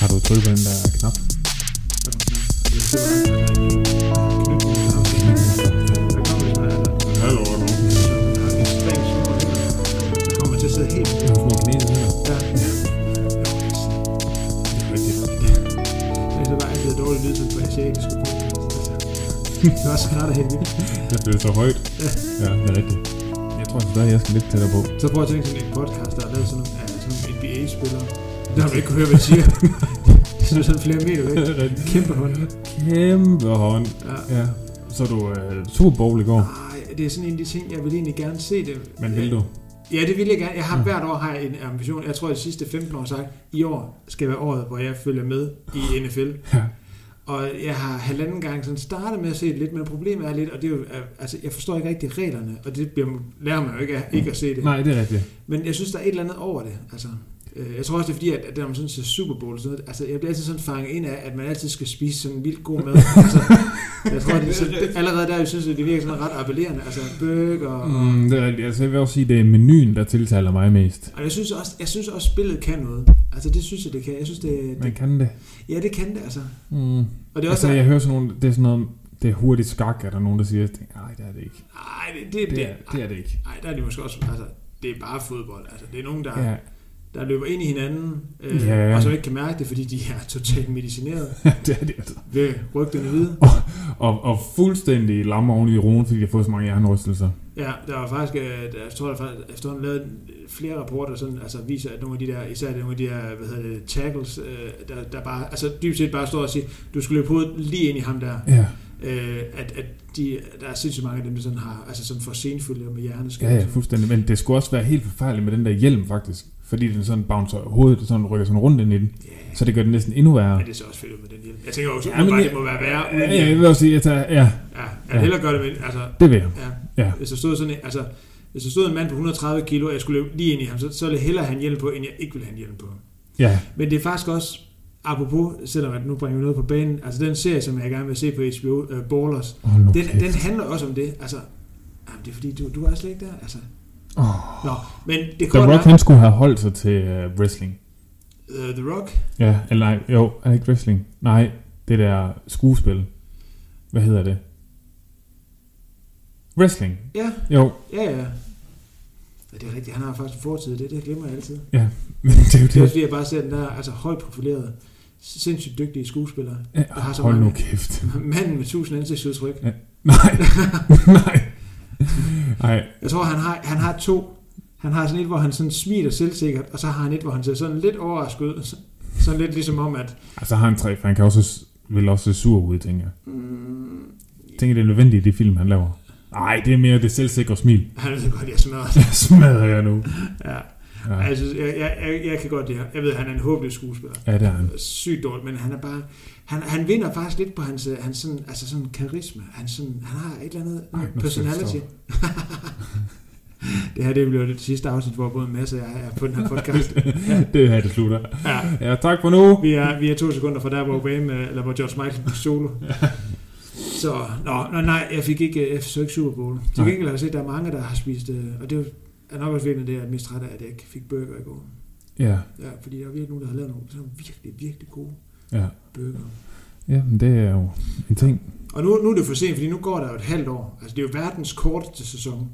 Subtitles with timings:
[0.00, 1.16] Har du trykket på den der knap?
[7.22, 7.66] Hallo, hallo.
[10.38, 12.06] kommer til at sidde helt Det er små knæ, det her.
[12.28, 12.38] Ja.
[16.38, 18.10] Det er bare altid dårligt lyd sådan på asiatiske
[19.62, 21.24] det er også skrætter helt vildt.
[21.24, 21.92] Det er så højt.
[22.00, 22.10] Ja.
[22.44, 23.00] Ja, det er rigtigt.
[23.58, 24.80] Jeg tror stadig, jeg skal lidt tættere på.
[25.00, 27.36] Så prøv at tænke sådan en podcast, der er lavet sådan nogle, ja, sådan nogle
[27.36, 28.25] NBA-spillere.
[28.56, 29.42] Der har du ikke kunne høre, hvad jeg siger.
[30.40, 31.70] De står sådan flere meter væk.
[31.92, 32.34] Kæmpe hånd.
[32.64, 33.86] Kæmpe hånd.
[34.30, 34.38] Ja.
[34.38, 34.46] Ja.
[34.88, 35.34] Så du uh,
[35.72, 36.38] Super Bowl i går.
[36.40, 38.80] Ej, det er sådan en af de ting, jeg vil egentlig gerne se det.
[39.00, 39.42] Men vil du?
[39.92, 40.52] Ja, det vil jeg gerne.
[40.56, 40.82] Jeg har Ja.
[40.82, 42.04] hvert år har jeg en ambition.
[42.06, 44.78] Jeg tror, at de sidste 15 år har sagt, i år skal være året, hvor
[44.78, 46.30] jeg følger med i NFL.
[46.54, 46.62] Ja.
[47.26, 50.34] Og jeg har halvanden gang sådan startet med at se det lidt, men problemet er
[50.34, 53.06] lidt, og det er jo, øh, altså jeg forstår ikke rigtig reglerne, og det bliver,
[53.40, 54.64] lærer man jo ikke, af- ikke at se det.
[54.64, 55.22] Nej, det er rigtigt.
[55.46, 56.72] Men jeg synes, der er et eller andet over det.
[56.92, 57.14] Altså, øh,
[57.76, 59.60] jeg tror også, det er fordi, at, at når man sådan ser Super Bowl og
[59.60, 62.18] sådan noget, altså jeg bliver altid sådan fanget ind af, at man altid skal spise
[62.20, 62.94] sådan vildt god mad.
[63.16, 63.40] altså,
[64.12, 66.80] jeg tror, det, så, det, allerede der, jeg synes, at det virker sådan ret appellerende.
[66.86, 67.90] Altså burger og...
[67.90, 68.66] Mm, det er rigtigt.
[68.66, 71.12] Altså, jeg vil også sige, det er menuen, der tiltaler mig mest.
[71.16, 73.08] Og jeg synes også, jeg synes også, spillet kan noget.
[73.32, 74.14] Altså det synes jeg, det kan.
[74.18, 75.28] Jeg synes, det, Man det kan det.
[75.68, 76.40] ja, det kan det, altså.
[76.70, 76.98] Mm.
[76.98, 78.86] Og det er også, Altså, jeg hører sådan nogle, det er sådan noget,
[79.22, 81.64] det er hurtigt skak, er der nogen, der siger, nej, det er det ikke.
[81.74, 83.38] nej, det, det, Det er, det er det ikke.
[83.44, 84.44] Nej, der er de måske også, altså,
[84.82, 85.64] det er bare fodbold.
[85.70, 86.54] Altså, det er nogen, der, Ja,
[87.16, 88.96] der løber ind i hinanden, øh, Ja.
[88.96, 91.28] og som ikke kan mærke det, fordi de er totalt medicineret
[91.66, 92.14] det er det altså.
[92.32, 93.36] ved rygterne vide.
[93.98, 97.30] Og, og fuldstændig lamme oven i roen, fordi de har fået så mange hjernerystelser.
[97.56, 100.02] Ja, der var faktisk, øh, der, jeg tror, der faktisk efterhånden lavet
[100.48, 103.20] flere rapporter, sådan, altså viser, at nogle af de der, især nogle af de her,
[103.38, 106.66] hvad hedder det, tackles, øh, der, der bare, altså dybest set bare står og siger,
[106.94, 108.66] du skulle løbe hovedet lige ind i ham der, Ja,
[109.02, 109.84] øh, at, at
[110.16, 113.02] de, der er sindssygt mange af dem, der sådan har, altså sådan får senfølger med
[113.02, 113.52] hjerneskade.
[113.52, 114.08] ja, ja, fuldstændig.
[114.08, 116.46] Men det skulle også være helt forfærdeligt med den der hjelm, faktisk.
[116.68, 119.10] Fordi den sådan bouncer hovedet, sådan rykker sådan rundt ind i den.
[119.24, 120.58] Ja, Så det gør det næsten endnu værre.
[120.58, 121.58] ja, det ser også fedt ud med den hjelm.
[121.66, 123.48] Jeg tænker også, Ja, ja, men bare, det må være værre uden Ja, hjelm.
[123.50, 125.20] jeg vil også sige, at jeg, ja, Ja, jeg Ja.
[125.20, 126.48] hellere gøre det med, altså, det vil jeg.
[126.98, 127.10] ja, Ja.
[127.18, 128.04] hvis der stod sådan en, altså,
[128.52, 130.64] hvis der stod en mand på 130 kilo, og jeg skulle løbe lige ind i
[130.64, 132.52] ham, så, så ville jeg hellere have en hjelm på, end jeg ikke ville have
[132.52, 132.86] en hjelm på.
[133.38, 134.58] Ja, Men det er faktisk også,
[135.04, 138.06] apropos, selvom at nu bringer vi noget på banen, altså den serie, som jeg gerne
[138.06, 140.20] vil se på HBO, uh, Ballers, Hold nu den, kæft.
[140.24, 141.14] den handler også om det.
[141.20, 141.36] Altså,
[142.08, 143.32] jamen, det er fordi, du, du er slet ikke der.
[143.42, 143.58] Altså.
[144.16, 144.64] Åh.
[144.64, 144.70] Nå,
[145.06, 147.78] men det The Rock, er, han skulle have holdt sig til uh, wrestling.
[148.48, 151.06] uh, The Rock, Ja, eller nej, jo, er ikke wrestling?
[151.20, 151.50] Nej,
[151.88, 153.06] det der skuespil.
[153.90, 154.38] Hvad hedder det?
[156.58, 156.98] Wrestling.
[157.14, 158.16] ja, Jo, ja, ja.
[159.52, 159.96] Ja, det er rigtigt.
[159.96, 160.90] Han har faktisk en fortid det.
[160.90, 161.58] Det glemmer jeg altid.
[161.72, 161.88] ja.
[162.22, 162.90] Men det er jo Det er det.
[162.90, 164.72] fordi, jeg bare ser den der altså, højt profileret,
[165.20, 166.56] sindssygt dygtige skuespillere.
[166.74, 168.04] Ja, der har så hold nu mange- kæft.
[168.20, 169.62] Manden med tusind ansigtsudtryk.
[169.62, 169.74] Nej,
[171.06, 171.45] nej.
[172.62, 174.38] Nej, Jeg tror, han har, han har to.
[174.78, 177.30] Han har sådan et, hvor han sådan smiler selvsikkert, og så har han et, hvor
[177.30, 178.62] han ser sådan lidt overrasket ud.
[178.62, 178.76] Så-
[179.18, 180.16] Sådan lidt ligesom om, at...
[180.36, 183.34] altså har han tre, for han kan også, vil også se sur ud, tænker jeg.
[183.34, 183.98] Mm,
[184.58, 185.98] tænker, det er nødvendigt i de film, han laver.
[186.32, 187.86] Nej, det er mere det selvsikre smil.
[187.96, 190.02] han ved godt, jeg smadrer Jeg smadrer jeg nu.
[190.44, 190.56] Ja.
[191.08, 192.84] Ja, Altså, jeg, jeg, jeg, jeg kan godt det her.
[192.94, 194.16] Jeg ved, at han er en håbløs skuespiller.
[194.26, 194.70] ja det er han.
[194.76, 196.02] Sygt dårligt, men han er bare...
[196.44, 199.42] Han, han vinder faktisk lidt på hans, øh, hans sådan, altså sådan karisma.
[199.52, 201.76] Han, sådan, han har et eller andet Ej, personality.
[203.96, 206.34] det her det bliver det sidste afsnit, hvor både Mads og jeg er på den
[206.34, 206.94] her podcast.
[207.52, 208.20] det er her, det slutter.
[208.44, 208.88] Ja.
[208.90, 209.60] Ja, tak for nu.
[209.60, 212.30] Vi er, vi er to sekunder fra der, hvor Wayne, øh, eller hvor George Michael
[212.34, 212.68] solo.
[214.00, 214.14] Så,
[214.44, 216.58] nå, nå, nej, jeg fik ikke, jeg så ikke Super Bowl.
[216.74, 218.78] Til gengæld har jeg set, at der er mange, der har spist, øh, og det
[218.78, 218.82] er
[219.32, 221.42] nok også virkelig det, jeg er mest træt af, at jeg ikke fik burger i
[221.42, 221.66] går.
[222.18, 225.12] Ja, Ja, fordi der er virkelig nogen, der har lavet nogle sådan virkelig, virkelig gode
[225.52, 225.66] ja.
[225.92, 226.18] burger.
[226.88, 227.70] Ja, men det er jo
[228.10, 228.40] en ting.
[228.74, 230.78] Og nu, nu er det for sent, fordi nu går der jo et halvt år.
[230.82, 232.50] Altså, det er jo verdens korteste sæson.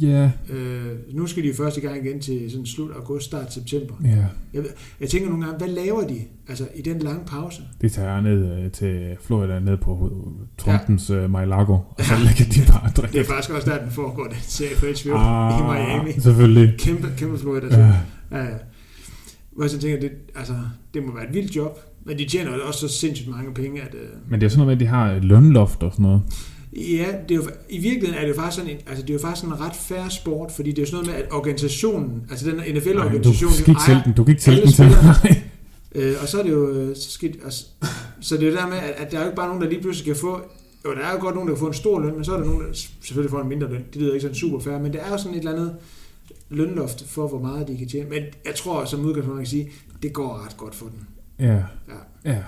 [0.00, 3.52] Ja, Øh, nu skal de jo først i gang igen til sådan slut august, start
[3.52, 3.94] september.
[4.04, 4.24] ja.
[4.54, 4.62] Jeg,
[5.00, 7.62] jeg tænker nogle gange, hvad laver de altså, i den lange pause?
[7.80, 10.12] Det tager ned øh, til Florida, ned på
[10.58, 11.24] Trumpens ja.
[11.24, 13.12] uh, Mar-a-Lago, og så lægger de bare drikke.
[13.12, 16.20] Det er faktisk også der, den foregår, den serie på HBO ah, i Miami.
[16.20, 16.74] Selvfølgelig.
[16.78, 17.66] Kæmpe, kæmpe Florida.
[17.78, 17.86] Ja.
[18.30, 18.44] Ja.
[18.44, 18.48] Ja.
[19.52, 20.54] Hvor jeg så tænker, det, altså,
[20.94, 23.94] det må være et vildt job, men de tjener også så sindssygt mange penge, at...
[23.94, 26.22] Øh, Men det er sådan noget med, at de har et lønloft og sådan noget.
[26.72, 29.14] Ja, det er jo, i virkeligheden er det jo faktisk sådan en, altså det er
[29.14, 31.32] jo faktisk sådan en ret færre sport, fordi det er jo sådan noget med, at
[31.32, 34.84] organisationen, altså den Nej, du NFL-organisation, ikke sælge den, du kan ikke alle den til
[35.94, 37.64] øh, og så er det jo, øh, så, skal, altså,
[38.20, 39.68] så det er jo der med, at, at der er jo ikke bare nogen, der
[39.68, 40.40] lige pludselig kan få,
[40.84, 42.36] jo, der er jo godt nogen, der kan få en stor løn, men så er
[42.36, 42.72] der nogen, der
[43.02, 45.18] selvfølgelig får en mindre løn, det lyder ikke sådan super fair, men det er jo
[45.18, 45.76] sådan et eller andet
[46.50, 49.70] lønloft for, hvor meget de kan tjene, men jeg tror, som udgangspunkt, man kan sige,
[50.02, 51.00] det går ret godt for dem.
[51.46, 52.32] Ja, Ja.
[52.32, 52.42] ja.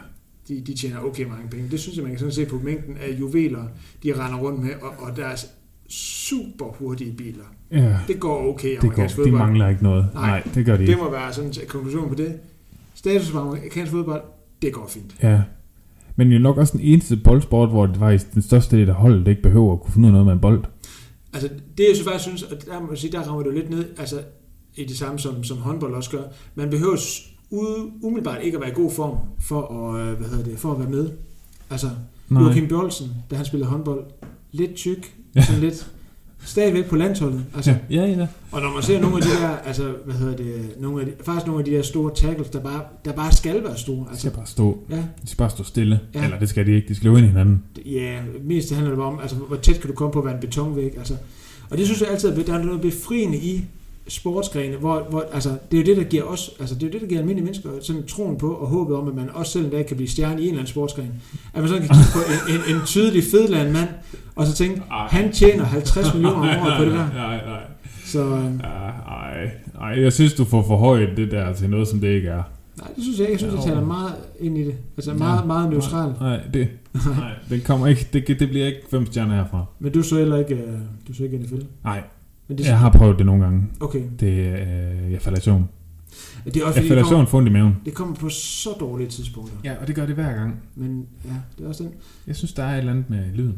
[0.50, 1.68] De, de tjener okay mange penge.
[1.70, 3.64] Det synes jeg, man kan sådan se på mængden af juveler,
[4.02, 5.46] de render rundt med, og, og deres
[5.88, 7.44] super hurtige biler.
[7.72, 7.96] ja.
[8.08, 9.38] Det går okay Det går, amerikansk de fodbold.
[9.38, 10.06] mangler ikke noget.
[10.14, 10.26] Nej.
[10.30, 11.00] Nej, det gør de Det ikke.
[11.02, 12.38] må være sådan en konklusion på det.
[12.94, 14.22] Status for amerikansk fodbold,
[14.62, 15.16] det går fint.
[15.22, 15.40] Ja.
[16.16, 19.26] Men jo nok også den eneste boldsport, hvor det var den største del af holdet,
[19.26, 20.64] det ikke behøver at kunne finde ud af noget med en bold.
[21.32, 21.48] Altså,
[21.78, 24.20] det jeg så faktisk synes, og der må sige, der rammer du lidt ned, altså
[24.76, 26.22] i det samme som, som håndbold også gør.
[26.54, 26.96] Man behøver
[27.50, 30.72] ude, umiddelbart ikke at være i god form for at, øh, hvad hedder det, for
[30.72, 31.10] at være med.
[31.70, 31.90] Altså,
[32.28, 32.42] Nej.
[32.42, 34.04] Joachim Bjørlsen, da han spillede håndbold,
[34.52, 35.14] lidt tyk,
[35.46, 35.90] sådan lidt
[36.44, 37.44] stadigvæk på landsholdet.
[37.54, 38.26] Altså, Ja, ja, ja.
[38.52, 41.12] Og når man ser nogle af de der, altså, hvad hedder det, nogle af de,
[41.24, 43.96] faktisk nogle af de der store tackles, der bare, der bare skal være store.
[44.04, 44.78] De Altså, skal bare stå.
[44.90, 46.00] ja, De skal bare stå stille.
[46.14, 46.18] Ja.
[46.18, 46.24] Ja.
[46.24, 46.88] Eller det skal de ikke.
[46.88, 47.62] De skal løbe ind i hinanden.
[47.86, 50.34] ja, mest det handler det om, altså, hvor tæt kan du komme på at være
[50.34, 50.98] en betonvæg.
[50.98, 51.14] Altså.
[51.70, 53.64] Og det synes jeg altid, er- der er noget befriende i
[54.08, 56.92] sportsgrene, hvor, hvor altså, det er jo det, der giver os, altså det er jo
[56.92, 59.64] det, der giver almindelige mennesker sådan troen på og håbet om, at man også selv
[59.64, 61.12] en dag kan blive stjerne i en eller anden sportsgren.
[61.54, 63.88] At man sådan kan kigge på en, en, en tydelig fedland mand,
[64.36, 65.06] og så tænke, Ej.
[65.08, 67.06] han tjener 50 millioner om året på det der.
[67.26, 67.62] Nej, nej.
[68.04, 69.50] Så øh, ej,
[69.80, 72.42] ej, jeg synes, du får forhøjet det der til noget, som det ikke er.
[72.78, 73.44] nej, det synes jeg ikke.
[73.44, 74.74] Jeg synes, jeg taler meget ind i det.
[74.96, 75.44] Altså meget, Ja.
[75.46, 76.20] meget neutralt.
[76.20, 79.64] Nej, det, nej, det kommer ikke, det, det bliver ikke fem stjerner herfra.
[79.80, 80.72] Men du så heller ikke, øh,
[81.08, 81.54] du så ikke NFL.
[81.84, 82.02] Nej,
[82.50, 83.68] Men det, jeg har prøvet det nogle gange.
[83.80, 84.02] Okay.
[84.20, 84.54] Det er,
[85.04, 85.68] øh, jeg falder i søvn.
[86.44, 87.76] Det er også Jeg falder i kommer, søvn fundet i maven.
[87.84, 89.56] det kommer på så dårlige tidspunkter.
[89.64, 90.60] Ja, og det gør det hver gang.
[90.74, 91.92] Men ja, det er også den.
[92.26, 93.56] Jeg synes, der er et eller andet med lyden.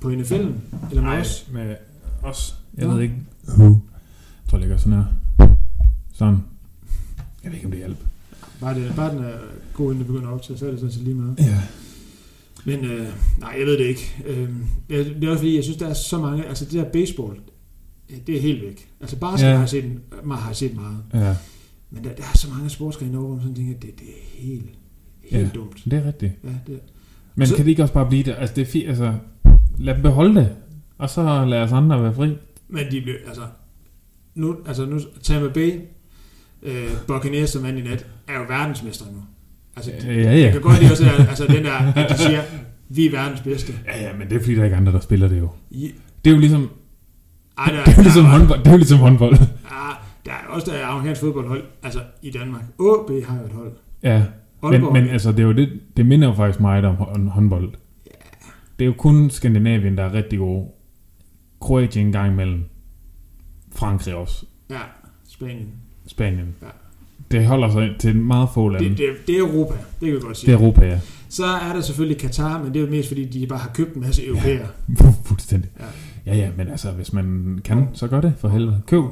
[0.00, 0.52] På NFL'en,
[0.90, 1.48] eller med os.
[1.52, 1.76] med
[2.22, 2.56] os.
[2.76, 2.94] Jeg Nå.
[2.94, 3.14] ved ikke.
[3.48, 3.64] Who.
[3.64, 3.80] Jeg
[4.48, 5.04] tror, det ligger sådan her.
[6.12, 6.38] Sådan.
[7.44, 8.06] Jeg ved ikke, om det hjælper.
[8.60, 9.32] Bare, det, bare den er
[9.74, 11.34] god, inden det begynder at optage, så er det sådan set lige meget.
[11.38, 11.62] Ja.
[12.64, 13.06] Men øh,
[13.38, 14.22] nej, jeg ved det ikke.
[14.26, 14.48] Øh,
[14.88, 16.46] det, er, også fordi, jeg synes, der er så mange...
[16.46, 17.36] Altså det der baseball,
[18.26, 18.88] det er helt væk.
[19.00, 19.52] Altså basket Ja.
[19.52, 19.58] ja.
[19.58, 19.84] har, set,
[20.24, 20.96] man har set meget.
[21.14, 21.36] Ja,
[21.90, 24.42] Men der, der er så mange sportsgrene over, hvor man sådan tænker, det, det er
[24.46, 24.66] helt,
[25.30, 25.48] helt Ja.
[25.54, 25.82] dumt.
[25.84, 26.32] det er rigtigt.
[26.44, 26.78] Ja, det er.
[27.34, 28.34] Men Så- kan det ikke også bare blive det?
[28.38, 29.14] Altså, det er fint, altså...
[29.78, 30.48] Lad dem beholde det.
[30.98, 32.36] Og så lad os andre være fri.
[32.68, 33.42] Men de blev, altså,
[34.34, 35.72] nu, altså nu, Tampa Bay,
[36.62, 39.18] øh, Buccaneers, som vandt i nat, er jo verdensmestre nu.
[39.76, 40.38] Altså, de, Ja, ja.
[40.40, 42.42] jeg kan godt lide også, altså den der, at de siger,
[42.88, 43.72] vi er verdens bedste.
[43.86, 45.48] Ja, ja, men det er fordi, der er ikke andre, der spiller det jo.
[45.70, 45.90] I,
[46.24, 46.68] Det er jo ligesom,
[47.66, 48.58] ej, der, det er jo ligesom der, håndbold.
[48.58, 49.32] Det er jo ligesom håndbold.
[49.34, 49.94] Ah,
[50.26, 52.62] der er også der er amerikansk fodboldhold, altså i Danmark.
[52.62, 53.72] AB har jo et hold.
[54.02, 54.22] Ja,
[54.62, 57.28] men, Aalborg, men altså, det er jo det, det minder jo faktisk meget om hå-
[57.30, 57.68] håndbold.
[58.78, 60.66] Det er jo kun Skandinavien, der er rigtig gode.
[61.60, 62.64] Kroatien en gang imellem.
[63.74, 64.46] Frankrig også.
[64.70, 64.78] ja,
[65.28, 65.68] Spanien.
[66.06, 66.54] Spanien.
[66.62, 66.66] Ja.
[67.30, 68.88] Det holder sig til meget få lande.
[68.88, 70.52] Det, Det, det, det er Europa, det kan vi godt det sige.
[70.52, 71.00] er Europa, ja.
[71.28, 73.94] Så er der selvfølgelig Katar, men det er jo mest fordi, de bare har købt
[73.94, 74.66] en masse europæere.
[75.24, 75.70] Fuldstændig.
[75.80, 75.84] Ja.
[76.26, 78.82] Ja, ja, men altså, hvis man kan, så gør det for helvede.
[78.86, 78.98] Køb.
[79.02, 79.10] Må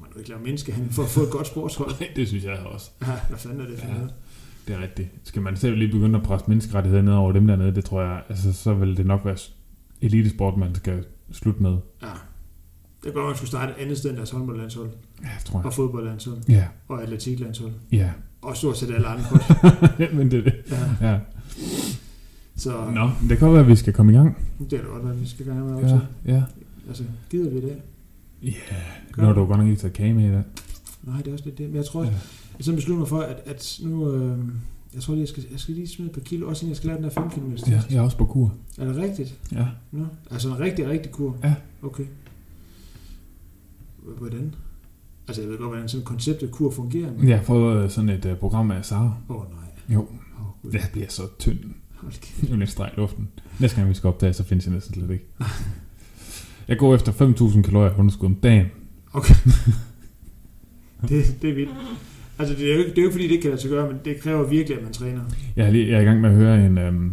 [0.00, 1.90] man jo ikke lave menneskehandel for at få et godt sportshold.
[2.16, 2.90] Det synes jeg også.
[3.02, 3.94] Ja, hvad fanden er det for Ja.
[3.94, 4.14] noget?
[4.68, 5.08] Det er rigtigt.
[5.24, 8.22] Skal man selv lige begynde at presse menneskerettigheder ned over dem dernede, det tror jeg,
[8.28, 9.36] altså, så vil det nok være
[10.00, 11.76] elitesport, man skal slutte med.
[12.02, 12.06] Ja.
[13.04, 14.90] Det går, man skulle starte et andet sted end deres håndboldlandshold,
[15.22, 15.66] Ja, tror jeg.
[15.66, 18.10] og fodboldlandshold, Ja, og atletiklandshold, ja.
[18.42, 19.24] og stort set alle andre
[19.62, 20.12] hold.
[20.14, 20.54] men det er det.
[21.00, 21.10] Ja.
[21.10, 21.18] Ja.
[22.58, 24.36] Så Nå, det kan være, at vi skal komme i gang.
[24.70, 26.00] det er da godt, at vi skal gøre med Ja, også.
[26.26, 26.42] ja.
[26.88, 27.76] Altså, gider vi det?
[28.42, 28.50] Ja,
[29.18, 30.42] nu har du godt nok ikke taget kage med i dag.
[31.02, 31.66] Nej, det er også lidt det.
[31.68, 32.08] Men jeg tror, Ja.
[32.56, 34.12] jeg sådan beslutter mig for, at, at nu...
[34.12, 34.38] Øh,
[34.94, 36.76] jeg tror lige, jeg skal, jeg skal lige smide et par kilo, også inden jeg
[36.76, 37.68] skal lave den der 5 km test.
[37.68, 38.54] Ja, jeg er også på kur.
[38.78, 39.38] Er det rigtigt?
[39.52, 39.66] Ja.
[39.92, 41.36] Nå, altså en rigtig, rigtig kur?
[41.44, 41.54] Ja.
[41.82, 42.04] Okay.
[44.18, 44.54] Hvordan?
[45.28, 47.12] Altså, jeg ved godt, hvordan sådan konceptet kur fungerer.
[47.12, 47.28] Men...
[47.28, 49.14] Jeg har fået sådan et uh, program af Sara.
[49.28, 49.94] Åh, oh, nej.
[49.94, 50.06] Jo.
[50.62, 50.70] Gud.
[50.72, 51.58] Det bliver så tynd.
[52.40, 53.28] Det er lidt streg i luften.
[53.58, 55.24] Næste gang vi skal opdage, så findes jeg næsten slet ikke.
[56.68, 58.66] Jeg går efter 5.000 kalorier underskud om dagen.
[61.08, 61.70] Det, det er vildt.
[62.38, 63.70] Altså, det er, jo ikke, det er jo ikke, fordi det ikke kan lade sig
[63.70, 65.20] gøre, men det kræver virkelig, at man træner.
[65.56, 67.12] Jeg er, lige, jeg er i gang med at høre en, øhm,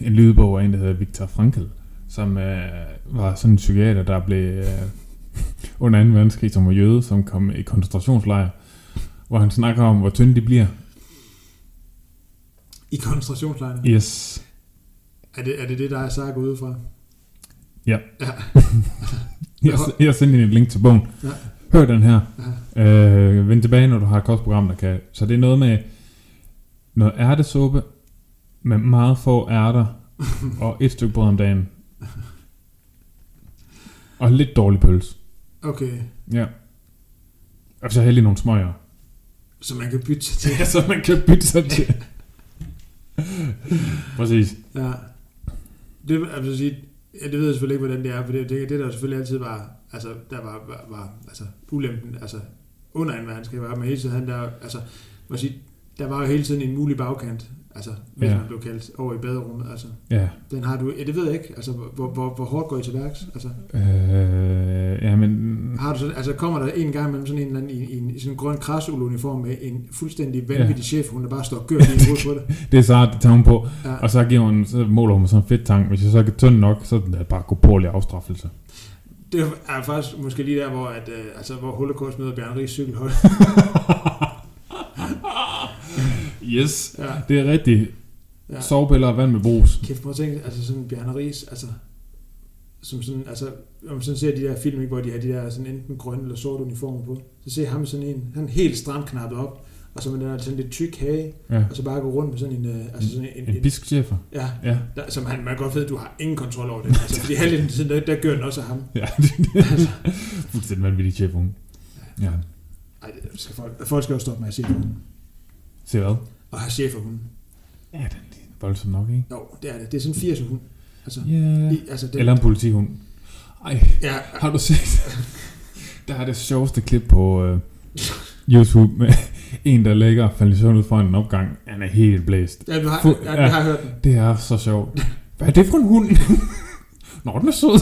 [0.00, 1.60] en lydbog af en, der hedder Viktor Frankl,
[2.08, 2.62] som øh,
[3.10, 4.64] var sådan en psykiater, der blev øh,
[5.80, 6.10] under 2.
[6.10, 8.48] verdenskrig, som var jøde, som kom i koncentrationslejr,
[9.28, 10.66] hvor han snakker om, hvor tynde de bliver.
[12.92, 13.88] I koncentrationslejrene.
[13.90, 14.42] Yes.
[15.36, 16.74] Er det, er det det, der er sagt udefra?
[17.86, 17.98] Ja.
[18.20, 18.26] Ja.
[19.64, 21.06] Jeg, jeg sender en link til bogen.
[21.22, 21.28] Ja.
[21.72, 22.20] Hør den her.
[22.76, 22.82] ja.
[22.82, 25.00] Øh, vend tilbage, når du har et kostprogram, der kan...
[25.12, 25.78] Så det er noget med
[26.94, 27.82] noget ærtesuppe
[28.62, 29.86] med meget få ærter
[30.60, 31.68] og et stykke brød om dagen.
[34.18, 35.16] Og lidt dårlig pølse.
[35.62, 35.98] Okay.
[36.32, 36.46] Ja.
[37.82, 38.72] Og så heldig nogle smøger.
[39.60, 40.50] Så man kan bytte sig til.
[40.58, 41.94] Ja, så man kan bytte sig til.
[44.16, 44.56] Præcis.
[44.74, 44.92] Ja.
[46.08, 46.78] Det, altså, sige,
[47.20, 49.20] ja, det ved jeg selvfølgelig ikke, hvordan det er, for det, det, det der selvfølgelig
[49.20, 52.36] altid var, altså, der var, var, var altså, ulempen, altså,
[52.94, 54.78] under en verdenskrig, var man hele tiden, han der, altså,
[55.28, 55.62] må sige,
[55.98, 58.36] der var jo hele tiden en mulig bagkant, altså hvis Ja.
[58.36, 59.66] man blev kaldt over i baderummet.
[59.70, 60.28] Altså, Ja.
[60.50, 62.82] den har du, ja, det ved jeg ikke, altså hvor, hvor, hvor hårdt går I
[62.82, 63.26] til værks?
[63.34, 65.58] Altså, Øh, ja, men...
[65.80, 67.98] har du sådan, altså kommer der en gang mellem sådan en eller anden i, i,
[67.98, 70.82] en, i sådan en grøn krasuniform med en fuldstændig vanvittig ja.
[70.82, 72.56] chef, hun der bare står og gør lige i på det.
[72.72, 73.66] Det er så, det tager hun på.
[73.84, 73.94] Ja.
[73.94, 75.88] Og så, giver hun, så måler hun sådan en fedt tang.
[75.88, 78.48] Hvis jeg så ikke er tynd nok, så er det bare korporlig afstraffelse.
[79.32, 82.70] Det er faktisk måske lige der, hvor, at, øh, altså, hvor Holocaust møder Bjørn Ries
[82.70, 83.10] cykelhold.
[86.52, 86.94] yes.
[86.98, 87.10] Ja.
[87.28, 87.90] Det er rigtigt.
[88.50, 88.60] Ja.
[88.60, 89.80] Sovepiller og vand med brus.
[89.84, 91.66] Kæft, prøv at tænke, altså sådan Bjarne Ries, altså,
[92.82, 93.46] som sådan, altså,
[93.82, 95.96] når man sådan ser de der film, ikke, hvor de har de der sådan enten
[95.96, 99.66] grønne eller sorte uniformer på, så ser ham sådan en, han helt stramt knappet op,
[99.94, 101.64] og så med den der sådan lidt tyk hage, Ja.
[101.70, 104.16] og så bare gå rundt med sådan en, øh, altså sådan en, En en biskchefer.
[104.32, 104.78] ja, Ja.
[104.96, 106.88] der, som han, man godt ved, at du har ingen kontrol over det.
[106.88, 108.82] Altså, fordi halvdelen af tiden, der, der gør den også af ham.
[108.94, 109.06] Ja.
[110.52, 111.54] Fuldstændig vanvittig chef, hun.
[112.20, 112.30] Ja.
[113.02, 114.94] Ej, det skal folk, folk skal jo stoppe med at se hunden.
[115.84, 116.14] Se hvad?
[116.52, 117.20] Og have chefer hunden.
[117.92, 119.24] Ja, den er voldsomt nok, ikke?
[119.30, 119.92] Jo, det er det.
[119.92, 120.60] Det er sådan 80 hund.
[121.04, 121.70] Altså, Ja.
[121.70, 122.88] i, altså den, Eller en politihund.
[123.64, 125.00] Ej, ja, har du set?
[126.08, 127.58] Der er det sjoveste klip på øh,
[128.50, 129.12] YouTube med
[129.64, 131.48] en, der ligger og falder i søvn ud foran en opgang.
[131.66, 132.64] Han er helt blæst.
[132.68, 133.42] ja, du har, Fu- ja, ja.
[133.42, 133.90] jeg har hørt den.
[134.04, 135.00] Det er så sjovt.
[135.38, 136.08] Hvad er det for en hund?
[137.24, 137.80] Nå, den er sød.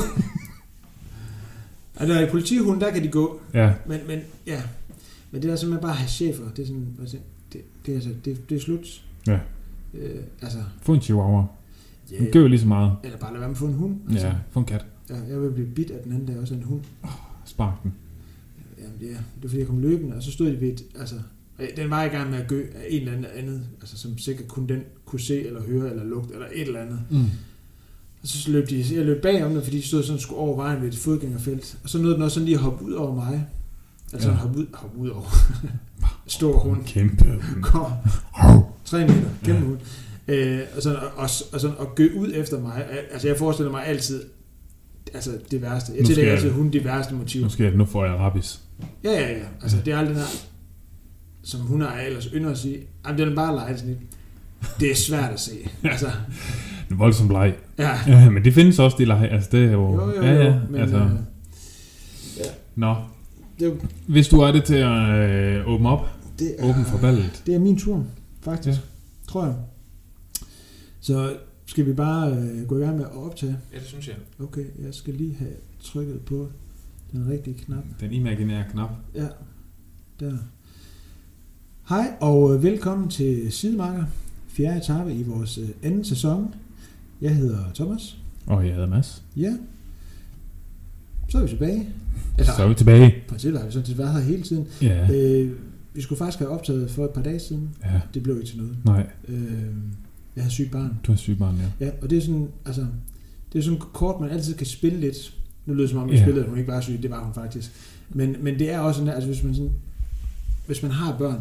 [1.97, 3.41] Altså, i politihunden, der kan de gå.
[3.55, 4.61] Ja, Men, men ja,
[5.31, 6.87] men det der simpelthen bare at have chefer, det er sådan,
[7.53, 9.05] det, det, er, altså, det, det er slut.
[9.27, 9.39] Ja.
[9.95, 11.45] Øh, altså, få en chihuahua.
[12.13, 12.93] ja, Den gør lige så meget.
[13.05, 13.97] eller bare lade være med at få en hund.
[14.11, 14.85] Altså, Ja, få en kat.
[15.11, 15.15] ja.
[15.29, 16.81] Jeg vil blive bit af den anden der også en hund.
[17.45, 17.93] Spark den.
[18.79, 21.15] Ja, ja, det var fordi, jeg kom løbende, og så stod de ved et, altså,
[21.77, 24.49] den var i gang med at gø af en eller anden andet, altså som sikkert
[24.49, 27.01] kun den kunne se, eller høre, eller lugte, eller et eller andet.
[27.11, 27.25] Mm.
[28.23, 30.57] Og så løb de, jeg løb bag om det, fordi de stod sådan skulle over
[30.57, 31.79] vejen ved et fodgængerfelt.
[31.85, 33.47] Og så nåede den også sådan lige at hoppe ud over mig.
[34.13, 34.35] Altså ja.
[34.35, 35.27] hoppe ud, hoppe ud over.
[36.27, 36.85] Stor hund.
[36.87, 37.63] Kæmpe hund.
[37.63, 37.93] Kom.
[38.85, 39.15] Tre meter.
[39.45, 39.79] Kæmpe hund.
[40.29, 42.85] Øh, og, sådan, og, og, sådan, og gø ud efter mig.
[43.13, 44.23] Altså jeg forestiller mig altid,
[45.15, 45.93] altså det værste.
[45.99, 47.45] Jeg tillægger jeg- altid hun de værste motiver.
[47.45, 48.61] Nu, skal jeg, nu får jeg rabies.
[49.05, 49.45] Ja, ja, ja.
[49.63, 50.25] Altså det er alt den her,
[51.43, 54.01] som hun har ellers ynder at sige, jamen den er bare lege sådan lidt.
[54.81, 55.53] Det er svært at se.
[55.85, 56.07] Altså,
[56.91, 57.55] En voldsom leg.
[57.79, 57.99] ja.
[58.07, 59.29] Ja, men det findes også, de leg.
[59.33, 59.95] Altså, det er jo...
[59.95, 60.47] Jo, jo, ja, ja.
[60.47, 60.55] jo.
[60.71, 61.11] Men, altså, øh,
[62.77, 62.95] Nå,
[63.61, 67.43] det, hvis du er det til at øh, åbne op, det er, åbne for ballet.
[67.47, 68.07] Det er min tur,
[68.41, 68.79] faktisk.
[68.79, 68.83] Ja.
[68.83, 69.29] Ja.
[69.29, 69.55] Tror jeg.
[71.01, 71.37] Så
[71.67, 73.57] skal vi bare øh, gå i gang med at optage.
[73.73, 74.17] Ja, det synes jeg.
[74.41, 76.49] Okay, jeg skal lige have trykket på
[77.13, 77.85] den rigtige knap.
[78.01, 78.91] Den imaginære knap.
[79.15, 79.27] Ja,
[80.21, 80.37] der.
[81.89, 84.05] Hej og øh, velkommen til Sidemarker,
[84.49, 86.55] fjerde etape i vores øh, anden sæson.
[87.21, 88.19] Jeg hedder Thomas.
[88.47, 89.23] Og jeg hedder Mads.
[89.37, 89.57] Ja.
[91.29, 91.89] Så er vi tilbage.
[92.39, 93.09] Eller, Så er vi tilbage.
[93.09, 94.67] i princippet har vi sådan set været her hele tiden.
[94.83, 95.09] Ja.
[95.15, 95.51] Øh,
[95.95, 97.69] vi skulle faktisk have optaget for et par dage siden.
[97.85, 98.77] Ja, Det blev ikke til noget.
[98.85, 99.07] nej.
[99.29, 99.43] Øh,
[100.37, 100.97] jeg har sygt barn.
[101.07, 101.87] Du har syg barn, ja.
[101.87, 102.87] Ja, og det er sådan, altså,
[103.53, 105.35] det er sådan kort, man altid kan spille lidt.
[105.67, 106.23] Nu lyder det som om, jeg Ja.
[106.23, 107.71] spillede, at hun ikke var syg, det var hun faktisk.
[108.11, 109.71] Men, men det er også sådan, altså hvis man sådan,
[110.67, 111.41] hvis man har børn,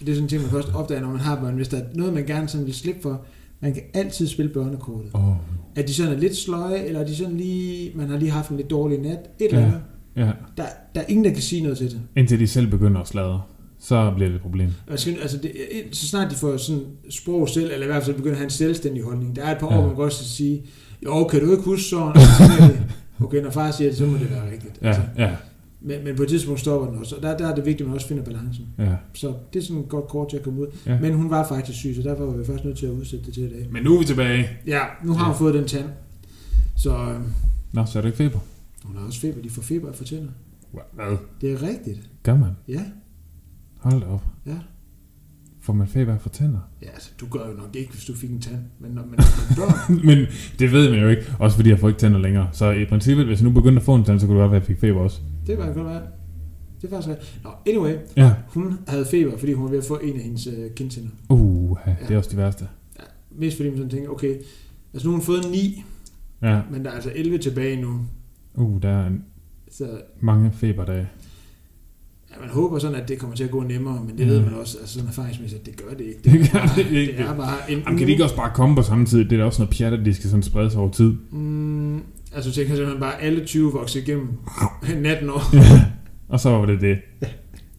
[0.00, 1.84] det er sådan en ting, man først opdager, når man har børn, hvis der er
[1.94, 3.22] noget, man gerne sådan vil slippe for,
[3.60, 5.10] man kan altid spille børnekortet.
[5.12, 5.34] Oh,
[5.76, 8.56] At de sådan er lidt sløje, eller de sådan lige, man har lige haft en
[8.56, 9.80] lidt dårlig nat, et eller andet.
[10.18, 10.30] Ja.
[10.56, 12.00] Der, der er ingen, der kan sige noget til det.
[12.16, 13.42] Indtil de selv begynder at sladre,
[13.80, 14.70] så bliver det et problem.
[14.96, 15.52] Skal, altså det,
[15.92, 18.50] så snart de får sådan sprog selv, eller i hvert fald begynder at have en
[18.50, 19.78] selvstændig holdning, der er et par Ja.
[19.80, 20.62] år, man godt skal sige,
[21.04, 22.08] jo, kan du ikke huske sådan?
[22.08, 22.80] Og så det,
[23.26, 24.74] okay, når far siger det, så må det være rigtigt.
[24.82, 25.30] Ja, ja,
[25.80, 27.86] men, men på et tidspunkt stopper den også, og der, der er det vigtigt, at
[27.86, 28.64] man også finder balancen.
[28.78, 28.94] ja.
[29.14, 30.66] Så det er sådan et godt kort til at komme ud.
[30.86, 30.98] Ja.
[31.00, 33.34] Men hun var faktisk syg, så derfor var vi først nødt til at udsætte det
[33.34, 33.66] til i dag.
[33.72, 34.48] Men nu er vi tilbage.
[34.66, 35.38] Ja, nu har hun Ja.
[35.38, 35.84] fået den tand.
[36.76, 37.20] Så øh,
[37.72, 38.38] Nå, så er det ikke feber.
[38.88, 39.42] Hun har også feber.
[39.42, 40.30] De får feber af for tænder.
[40.92, 41.16] Hvad?
[41.40, 42.10] Det er rigtigt.
[42.22, 42.50] Gør man?
[42.68, 42.84] Ja,
[43.76, 44.24] Hold da op.
[44.46, 44.58] ja.
[45.60, 46.58] Får man feber for tænder?
[46.82, 48.58] Ja, altså, du gør jo nok ikke, hvis du fik en tand.
[48.78, 49.18] Men når man
[49.56, 50.18] børn, Men
[50.58, 51.22] det ved man jo ikke.
[51.38, 52.48] Også fordi jeg får ikke tænder længere.
[52.52, 54.50] Så i princippet, hvis jeg nu begyndte at få en tand, så kunne det godt
[54.50, 55.20] være, at jeg fik feber også.
[55.46, 56.02] det kan godt være.
[56.82, 57.40] Det er faktisk rigtigt.
[57.44, 58.34] Nå, anyway, Ja.
[58.48, 61.10] hun havde feber, fordi hun var ved at få en af hendes øh, kindtænder.
[61.28, 62.16] Uh, det er Ja.
[62.16, 62.68] også det værste.
[62.98, 64.34] Ja, mest fordi man sådan tænker, okay,
[64.94, 65.84] altså nu har hun fået 9,
[66.42, 66.60] Ja.
[66.70, 68.00] men der er altså 11 tilbage nu.
[68.58, 69.10] Uh, der er
[69.70, 69.86] Så
[70.20, 71.08] mange feberdage.
[72.30, 74.30] ja, man håber sådan, at det kommer til at gå nemmere, men det Ja.
[74.30, 76.20] ved man også, altså sådan erfaringsmæssigt, at det gør det ikke.
[76.24, 77.12] Det er gør bare, det ikke.
[77.12, 79.18] Det er bare en Jamen, kan de ikke også bare komme på samme tid?
[79.24, 81.12] Det er da også noget pjat, at de skal sådan spredes over tid.
[81.30, 81.96] Mm,
[82.34, 84.28] altså tænker jeg simpelthen bare alle 20 vokse igennem
[85.02, 85.42] natten år.
[86.28, 86.98] Og så var det det.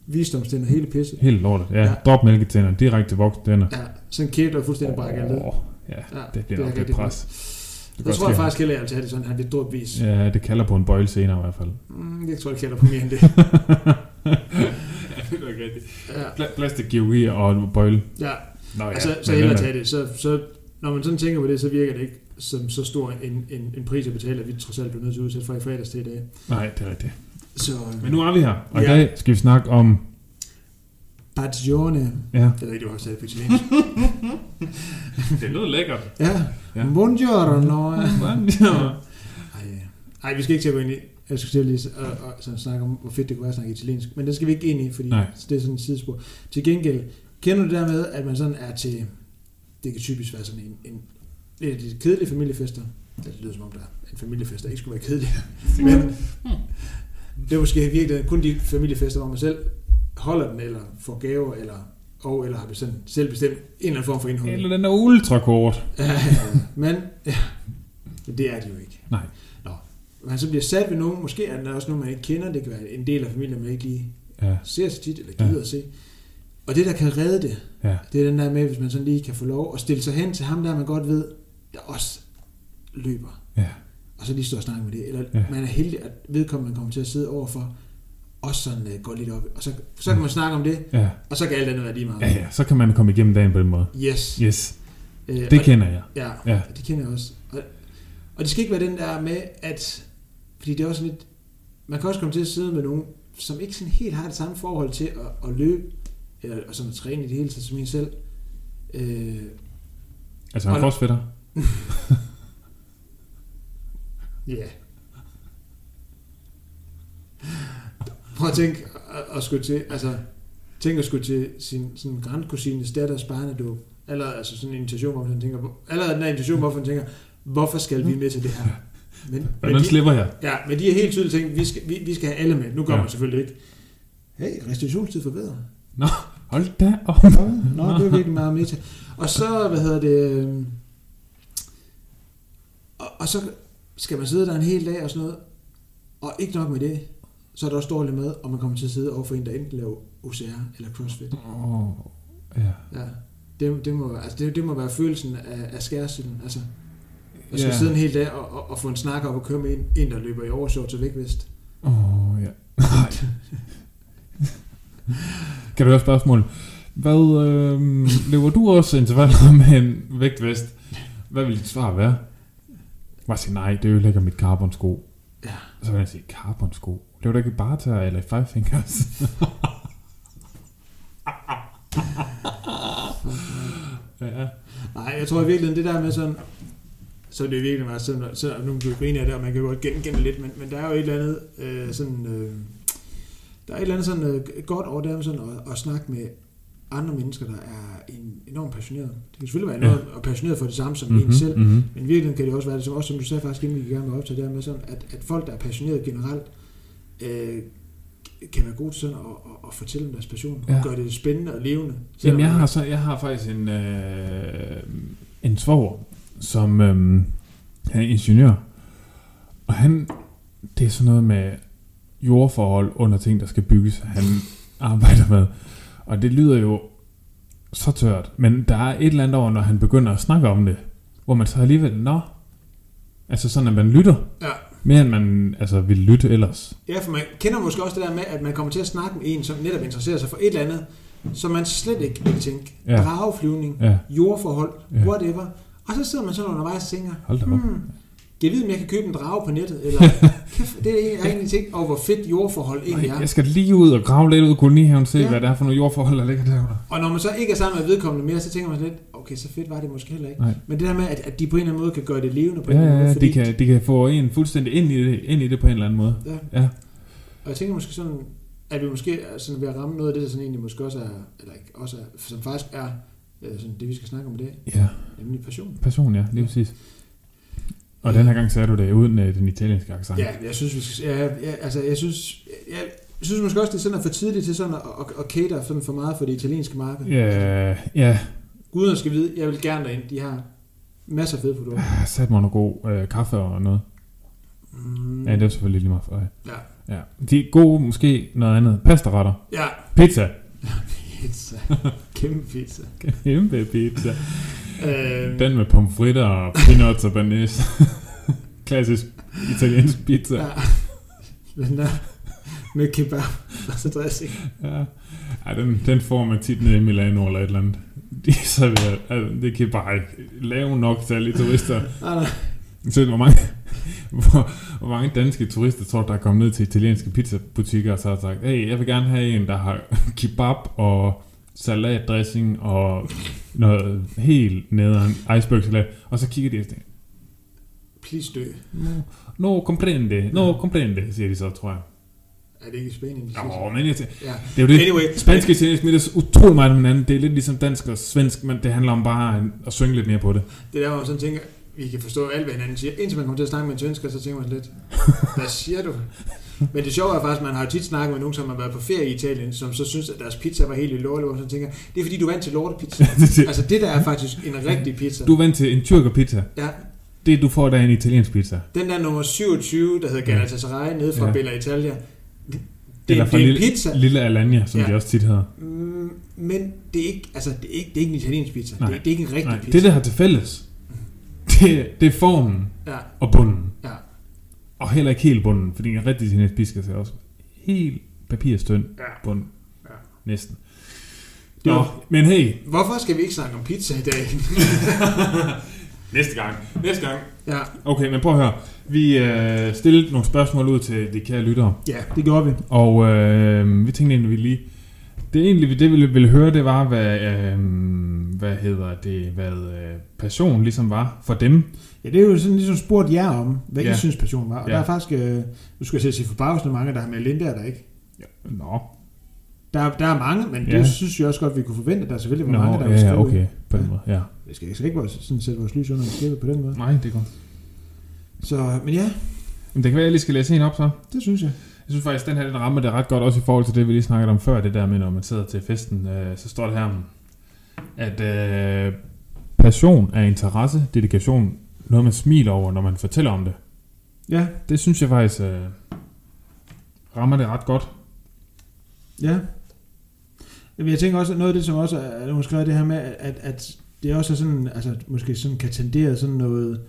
[0.06, 1.16] Visdomstænder, hele pisse.
[1.20, 1.66] Helt lortet.
[1.70, 1.84] Ja, Ja.
[1.84, 1.94] ja.
[2.04, 3.66] drop mælketænder, direkte til voksentænder.
[3.72, 3.78] Ja,
[4.10, 5.36] sådan en kæbe, der er fuldstændig brækket ned.
[5.36, 5.54] Åh,
[5.88, 6.96] ja, Ja, det bliver er nok lidt pres.
[6.96, 7.59] godt.
[8.00, 10.00] Det Jeg kan tror jeg faktisk heller, jeg vil tage det sådan her lidt dråbvis.
[10.00, 11.68] Ja, det kalder på en bøjle senere i hvert fald.
[11.88, 13.22] Mm, det tror jeg, jeg kalder på mere end det.
[13.22, 13.28] ja,
[15.30, 15.84] det er rigtigt.
[16.16, 18.02] Ja, Pla- plastikkirurgi og bøjle.
[18.20, 18.30] ja.
[18.78, 18.90] Nå, ja.
[18.90, 19.88] Altså, så hellere er- tage det.
[19.88, 20.40] Så, så,
[20.80, 23.74] når man sådan tænker på det, så virker det ikke som så stor en, en,
[23.76, 25.60] en pris at betale, at vi trods alt bliver nødt til at udsætte for i
[25.60, 26.20] fredags til i dag.
[26.48, 27.12] Nej, det er rigtigt.
[27.56, 28.92] Så Men nu er vi her, og i Ja.
[28.94, 29.98] dag skal vi snakke om...
[31.40, 32.12] Bagione.
[32.32, 33.64] Ja, Jeg ved ikke, du har sagt på italiensk.
[35.40, 36.10] det lyder lækkert.
[36.20, 36.42] ja.
[36.76, 36.86] Ja.
[36.94, 37.92] Buongiorno.
[38.60, 38.90] Ja.
[40.22, 40.94] Ej, vi skal ikke til at gå ind i...
[41.30, 43.54] Jeg skal til lige og, og, sådan snakke om, hvor fedt det kunne være at
[43.54, 44.16] snakke italiensk.
[44.16, 45.26] Men det skal vi ikke ind i, fordi Nej.
[45.48, 46.20] det er sådan et sidespor.
[46.50, 47.02] Til gengæld,
[47.40, 49.04] kender du det der med, at man sådan er til...
[49.84, 51.00] Det kan typisk være sådan en, en
[51.60, 52.82] lidt af de kedelige familiefester.
[53.16, 55.28] Det lyder som om, der er en familiefest, der ikke skulle være kedelig.
[55.78, 56.16] Men
[57.48, 59.56] det er måske virkelig kun de familiefester, hvor man selv
[60.16, 61.74] holder den, eller får gaver, eller
[62.22, 64.50] og eller har bestemt, selv bestemt en eller anden form for indhold.
[64.52, 65.84] Eller den er ultrakort.
[66.76, 67.34] Men ja,
[68.26, 69.00] det er det jo ikke.
[69.10, 69.26] Nej.
[69.64, 69.70] Nå.
[70.24, 72.62] Man så bliver sat ved nogen, måske er der også nogen, man ikke kender, det
[72.62, 74.12] kan være en del af familien, man ikke lige
[74.42, 75.60] Ja, ser så tit, eller gider Ja.
[75.60, 75.82] at se.
[76.66, 77.96] Og det, der kan redde det, ja.
[78.12, 80.14] det er den der med, hvis man sådan lige kan få lov at stille sig
[80.14, 81.24] hen til ham, der man godt ved,
[81.72, 82.20] der også
[82.94, 83.40] løber.
[83.56, 83.66] Ja.
[84.18, 85.08] Og så lige stå og snakke med det.
[85.08, 85.44] Eller Ja.
[85.50, 87.74] man er heldig, at vedkommende kommer til at sidde overfor,
[88.42, 89.42] også sådan uh, går lidt op.
[89.56, 91.94] Og så, så kan man snakke om det, Ja, og så kan alt andet være
[91.94, 92.20] lige meget.
[92.20, 92.46] ja, ja.
[92.50, 93.86] Så kan man komme igennem dagen på den måde.
[93.96, 94.36] Yes.
[94.36, 94.78] Yes,
[95.28, 96.02] Øh, det og- kender jeg.
[96.16, 96.60] Ja, Ja.
[96.76, 97.32] det kender jeg også.
[97.52, 97.58] Og,
[98.36, 100.06] og det skal ikke være den der med, at...
[100.58, 101.26] Fordi det er også lidt...
[101.86, 103.02] Man kan også komme til at sidde med nogen,
[103.38, 105.82] som ikke sådan helt har det samme forhold til at, at løbe,
[106.42, 108.12] eller og sådan at træne i det hele taget som en selv.
[108.94, 109.36] Øh,
[110.54, 111.16] Altså, han crossfitter.
[114.46, 114.52] Ja.
[114.54, 114.68] yeah.
[118.40, 120.14] Prøv at tænke at, at skulle til, altså,
[120.80, 123.78] tænk at skulle til sin sådan grandkusines datters barnedåb.
[124.08, 126.86] Eller altså sådan en invitation, hvor man tænker, hvor- allerede den der invitation, hvorfor man
[126.86, 127.04] tænker,
[127.44, 128.64] hvorfor skal vi med til det her?
[129.30, 130.30] Men, men, Hvordan de, slipper jeg?
[130.42, 132.72] ja, men de har helt tydeligt tænkt, vi skal, vi, vi skal have alle med.
[132.74, 133.08] Nu kommer Ja.
[133.10, 133.54] selvfølgelig ikke.
[134.36, 135.56] Hey, restitutionstid forbedret.
[136.48, 137.22] Hold da op.
[137.22, 137.30] Nå,
[137.76, 138.76] nå, det er virkelig meget meta.
[139.16, 140.30] Og så, hvad hedder det...
[140.30, 140.66] øhm,
[142.98, 143.38] Og, og så
[143.96, 145.36] skal man sidde der en hel dag og sådan noget,
[146.20, 147.00] og ikke nok med det,
[147.54, 149.52] så er der også dårligt med, og man kommer til at sidde overfor en, der
[149.52, 150.42] enten laver OCR
[150.78, 151.34] eller CrossFit.
[151.34, 151.88] Åh,
[152.56, 152.62] ja.
[153.00, 153.04] Ja.
[153.60, 156.40] Det, det, må, altså det, det må være følelsen af, af skærsilden.
[156.42, 156.58] Altså,
[157.52, 157.78] at skal Ja.
[157.78, 159.84] sidde en hel dag og, og, og, få en snak op og køre med en,
[159.96, 161.48] en der løber i overshorts og vægtvest.
[161.82, 162.48] Åh, oh, ja.
[162.78, 163.10] Nej.
[165.76, 166.44] kan du have et spørgsmål?
[166.94, 167.80] Hvad, øh,
[168.30, 170.64] løber du også intervaller med en vægtvest?
[171.28, 172.16] Hvad vil dit svar være?
[173.26, 175.10] Bare sige, nej, det ødelægger mit carbon-sko.
[175.44, 175.50] Ja.
[175.82, 177.06] Så vil jeg sige, carbon-sko?
[177.22, 179.00] Løber du ikke i barter eller i five fingers?
[184.20, 184.48] ja.
[184.94, 186.36] Nej, jeg tror i virkeligheden, det der med sådan,
[187.30, 189.62] så er det virkelig meget sådan, så nu kan grine af det, og man kan
[189.62, 192.52] godt genkende det lidt, men, men der er jo et eller andet øh, sådan, øh,
[193.68, 196.12] der er et eller andet sådan øh, godt over det med sådan at, at snakke
[196.12, 196.26] med
[196.90, 199.08] andre mennesker, der er en, enormt passionerede.
[199.08, 199.94] Det kan selvfølgelig være Ja.
[199.94, 201.26] enormt og passioneret for det samme som mm-hmm.
[201.26, 201.82] en selv, mm-hmm.
[201.94, 203.76] men i virkeligheden kan det også være det, som, også som du sagde faktisk, inden
[203.76, 205.56] vi gik i gang med op til det med sådan, at, at folk, der er
[205.58, 206.42] passionerede generelt,
[207.22, 207.62] øh,
[208.52, 210.80] kan være gode til sådan at, at, at fortælle om deres passion, ja.
[210.82, 211.94] Gøre det spændende og levende.
[212.24, 214.82] Jamen, jeg har, så, jeg har faktisk en, øh,
[215.42, 215.96] en svoger,
[216.40, 217.22] som øh,
[217.90, 218.52] er ingeniør.
[219.66, 220.08] Og han,
[220.78, 221.52] det er sådan noget med
[222.22, 224.24] jordforhold under ting, der skal bygges, han
[224.90, 225.46] arbejder med.
[226.06, 226.80] Og det lyder jo
[227.72, 228.32] så tørt.
[228.36, 230.76] Men der er et eller andet over, når han begynder at snakke om det,
[231.24, 232.20] hvor man så alligevel, nå,
[233.28, 234.46] altså sådan, at man lytter, Ja.
[234.84, 236.76] Mere end man altså, vil lytte ellers.
[236.88, 239.18] Ja, for man kender måske også det der med, at man kommer til at snakke
[239.18, 240.86] med en, som netop interesserer sig for et eller andet,
[241.32, 242.74] som man slet ikke vil tænke.
[242.86, 242.96] Ja.
[243.02, 244.98] Drageflyvning, Ja, jordforhold, ja.
[244.98, 245.46] whatever.
[245.88, 247.50] Og så sidder man sådan undervejs og tænker, hold da op.
[247.50, 247.80] hmm,
[248.42, 250.00] jeg ved, om jeg kan købe en drage på nettet, eller
[250.54, 253.20] kæft, det er jeg egentlig tænkt over, hvor fedt jordforhold egentlig Nej, er.
[253.20, 255.28] jeg skal lige ud og grave lidt ud i kolonihaven, se Ja.
[255.28, 256.66] hvad det er for nogle jordforhold, der ligger derude.
[256.90, 259.34] Og når man så ikke er sammen med vedkommende mere, så tænker man lidt, okay,
[259.36, 260.40] så fedt var det måske heller ikke.
[260.40, 260.54] Nej.
[260.66, 262.34] Men det der med, at, at de på en eller anden måde kan gøre det
[262.34, 264.30] levende på en Ja, eller anden ja, måde, fordi, de kan, de kan få en
[264.30, 266.14] fuldstændig ind i, det, ind i det på en eller anden måde.
[266.26, 266.60] Ja.
[266.60, 266.68] Ja.
[267.44, 268.12] Og jeg tænker måske sådan,
[268.70, 270.98] at vi måske sådan ved at ramme noget af det, der sådan egentlig måske også
[270.98, 271.08] er,
[271.40, 272.86] eller ikke også er, som faktisk er
[273.42, 274.86] øh, sådan det, vi skal snakke om i dag, Ja,
[275.22, 275.78] nemlig passion.
[275.82, 276.74] person, ja, lige præcis.
[278.02, 280.18] Og den her gang sagde du det uden uh, den italienske accent.
[280.18, 282.76] Ja, jeg synes, vi skal, ja, ja, altså, jeg synes, jeg,
[283.20, 285.30] jeg synes måske også, det er sådan at for tidligt til sådan at, at, at
[285.30, 287.06] cater sådan for meget for det italienske marked.
[287.06, 288.18] Ja, ja.
[288.72, 290.02] Guderne skal vide, jeg vil gerne derind.
[290.10, 290.42] De har
[291.06, 291.82] masser af fede produkter.
[291.98, 293.80] Jeg satte mig noget god øh, kaffe og noget.
[294.72, 296.26] Mm, Ja, det er selvfølgelig lige meget for jer.
[296.46, 296.94] ja.
[296.94, 297.00] Ja.
[297.30, 298.80] De er gode, måske noget andet.
[298.84, 299.32] Pastaretter.
[299.52, 300.28] ja, Pizza.
[301.20, 301.56] pizza.
[302.14, 302.82] Kæmpe pizza.
[303.24, 304.14] Kæmpe pizza.
[304.84, 307.62] Øh, Den med pomfritter og peanuts og banæs.
[308.66, 309.04] Klassisk
[309.56, 310.36] italiensk pizza.
[310.36, 310.46] ja.
[311.56, 311.86] Den der
[312.74, 313.22] med kebab
[313.68, 314.30] og så dressing.
[314.62, 314.84] Ja.
[315.46, 317.78] Ej, den, den får man tit ned i Milano eller et eller andet.
[318.24, 320.06] De serverer, altså, det kan bare ikke
[320.40, 321.80] lave nok særlige turister.
[322.02, 322.26] Nej, nej.
[322.90, 323.38] Så hvor mange,
[324.10, 328.08] hvor, hvor mange danske turister tror der er kommet ned til italienske pizzabutikker og så
[328.08, 329.80] har sagt, hey, jeg vil gerne have en, der har
[330.16, 331.22] kebab og
[331.54, 333.10] salatdressing og
[333.54, 335.86] noget helt nederen icebergsalat.
[336.10, 336.84] Og så kigger de tænker,
[338.02, 338.44] Please dø.
[338.72, 338.90] no,
[339.38, 341.80] no comprende, no comprende, siger de så, tror jeg.
[342.60, 343.28] Er det ikke i Spanien?
[343.28, 344.14] de Nå, men jeg tænker?
[344.22, 344.32] Ja.
[344.56, 344.80] det er jo det.
[344.80, 347.04] Anyway, Spansk og italiensk middag er utrolig meget om hinanden.
[347.08, 350.06] Det er lidt ligesom dansk og svensk, men det handler om bare at synge lidt
[350.06, 350.42] mere på det.
[350.72, 351.40] Det er der, hvor man sådan tænker,
[351.76, 352.92] vi kan forstå alt, hvad hinanden siger.
[352.98, 354.64] Indtil man kommer til at snakke med en svensker, så tænker man lidt,
[355.36, 355.92] hvad siger du?
[356.72, 358.72] Men det sjove er faktisk, at man har tit snakket med nogen, som har været
[358.72, 361.42] på ferie i Italien, som så synes, at deres pizza var helt i hvor man
[361.42, 363.06] så tænker, det er fordi, du er vant til lortepizza.
[363.48, 365.24] altså det der er faktisk en rigtig pizza.
[365.24, 366.42] Du er vant til en tyrkerpizza.
[366.56, 366.68] Ja,
[367.26, 368.60] Det du får, der er en italiensk pizza.
[368.74, 371.32] den der nummer 27, der hedder Galatasaray, nede fra Ja.
[371.32, 371.94] Bella Italia,
[372.52, 372.60] det,
[373.08, 374.86] Eller fra det er en lille, pizza, lille Alanya, som Ja.
[374.86, 375.42] de også tit hedder.
[375.58, 378.76] Mm, men det er ikke, altså, det er ikke, det er ikke en italiensk pizza.
[378.80, 378.88] Nej.
[378.88, 379.72] Det, er, det er ikke en rigtig Nej, pizza.
[379.72, 380.64] det, der har til fælles,
[381.60, 383.56] det, det er formen Ja, og bunden.
[383.84, 383.88] ja,
[384.80, 387.12] Og heller ikke helt bunden, fordi en rigtig italiensk pizza er også
[387.64, 389.04] helt papirstønd ja.
[389.24, 389.42] bund.
[389.84, 389.94] Ja.
[390.24, 390.56] Næsten.
[391.64, 394.26] Nå, var- men hey, Hvorfor skal vi ikke snakke om pizza i dag?
[396.14, 396.54] næste gang.
[396.84, 397.18] Næste gang.
[397.46, 398.52] ja, Okay, men prøv at høre.
[398.88, 401.74] Vi øh, stillede nogle spørgsmål ud til de kære lyttere.
[401.88, 402.52] ja, det gjorde vi.
[402.68, 404.60] Og øh, vi tænkte egentlig, vi lige...
[405.32, 407.58] Det egentlig, det vi ville, ville høre, det var, hvad, øh,
[408.38, 411.62] hvad hedder det, hvad øh, passion ligesom var for dem.
[412.04, 413.92] Ja, det er jo sådan ligesom spurgt jer om, hvad Ja.
[413.92, 414.56] I synes passion var.
[414.58, 414.74] Og Ja.
[414.74, 415.36] der er faktisk, øh,
[415.78, 417.86] nu skal jeg til at sige forbavsende mange, der har meldt ind der, der ikke.
[418.44, 418.80] Nå,
[419.74, 420.78] Der, der er mange, men Ja.
[420.78, 422.84] det synes jeg også godt, vi kunne forvente, at der selvfølgelig var Nå mange, der
[422.84, 423.18] ja, vil ja, skrive.
[423.26, 423.90] okay, på den Ja.
[423.90, 424.20] måde, ja.
[424.46, 426.78] Jeg skal, jeg skal ikke sådan sætte vores lys under en skæbe på den måde.
[426.78, 427.24] Nej, det er godt.
[428.42, 429.10] Så, men ja,
[429.74, 430.90] Men det kan være, at jeg lige skal læse en op så.
[431.12, 431.50] det synes jeg.
[431.88, 433.74] Jeg synes faktisk, at den her den rammer det ret godt, også i forhold til
[433.74, 436.36] det, vi lige snakkede om før, det der med, når man sidder til festen, øh,
[436.38, 436.90] så står det her,
[437.96, 438.92] at øh,
[439.58, 441.52] passion er interesse, dedikation,
[441.90, 443.52] noget man smiler over, når man fortæller om det.
[444.28, 445.60] Ja, Det synes jeg faktisk øh,
[447.16, 447.88] rammer det ret godt.
[449.22, 449.38] ja.
[450.78, 452.74] Jamen, jeg tænker også, at noget af det, som også er, er måske er det
[452.74, 456.80] her med, at, at det også er sådan, altså måske sådan kan tendere sådan noget,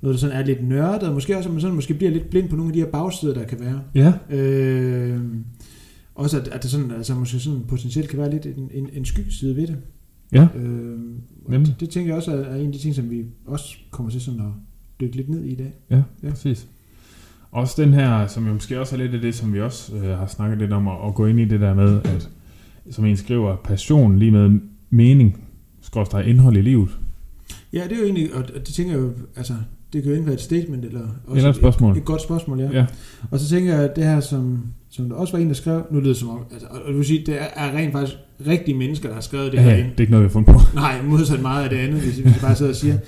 [0.00, 2.30] noget der sådan er lidt nørdet, og måske også, at man sådan måske bliver lidt
[2.30, 3.80] blind på nogle af de her bagsider, der kan være.
[3.94, 4.36] Ja.
[4.36, 5.20] Øh,
[6.14, 9.04] også at, at der sådan, altså måske sådan potentielt kan være lidt en, en, en
[9.04, 9.76] skyggeside ved det.
[10.32, 10.98] Ja, Øh,
[11.48, 11.70] Nemlig.
[11.72, 14.10] det, det tænker jeg også er, er en af de ting, som vi også kommer
[14.10, 14.46] til sådan at
[15.00, 15.72] dykke lidt ned i i dag.
[15.90, 16.30] ja, Ja.
[16.30, 16.66] præcis.
[17.50, 20.18] Også den her, som jo måske også er lidt af det, som vi også øh,
[20.18, 22.28] har snakket lidt om, at, at gå ind i det der med, at
[22.90, 25.44] som en skriver, passion lige med mening,
[25.80, 26.88] skorstræk indhold i livet.
[27.72, 29.52] Ja, det er jo egentlig, og og det tænker jeg jo, altså,
[29.92, 31.92] det kan jo enten være et statement, eller også Eller et spørgsmål.
[31.92, 32.70] Et, et godt spørgsmål, ja.
[32.72, 32.86] Ja.
[33.30, 35.86] Og så tænker jeg, at det her, som, som der også var en, der skrev,
[35.90, 38.16] nu lyder det som om, altså, og du vil sige, det er, er rent faktisk
[38.46, 39.86] rigtige mennesker, der har skrevet det Ja, her ind.
[39.90, 40.60] det er ikke noget, vi har fundet på.
[40.74, 42.98] Nej, modsat meget af det andet, hvis vi bare sidder og siger.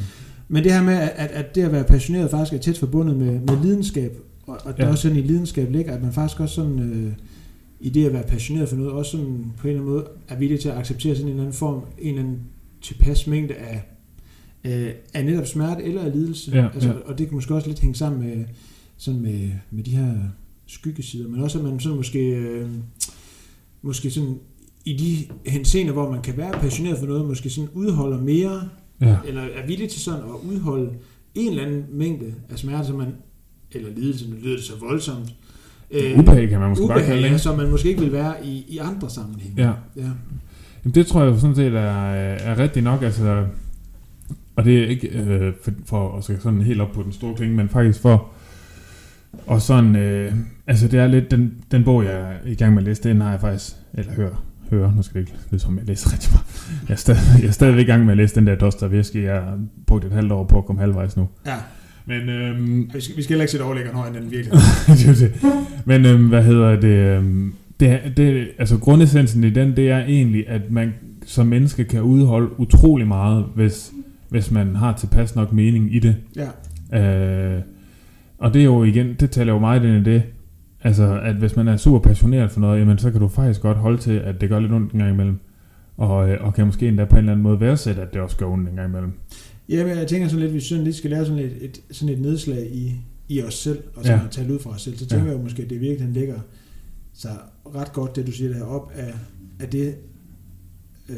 [0.48, 3.32] Men det her med, at, at det at være passioneret faktisk er tæt forbundet med,
[3.40, 4.12] med lidenskab,
[4.46, 4.90] og, og der Ja.
[4.90, 7.12] også sådan i lidenskab ligger, at man faktisk også sådan, øh,
[7.80, 9.26] i det at være passioneret for noget, også sådan
[9.58, 11.80] på en eller anden måde er villig til at acceptere sådan en eller anden form,
[11.98, 12.38] en eller anden
[12.82, 13.82] tilpas mængde af,
[14.64, 16.50] øh, af netop smerte eller af lidelse.
[16.54, 16.94] Ja, altså, ja.
[17.04, 18.44] Og det kan måske også lidt hænge sammen med,
[18.96, 20.14] sådan med, med de her
[20.66, 22.68] skyggesider, men også at man sådan måske, øh,
[23.82, 24.34] måske sådan
[24.84, 28.60] i de henseender, hvor man kan være passioneret for noget, måske sådan udholder mere,
[29.00, 29.16] Ja.
[29.26, 30.90] eller er villig til sådan at udholde
[31.34, 33.08] en eller anden mængde af smerte, som man,
[33.72, 35.34] eller lidelse, nu lyder det så voldsomt,
[35.90, 37.32] øh, Ubehag kan man måske bare kalde ubehag, det.
[37.32, 39.62] ja, som man måske ikke vil være i, i andre sammenhænge.
[39.62, 39.72] Ja.
[39.96, 40.10] ja.
[40.84, 43.46] Jamen, det tror jeg sådan set er, er rigtigt nok, altså,
[44.56, 47.34] og det er ikke øh, for, for at skal sådan helt op på den store
[47.34, 48.28] klinge, men faktisk for,
[49.46, 50.32] og sådan, øh,
[50.66, 53.20] altså det er lidt, den, den bog, jeg er i gang med at læse, den
[53.20, 56.30] har jeg faktisk, eller hører, hører, nu skal det ikke lyde som, jeg læser rigtig
[56.32, 56.46] meget.
[56.88, 59.34] Jeg er, stadig, jeg er stadigvæk i gang med at læse den der Dostoevsky, jeg
[59.34, 61.28] har brugt et halvt år på at komme halvvejs nu.
[61.46, 61.56] ja.
[62.06, 64.52] Men, øhm, Vi skal, vi skal heller ikke sætte overlæggeren højere end den virkelig.
[64.86, 65.32] det er jo det.
[65.84, 68.48] Men øhm, hvad hedder det, øhm, det, det?
[68.58, 70.94] Altså grundessensen i den, det er egentlig, at man
[71.26, 73.92] som menneske kan udholde utrolig meget, hvis,
[74.28, 76.16] hvis man har tilpas nok mening i det.
[76.92, 77.56] ja.
[77.56, 77.62] Øh,
[78.38, 80.22] og det er jo igen, det taler jo meget ind i det,
[80.82, 83.76] altså at hvis man er super passioneret for noget, jamen så kan du faktisk godt
[83.76, 85.38] holde til, at det gør lidt ondt en gang imellem.
[85.96, 88.36] Og, øh, og kan måske endda på en eller anden måde værdsætte, at det også
[88.36, 89.12] gør ondt en gang imellem.
[89.68, 91.80] Ja, men jeg tænker sådan lidt, at vi sådan lidt skal lave sådan et, et,
[91.90, 92.92] sådan et nedslag i,
[93.28, 94.20] i os selv, og så Ja.
[94.30, 94.96] tale ud fra os selv.
[94.96, 95.30] Så tænker Ja.
[95.30, 96.38] jeg jo måske, at det virkelig ligger
[97.14, 97.28] så
[97.74, 99.14] ret godt, det du siger der op af,
[99.60, 99.94] af det,
[101.10, 101.16] øh,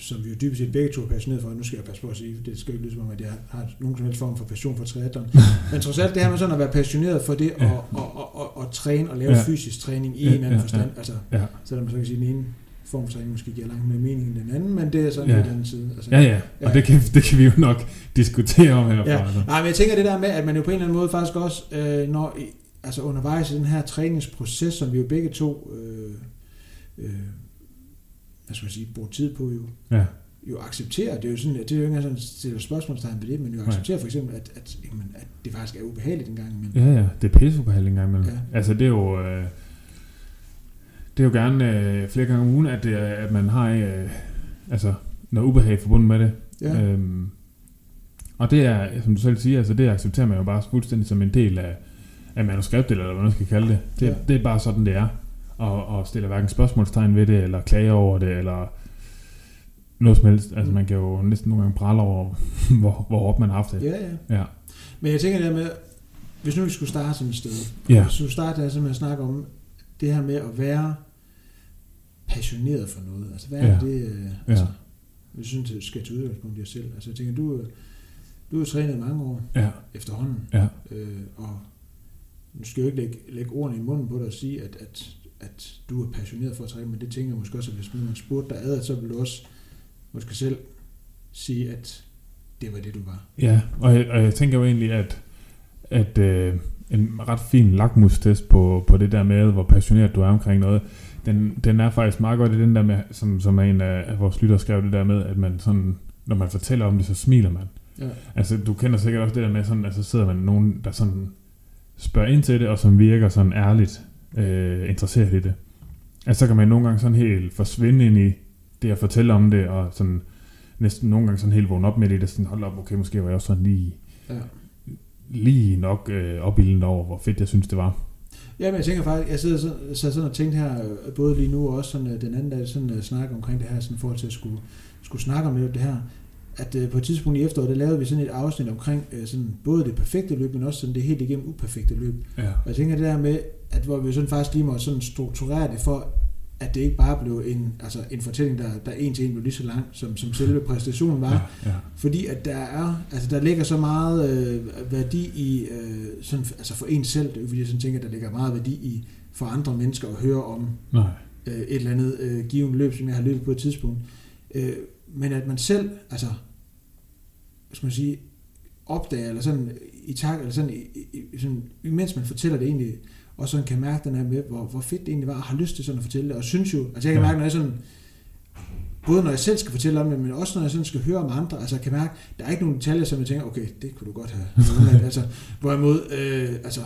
[0.00, 1.50] som vi jo dybest set begge to er passioneret for.
[1.50, 3.30] Nu skal jeg passe på at sige, det skal ikke lyde som om, at jeg
[3.48, 5.26] har nogen som helst form for passion for triathlon.
[5.72, 7.70] Men trods alt det her med sådan at være passioneret for det, Ja.
[7.70, 9.36] og, og, og, og, og træne og lave Ja.
[9.36, 9.44] ja.
[9.44, 10.90] fysisk træning i Ja, en eller anden ja, forstand.
[10.96, 11.40] Altså, Ja.
[11.64, 12.44] selvom man så kan sige, den ene
[12.84, 15.30] form for træning måske giver langt mere mening end den anden, men det er sådan
[15.30, 15.36] Ja.
[15.36, 15.42] ja.
[15.42, 15.90] den anden side.
[15.96, 19.10] Altså, Ja, ja, og det kan, det kan vi jo nok diskutere om herfra.
[19.10, 19.24] Ja.
[19.24, 19.42] altså.
[19.46, 21.08] Nej, men jeg tænker det der med, at man jo på en eller anden måde
[21.08, 22.38] faktisk også, øh, når,
[22.82, 26.10] altså undervejs i den her træningsproces, som vi jo begge to, øh,
[26.98, 27.10] øh,
[28.48, 30.04] hvad skal man sige, bruger tid på jo, Ja,
[30.50, 33.22] jo accepterer, det er jo sådan, det er jo ikke engang sådan, at stille spørgsmålstegn
[33.22, 33.68] ved det, men jo Nej.
[33.68, 36.72] accepterer for eksempel, at, at, jamen, at det faktisk er ubehageligt en gang imellem.
[36.74, 38.30] ja, ja det er pisseubehageligt engang imellem.
[38.30, 38.56] Ja.
[38.58, 39.20] Altså, det er jo...
[39.20, 39.44] Øh,
[41.16, 44.10] det er jo gerne øh, flere gange om ugen, at, det at man har øh,
[44.70, 44.94] altså,
[45.30, 46.32] noget ubehag forbundet med det.
[46.60, 46.82] Ja.
[46.82, 47.30] Øhm,
[48.38, 51.22] og det er, som du selv siger, altså det accepterer man jo bare fuldstændig som
[51.22, 51.76] en del af,
[52.36, 53.78] af manuskriptet, eller hvad man skal kalde det.
[54.00, 54.14] Det, ja.
[54.28, 55.08] det er bare sådan, det er.
[55.58, 58.66] Og, og stiller hverken spørgsmålstegn ved det, eller klager over det, eller
[59.98, 60.52] noget som helst.
[60.56, 62.34] Altså man kan jo næsten nogle gange prale over,
[62.80, 63.82] hvor, hvor op man har haft det.
[63.82, 63.96] ja,
[64.30, 64.36] ja.
[64.38, 64.44] Ja.
[65.00, 65.70] Men jeg tænker det med,
[66.42, 67.50] hvis nu vi skulle starte sådan et sted,
[67.88, 68.02] Ja.
[68.04, 69.46] hvis du starte altså med at snakke om
[70.00, 70.94] det her med at være
[72.26, 73.32] passioneret for noget.
[73.32, 73.78] Altså hvad er Ja.
[73.80, 74.66] det, øh, altså,
[75.36, 76.84] jeg synes, det skal tage udgangspunkt i dig selv.
[76.94, 77.60] Altså jeg tænker, du,
[78.50, 79.70] du har trænet i mange år Ja.
[79.94, 80.66] efterhånden, Ja.
[80.90, 81.58] øh, og
[82.54, 84.76] nu skal jeg jo ikke lægge, lægge ordene i munden på dig og sige, at,
[84.80, 87.76] at, at du er passioneret for at træne, men det tænker jeg måske også, at
[87.76, 89.46] hvis man spurgte dig ad, så ville du også
[90.12, 90.56] måske selv
[91.32, 92.04] sige, at
[92.60, 93.24] det var det, du var.
[93.38, 95.22] Ja, og jeg, og jeg tænker jo egentlig, at,
[95.90, 96.54] at øh,
[96.90, 100.82] en ret fin lakmustest på, på det der med, hvor passioneret du er omkring noget,
[101.26, 104.18] den, den er faktisk meget godt i den der med, som, som er en af,
[104.18, 105.96] vores lytter skrev det der med, at man sådan,
[106.26, 107.62] når man fortæller om det, så smiler man.
[107.98, 108.08] Ja.
[108.34, 111.28] Altså, du kender sikkert også det der med, sådan, altså sidder man nogen, der sådan
[111.96, 114.00] spørger ind til det, og som virker sådan ærligt
[114.36, 115.54] øh, interesseret i det.
[116.26, 118.32] Altså, så kan man nogle gange sådan helt forsvinde ind i
[118.82, 120.20] det at fortælle om det, og sådan
[120.78, 123.22] næsten nogle gange sådan helt vågne op med det, og sådan, hold op, okay, måske
[123.22, 123.96] var jeg også sådan lige,
[124.30, 124.34] Ja.
[125.30, 127.98] lige nok øh, opildende over, hvor fedt jeg synes, det var.
[128.60, 131.36] Ja, men jeg tænker faktisk, jeg sidder sådan, så sådan og tænkte her, øh, både
[131.36, 133.80] lige nu og også sådan, øh, den anden dag, sådan uh, snakke omkring det her,
[133.80, 134.58] sådan forhold til at skulle,
[135.02, 135.96] skulle snakke om det her,
[136.56, 139.26] at uh, på et tidspunkt i efteråret, der lavede vi sådan et afsnit omkring uh,
[139.26, 142.14] sådan, både det perfekte løb, men også sådan det helt igennem uperfekte løb.
[142.38, 142.48] Ja.
[142.48, 143.38] Og jeg tænker det der med,
[143.70, 146.14] at hvor vi sådan faktisk lige må sådan strukturere det for,
[146.60, 149.42] at det ikke bare blev en, altså en fortælling, der, der en til en blev
[149.42, 151.76] lige så lang, som, som selve præstationen var, Ja, ja.
[151.96, 156.74] fordi at der er, altså der ligger så meget øh, værdi i, øh, sådan, altså
[156.74, 159.06] for en selv, det er fordi jeg sådan tænker, at der ligger meget værdi i
[159.32, 161.10] for andre mennesker at høre om Nej.
[161.46, 163.98] øh, et eller andet øh, givet løb, som jeg har løbet på et tidspunkt.
[164.54, 164.72] Øh,
[165.14, 168.18] men at man selv, altså, hvad skal man sige,
[168.86, 172.94] opdager, eller sådan i tak, eller sådan, i, i, sådan, imens man fortæller det egentlig,
[173.38, 175.56] og sådan kan mærke den her med, hvor, hvor fedt det egentlig var, og har
[175.56, 177.52] lyst til sådan at fortælle det, og synes jo, altså jeg kan mærke, når jeg
[177.52, 177.72] sådan,
[179.06, 181.18] både når jeg selv skal fortælle om det, men også når jeg sådan skal høre
[181.18, 183.66] om andre, altså jeg kan mærke, der er ikke nogen detaljer, som jeg tænker, okay,
[183.82, 184.46] det kunne du godt have.
[185.04, 185.22] altså,
[185.60, 186.80] hvorimod, øh, altså,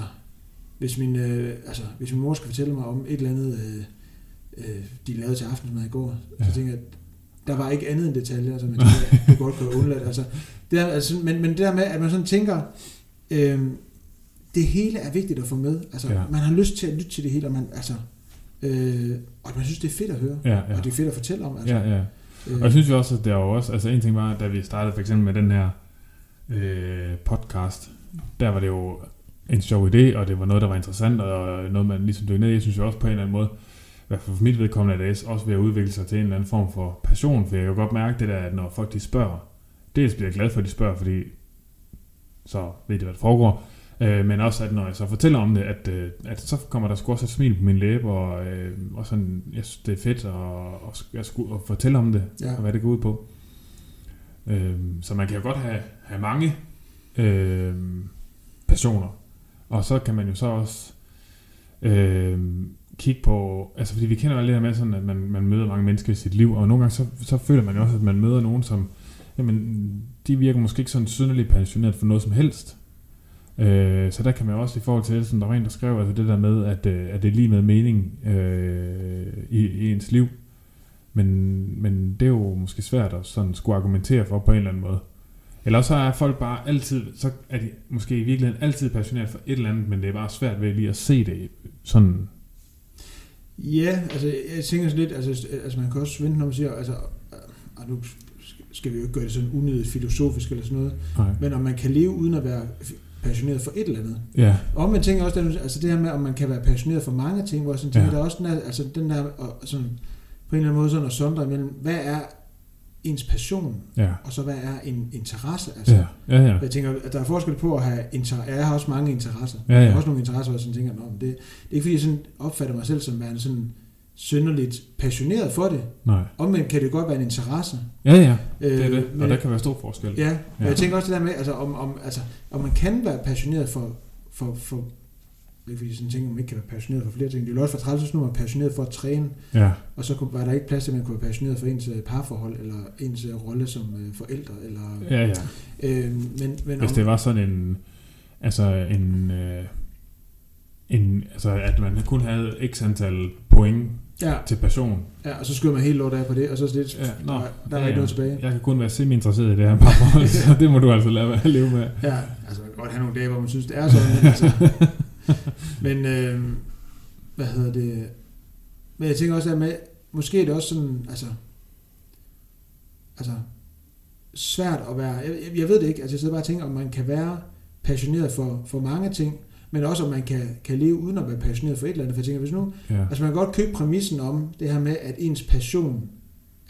[0.79, 3.85] hvis min, øh, altså, hvis min mor skal fortælle mig om et eller andet, øh,
[4.59, 6.45] øh, de lavede til aftensmad i går, ja.
[6.45, 6.99] Så tænker jeg, at
[7.47, 10.07] der var ikke andet end detaljer, som jeg tænker, du godt kunne have undladt.
[10.07, 10.25] Altså,
[10.71, 12.63] det er, altså, men, men det der med, at man sådan tænker,
[13.31, 13.61] øh,
[14.55, 15.81] det hele er vigtigt at få med.
[15.93, 16.23] Altså, ja.
[16.31, 17.93] Man har lyst til at lytte til det hele, og man, altså,
[18.63, 19.11] øh,
[19.43, 20.77] og man synes, det er fedt at høre, Ja, ja.
[20.77, 21.57] og det er fedt at fortælle om.
[21.57, 22.01] Altså, Ja, ja.
[22.47, 24.47] øh, Og jeg synes jo også, at der var også, altså en ting var, da
[24.47, 25.69] vi startede for eksempel med den her
[26.49, 27.91] øh, podcast,
[28.41, 29.01] der var det jo
[29.51, 32.41] en sjov idé, og det var noget, der var interessant, og noget, man ligesom dykkede
[32.41, 32.53] ned i.
[32.53, 35.05] Jeg synes jo også på en eller anden måde, i hvert fald for mit vedkommende,
[35.05, 37.57] at det også ved at udvikle sig til en eller anden form for passion, for
[37.57, 39.49] jeg kan godt mærke det der, at når folk de spørger,
[39.97, 41.23] dels bliver jeg glad for, at de spørger, fordi
[42.47, 43.69] så ved de, hvad der foregår,
[44.03, 46.89] øh, men også, at når jeg så fortæller om det, at, øh, at så kommer
[46.89, 49.93] der sgu også et smil på min læbe, og, øh, og sådan, jeg synes, det
[49.93, 50.33] er fedt at,
[51.15, 52.55] at, at, at fortælle om det, Ja.
[52.55, 53.29] og hvad det går ud på.
[54.47, 56.55] Øh, så man kan jo godt have, have mange
[57.17, 57.75] øh,
[58.69, 59.17] personer,
[59.69, 60.93] og så kan man jo så også
[61.83, 62.39] øh,
[62.99, 65.67] kigge på, altså fordi vi kender alle det her med sådan, at man, man møder
[65.67, 68.03] mange mennesker i sit liv, og nogle gange så, så føler man jo også, at
[68.03, 68.91] man møder nogen, som,
[69.39, 72.77] jamen, de virker måske ikke sådan synderligt passioneret for noget som helst.
[73.59, 75.99] Øh, så der kan man også i forhold til, som der var en, der skrev,
[75.99, 79.93] altså det der med, at, øh, at det er lige med mening øh, i, i
[79.93, 80.29] ens liv.
[81.15, 84.71] Men, men det er jo måske svært at sådan skulle argumentere for på en eller
[84.71, 84.99] anden måde.
[85.65, 89.41] Eller så er folk bare altid, så er de måske i virkeligheden altid passioneret for
[89.47, 91.49] et eller andet, men det er bare svært ved lige at se det
[91.83, 92.29] sådan.
[93.59, 96.73] Ja, altså jeg tænker sådan lidt, altså, altså man kan også vente, når man siger,
[96.73, 96.93] altså,
[97.77, 97.99] og nu
[98.73, 101.31] skal vi jo ikke gøre det sådan unødigt filosofisk eller sådan noget, Nej.
[101.41, 102.67] men om man kan leve uden at være
[103.23, 104.17] passioneret for et eller andet.
[104.37, 107.13] Ja, Og man tænker også, altså det her med, om man kan være passioneret for
[107.13, 108.15] mange ting, hvor jeg sådan tænker, Ja.
[108.15, 109.87] der er også den der, altså den der, og sådan,
[110.49, 112.19] på en eller anden måde sådan at sondre imellem, hvad er
[113.05, 115.71] ens passion, ja, og så hvad er en interesse?
[115.79, 116.59] Altså, ja, ja, ja.
[116.63, 119.59] Jeg tænker, at der er forskel på at have inter- Jeg har også mange interesser.
[119.69, 119.81] Ja, ja.
[119.81, 121.35] Jeg har også nogle interesser, hvor jeg sådan tænker, Nå, men det, det er
[121.71, 123.73] ikke fordi, jeg sådan opfatter mig selv som værende sådan
[124.15, 125.81] synderligt passioneret for det.
[126.05, 126.23] Nej.
[126.39, 127.77] Omvendt kan det godt være en interesse.
[128.05, 128.37] Ja, ja.
[128.61, 129.11] Det er Øh, det.
[129.13, 130.15] men- Og der kan være stor forskel.
[130.17, 130.67] Ja, men Ja.
[130.67, 132.21] jeg tænker også det der med, altså, om, om, altså,
[132.51, 133.97] om man kan være passioneret for,
[134.33, 134.85] for, for
[135.69, 137.41] ikke fordi jeg sådan tænker, om man ikke kan være passioneret for flere ting.
[137.41, 139.71] Det ville også være træls, hvis nu man er passioneret for at træne, Ja.
[139.97, 142.01] og så var der ikke plads til, at man kunne være passioneret for ens øh,
[142.03, 144.55] parforhold, eller ens øh, rolle som øh, forældre.
[144.65, 145.33] Eller, Ja, ja.
[145.83, 147.77] øh, men, men Hvis om, det var sådan en,
[148.41, 149.65] altså en, øh,
[150.89, 153.91] en, altså at man kun havde x antal point
[154.23, 155.03] ja, til passion.
[155.25, 156.99] ja, og så skyder man helt lort af på det, og så er det lidt,
[156.99, 158.39] Ja, nå, der, der er ja, ikke noget tilbage.
[158.43, 161.29] Jeg kan kun være semi-interesseret i det her parforhold, så det må du altså lade
[161.29, 161.89] være at leve med.
[162.03, 162.17] Ja,
[162.49, 164.51] altså man kan godt have nogle dage, hvor man synes, det er sådan, men, altså,
[165.83, 166.43] men øh,
[167.35, 168.05] hvad hedder det,
[168.99, 169.73] men jeg tænker også der med,
[170.13, 171.27] måske er det også sådan, altså,
[173.19, 173.33] altså,
[174.35, 176.65] svært at være, jeg, jeg- jeg ved det ikke, altså jeg sidder bare og tænker,
[176.65, 177.39] om man kan være
[177.83, 179.37] passioneret for, for mange ting,
[179.75, 182.15] men også om man kan, kan leve uden at være passioneret for et eller andet,
[182.15, 183.01] for jeg tænker, hvis nu, Ja.
[183.11, 186.03] altså man kan godt købe præmissen om det her med, at ens passion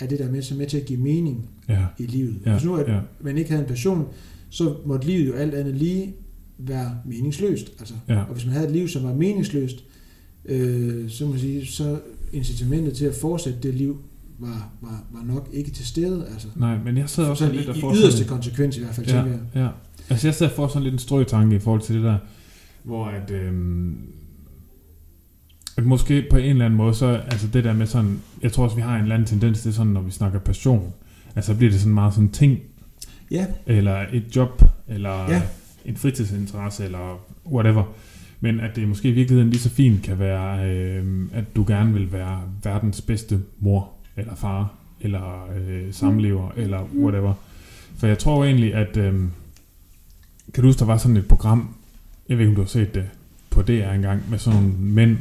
[0.01, 1.85] er det der med, som er med til at give mening Ja.
[1.99, 2.37] i livet.
[2.47, 2.53] Ja.
[2.53, 2.99] Hvis nu at ja.
[3.21, 4.07] man ikke havde en passion,
[4.51, 6.15] så måtte livet jo alt andet lige
[6.59, 7.73] være meningsløst.
[7.79, 8.19] Altså, Ja.
[8.23, 9.85] Og hvis man havde et liv, som var meningsløst,
[10.45, 11.99] øh, så må man sige, så
[12.33, 13.97] incitamentet til at fortsætte det liv
[14.39, 16.27] var, var, var nok ikke til stede.
[16.33, 18.81] Altså, Nej, men jeg sidder også sådan lidt i, og i får yderste konsekvens i
[18.81, 19.13] hvert fald, Ja.
[19.13, 19.41] tænker jeg.
[19.55, 19.69] ja.
[20.11, 22.19] Altså jeg og får sådan lidt en strøtanke i forhold til det der,
[22.83, 23.99] hvor at, øhm,
[25.77, 28.65] at måske på en eller anden måde, så altså det der med sådan, jeg tror
[28.65, 30.93] også, vi har en eller anden tendens til sådan, når vi snakker passion,
[31.37, 32.59] altså bliver det sådan meget sådan ting,
[33.31, 35.43] Ja, eller et job, eller Ja.
[35.85, 37.85] en fritidsinteresse, eller whatever.
[38.41, 41.93] Men at det måske i virkeligheden lige så fint kan være, øh, at du gerne
[41.93, 47.35] vil være verdens bedste mor, eller far, eller øh, samlever, eller whatever.
[47.97, 48.97] For jeg tror egentlig, at...
[48.97, 49.15] Øh,
[50.55, 51.75] kan du huske, der var sådan et program,
[52.33, 53.05] jeg ved ikke, om du har set det,
[53.51, 55.17] på DR engang, med sådan nogle mænd,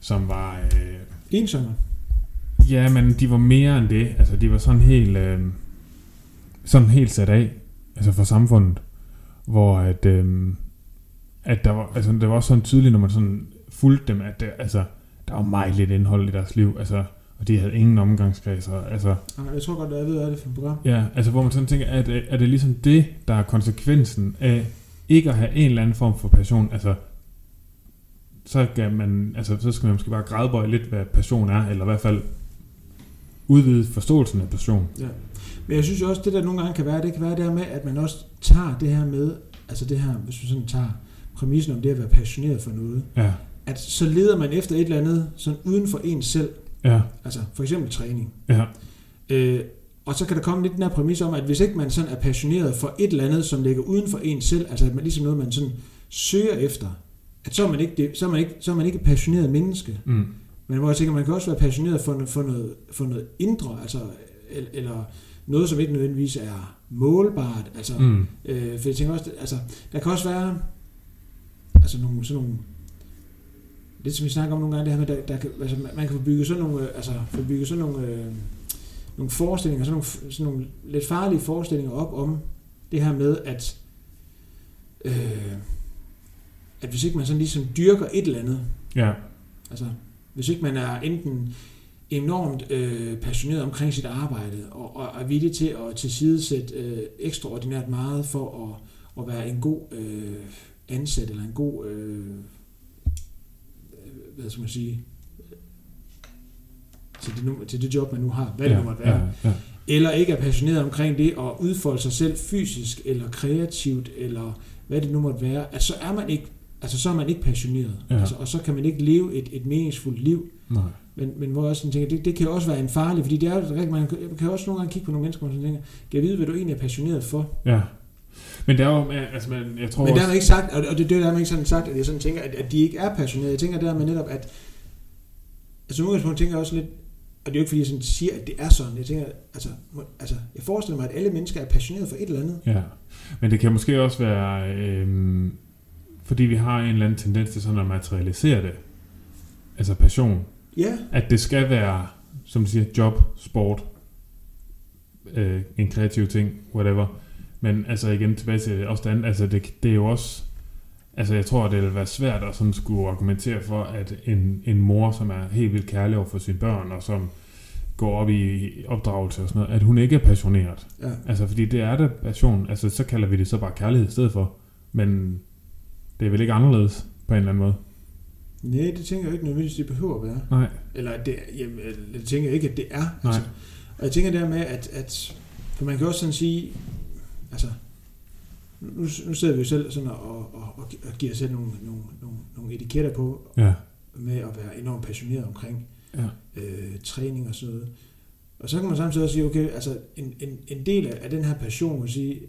[0.00, 0.56] som var...
[0.74, 0.94] Øh,
[1.30, 1.68] ensomme.
[2.70, 4.08] Ja, men de var mere end det.
[4.18, 5.40] Altså, de var sådan helt, øh,
[6.64, 7.50] sådan helt sat af,
[7.96, 8.78] altså for samfundet,
[9.46, 10.48] hvor at, øh,
[11.44, 14.40] at der var, altså, det var også sådan tydeligt, når man sådan fulgte dem, at
[14.40, 14.84] det, altså,
[15.28, 17.04] der var meget lidt indhold i deres liv, altså,
[17.38, 19.14] og de havde ingen omgangskreds, og, altså,
[19.54, 20.76] Jeg tror godt, at jeg ved, hvad det er for et program.
[20.84, 24.36] ja, altså, hvor man sådan tænker, at øh, er det ligesom det, der er konsekvensen
[24.40, 24.66] af
[25.12, 26.94] ikke at have en eller anden form for passion, altså,
[28.46, 31.84] så, skal man, altså, så skal man måske bare grædebøje lidt, hvad passion er, eller
[31.84, 32.22] i hvert fald
[33.48, 34.88] udvide forståelsen af passion.
[35.00, 35.06] Ja.
[35.66, 37.52] Men jeg synes også, det der nogle gange kan være, det kan være det her
[37.52, 39.34] med, at man også tager det her med,
[39.68, 40.88] altså det her, hvis man sådan tager
[41.34, 43.32] præmissen om det at være passioneret for noget, Ja,
[43.66, 46.48] at så leder man efter et eller andet sådan uden for en selv,
[46.84, 48.32] ja, altså for eksempel træning.
[48.48, 48.64] ja,
[49.28, 49.60] Øh,
[50.04, 52.10] og så kan der komme lidt den her præmis om, at hvis ikke man sådan
[52.10, 55.04] er passioneret for et eller andet, som ligger uden for en selv, altså at man
[55.04, 55.70] ligesom noget, man sådan
[56.08, 56.86] søger efter,
[57.44, 59.04] at så er man ikke, det, så er man ikke, så er man ikke et
[59.04, 60.00] passioneret menneske.
[60.04, 60.24] mm,
[60.66, 63.26] Men hvor jeg tænker, man kan også være passioneret for, no- for, noget, for noget
[63.38, 63.98] indre, altså,
[64.50, 65.04] el- eller
[65.46, 67.70] noget, som ikke nødvendigvis er målbart.
[67.76, 68.26] Altså, mm.
[68.44, 69.56] øh, for jeg tænker også, altså,
[69.92, 70.58] der kan også være
[71.82, 72.58] altså nogle, sådan nogle,
[74.04, 75.90] lidt som vi snakker om nogle gange, det her med, der, der kan, altså, man-
[75.96, 78.26] man kan få bygget sådan nogle, øh, altså, få bygget sådan nogle, øh,
[79.16, 82.38] nogle forestillinger, sådan nogle, sådan nogle lidt farlige forestillinger op om
[82.92, 83.78] det her med, at,
[85.04, 85.52] øh,
[86.80, 88.60] at hvis ikke man sådan ligesom dyrker et eller andet,
[88.96, 89.12] ja,
[89.72, 89.86] Altså,
[90.34, 91.54] hvis ikke man er enten
[92.10, 97.88] enormt øh, passioneret omkring sit arbejde, og, og er villig til at tilsidesætte øh, ekstraordinært
[97.88, 100.44] meget for at, at være en god øh,
[100.88, 102.26] ansat, eller en god, øh,
[103.92, 105.04] øh, hvad skal man sige,
[107.22, 109.20] til det, nu, til det job, man nu har, hvad det ja, nu måtte være,
[109.44, 109.54] ja, ja,
[109.88, 115.00] eller ikke er passioneret omkring det at udfolde sig selv fysisk eller kreativt eller hvad
[115.00, 116.44] det nu måtte være, at så er man ikke
[116.82, 118.20] altså så er man ikke passioneret, Ja.
[118.20, 120.50] altså, og så kan man ikke leve et, et meningsfuldt liv.
[120.70, 120.82] nej,
[121.14, 123.36] Men, men hvor jeg også sådan tænker, det, det kan også være en farlig, fordi
[123.36, 124.06] det er jo rigtig, man
[124.38, 125.80] kan, også nogle gange kigge på nogle mennesker, og sådan tænker,
[126.10, 127.50] kan jeg vide, hvad du egentlig er passioneret for?
[127.66, 127.80] ja.
[128.66, 131.08] Men det er jo, altså, man, jeg tror Men der er ikke sagt, og det,
[131.08, 132.98] det er der man ikke sådan sagt, at jeg sådan tænker, at, at de ikke
[132.98, 133.52] er passionerede.
[133.52, 134.48] Jeg tænker der med netop, at
[135.88, 136.86] altså udgangspunkt tænker jeg også lidt,
[137.44, 138.96] og det er jo ikke fordi, jeg sådan siger, at det er sådan.
[138.96, 139.24] Jeg tænker,
[139.54, 139.68] altså,
[140.20, 142.60] altså, jeg forestiller mig, at alle mennesker er passionerede for et eller andet.
[142.66, 142.82] Ja,
[143.40, 145.52] men det kan måske også være, øhm,
[146.24, 148.72] fordi vi har en eller anden tendens til sådan at materialisere det,
[149.78, 150.44] altså passion,
[150.76, 152.06] Ja, at det skal være,
[152.44, 153.84] som du siger, job, sport,
[155.34, 157.20] øh, en kreativ ting, whatever.
[157.60, 160.44] Men altså igen tilbage til også det andet, altså det, det er jo også,
[161.16, 164.78] altså jeg tror, det vil være svært at sådan skulle argumentere for, at en, en
[164.78, 167.30] mor, som er helt vildt kærlig over for sine børn, og som
[167.96, 170.86] går op i opdragelse og sådan noget, at hun ikke er passioneret.
[171.02, 171.10] ja.
[171.28, 172.66] Altså, fordi det er det passion.
[172.70, 174.56] Altså, så kalder vi det så bare kærlighed i stedet for.
[174.92, 175.38] Men
[176.20, 177.74] det er vel ikke anderledes på en eller anden måde.
[178.62, 180.40] Nej, det tænker jeg ikke nødvendigvis, det behøver at være.
[180.50, 180.68] Nej.
[180.94, 181.78] Eller det, jamen,
[182.14, 183.02] det tænker jeg ikke, at det er.
[183.24, 183.34] Nej.
[183.34, 183.40] Altså,
[183.98, 185.36] og jeg tænker dermed, at, at
[185.74, 186.72] for man kan også sådan sige,
[187.52, 187.66] altså,
[188.82, 190.16] nu, nu sidder vi jo selv sådan og,
[190.54, 193.72] og, og, og giver os selv nogle, nogle, nogle, nogle etiketter på, Ja.
[194.14, 196.24] med at være enormt passioneret omkring Ja.
[196.56, 197.88] øh, træning og sådan noget.
[198.58, 201.30] Og så kan man samtidig også sige, okay, altså en, en, en del af, af
[201.30, 202.40] den her passion, må sige,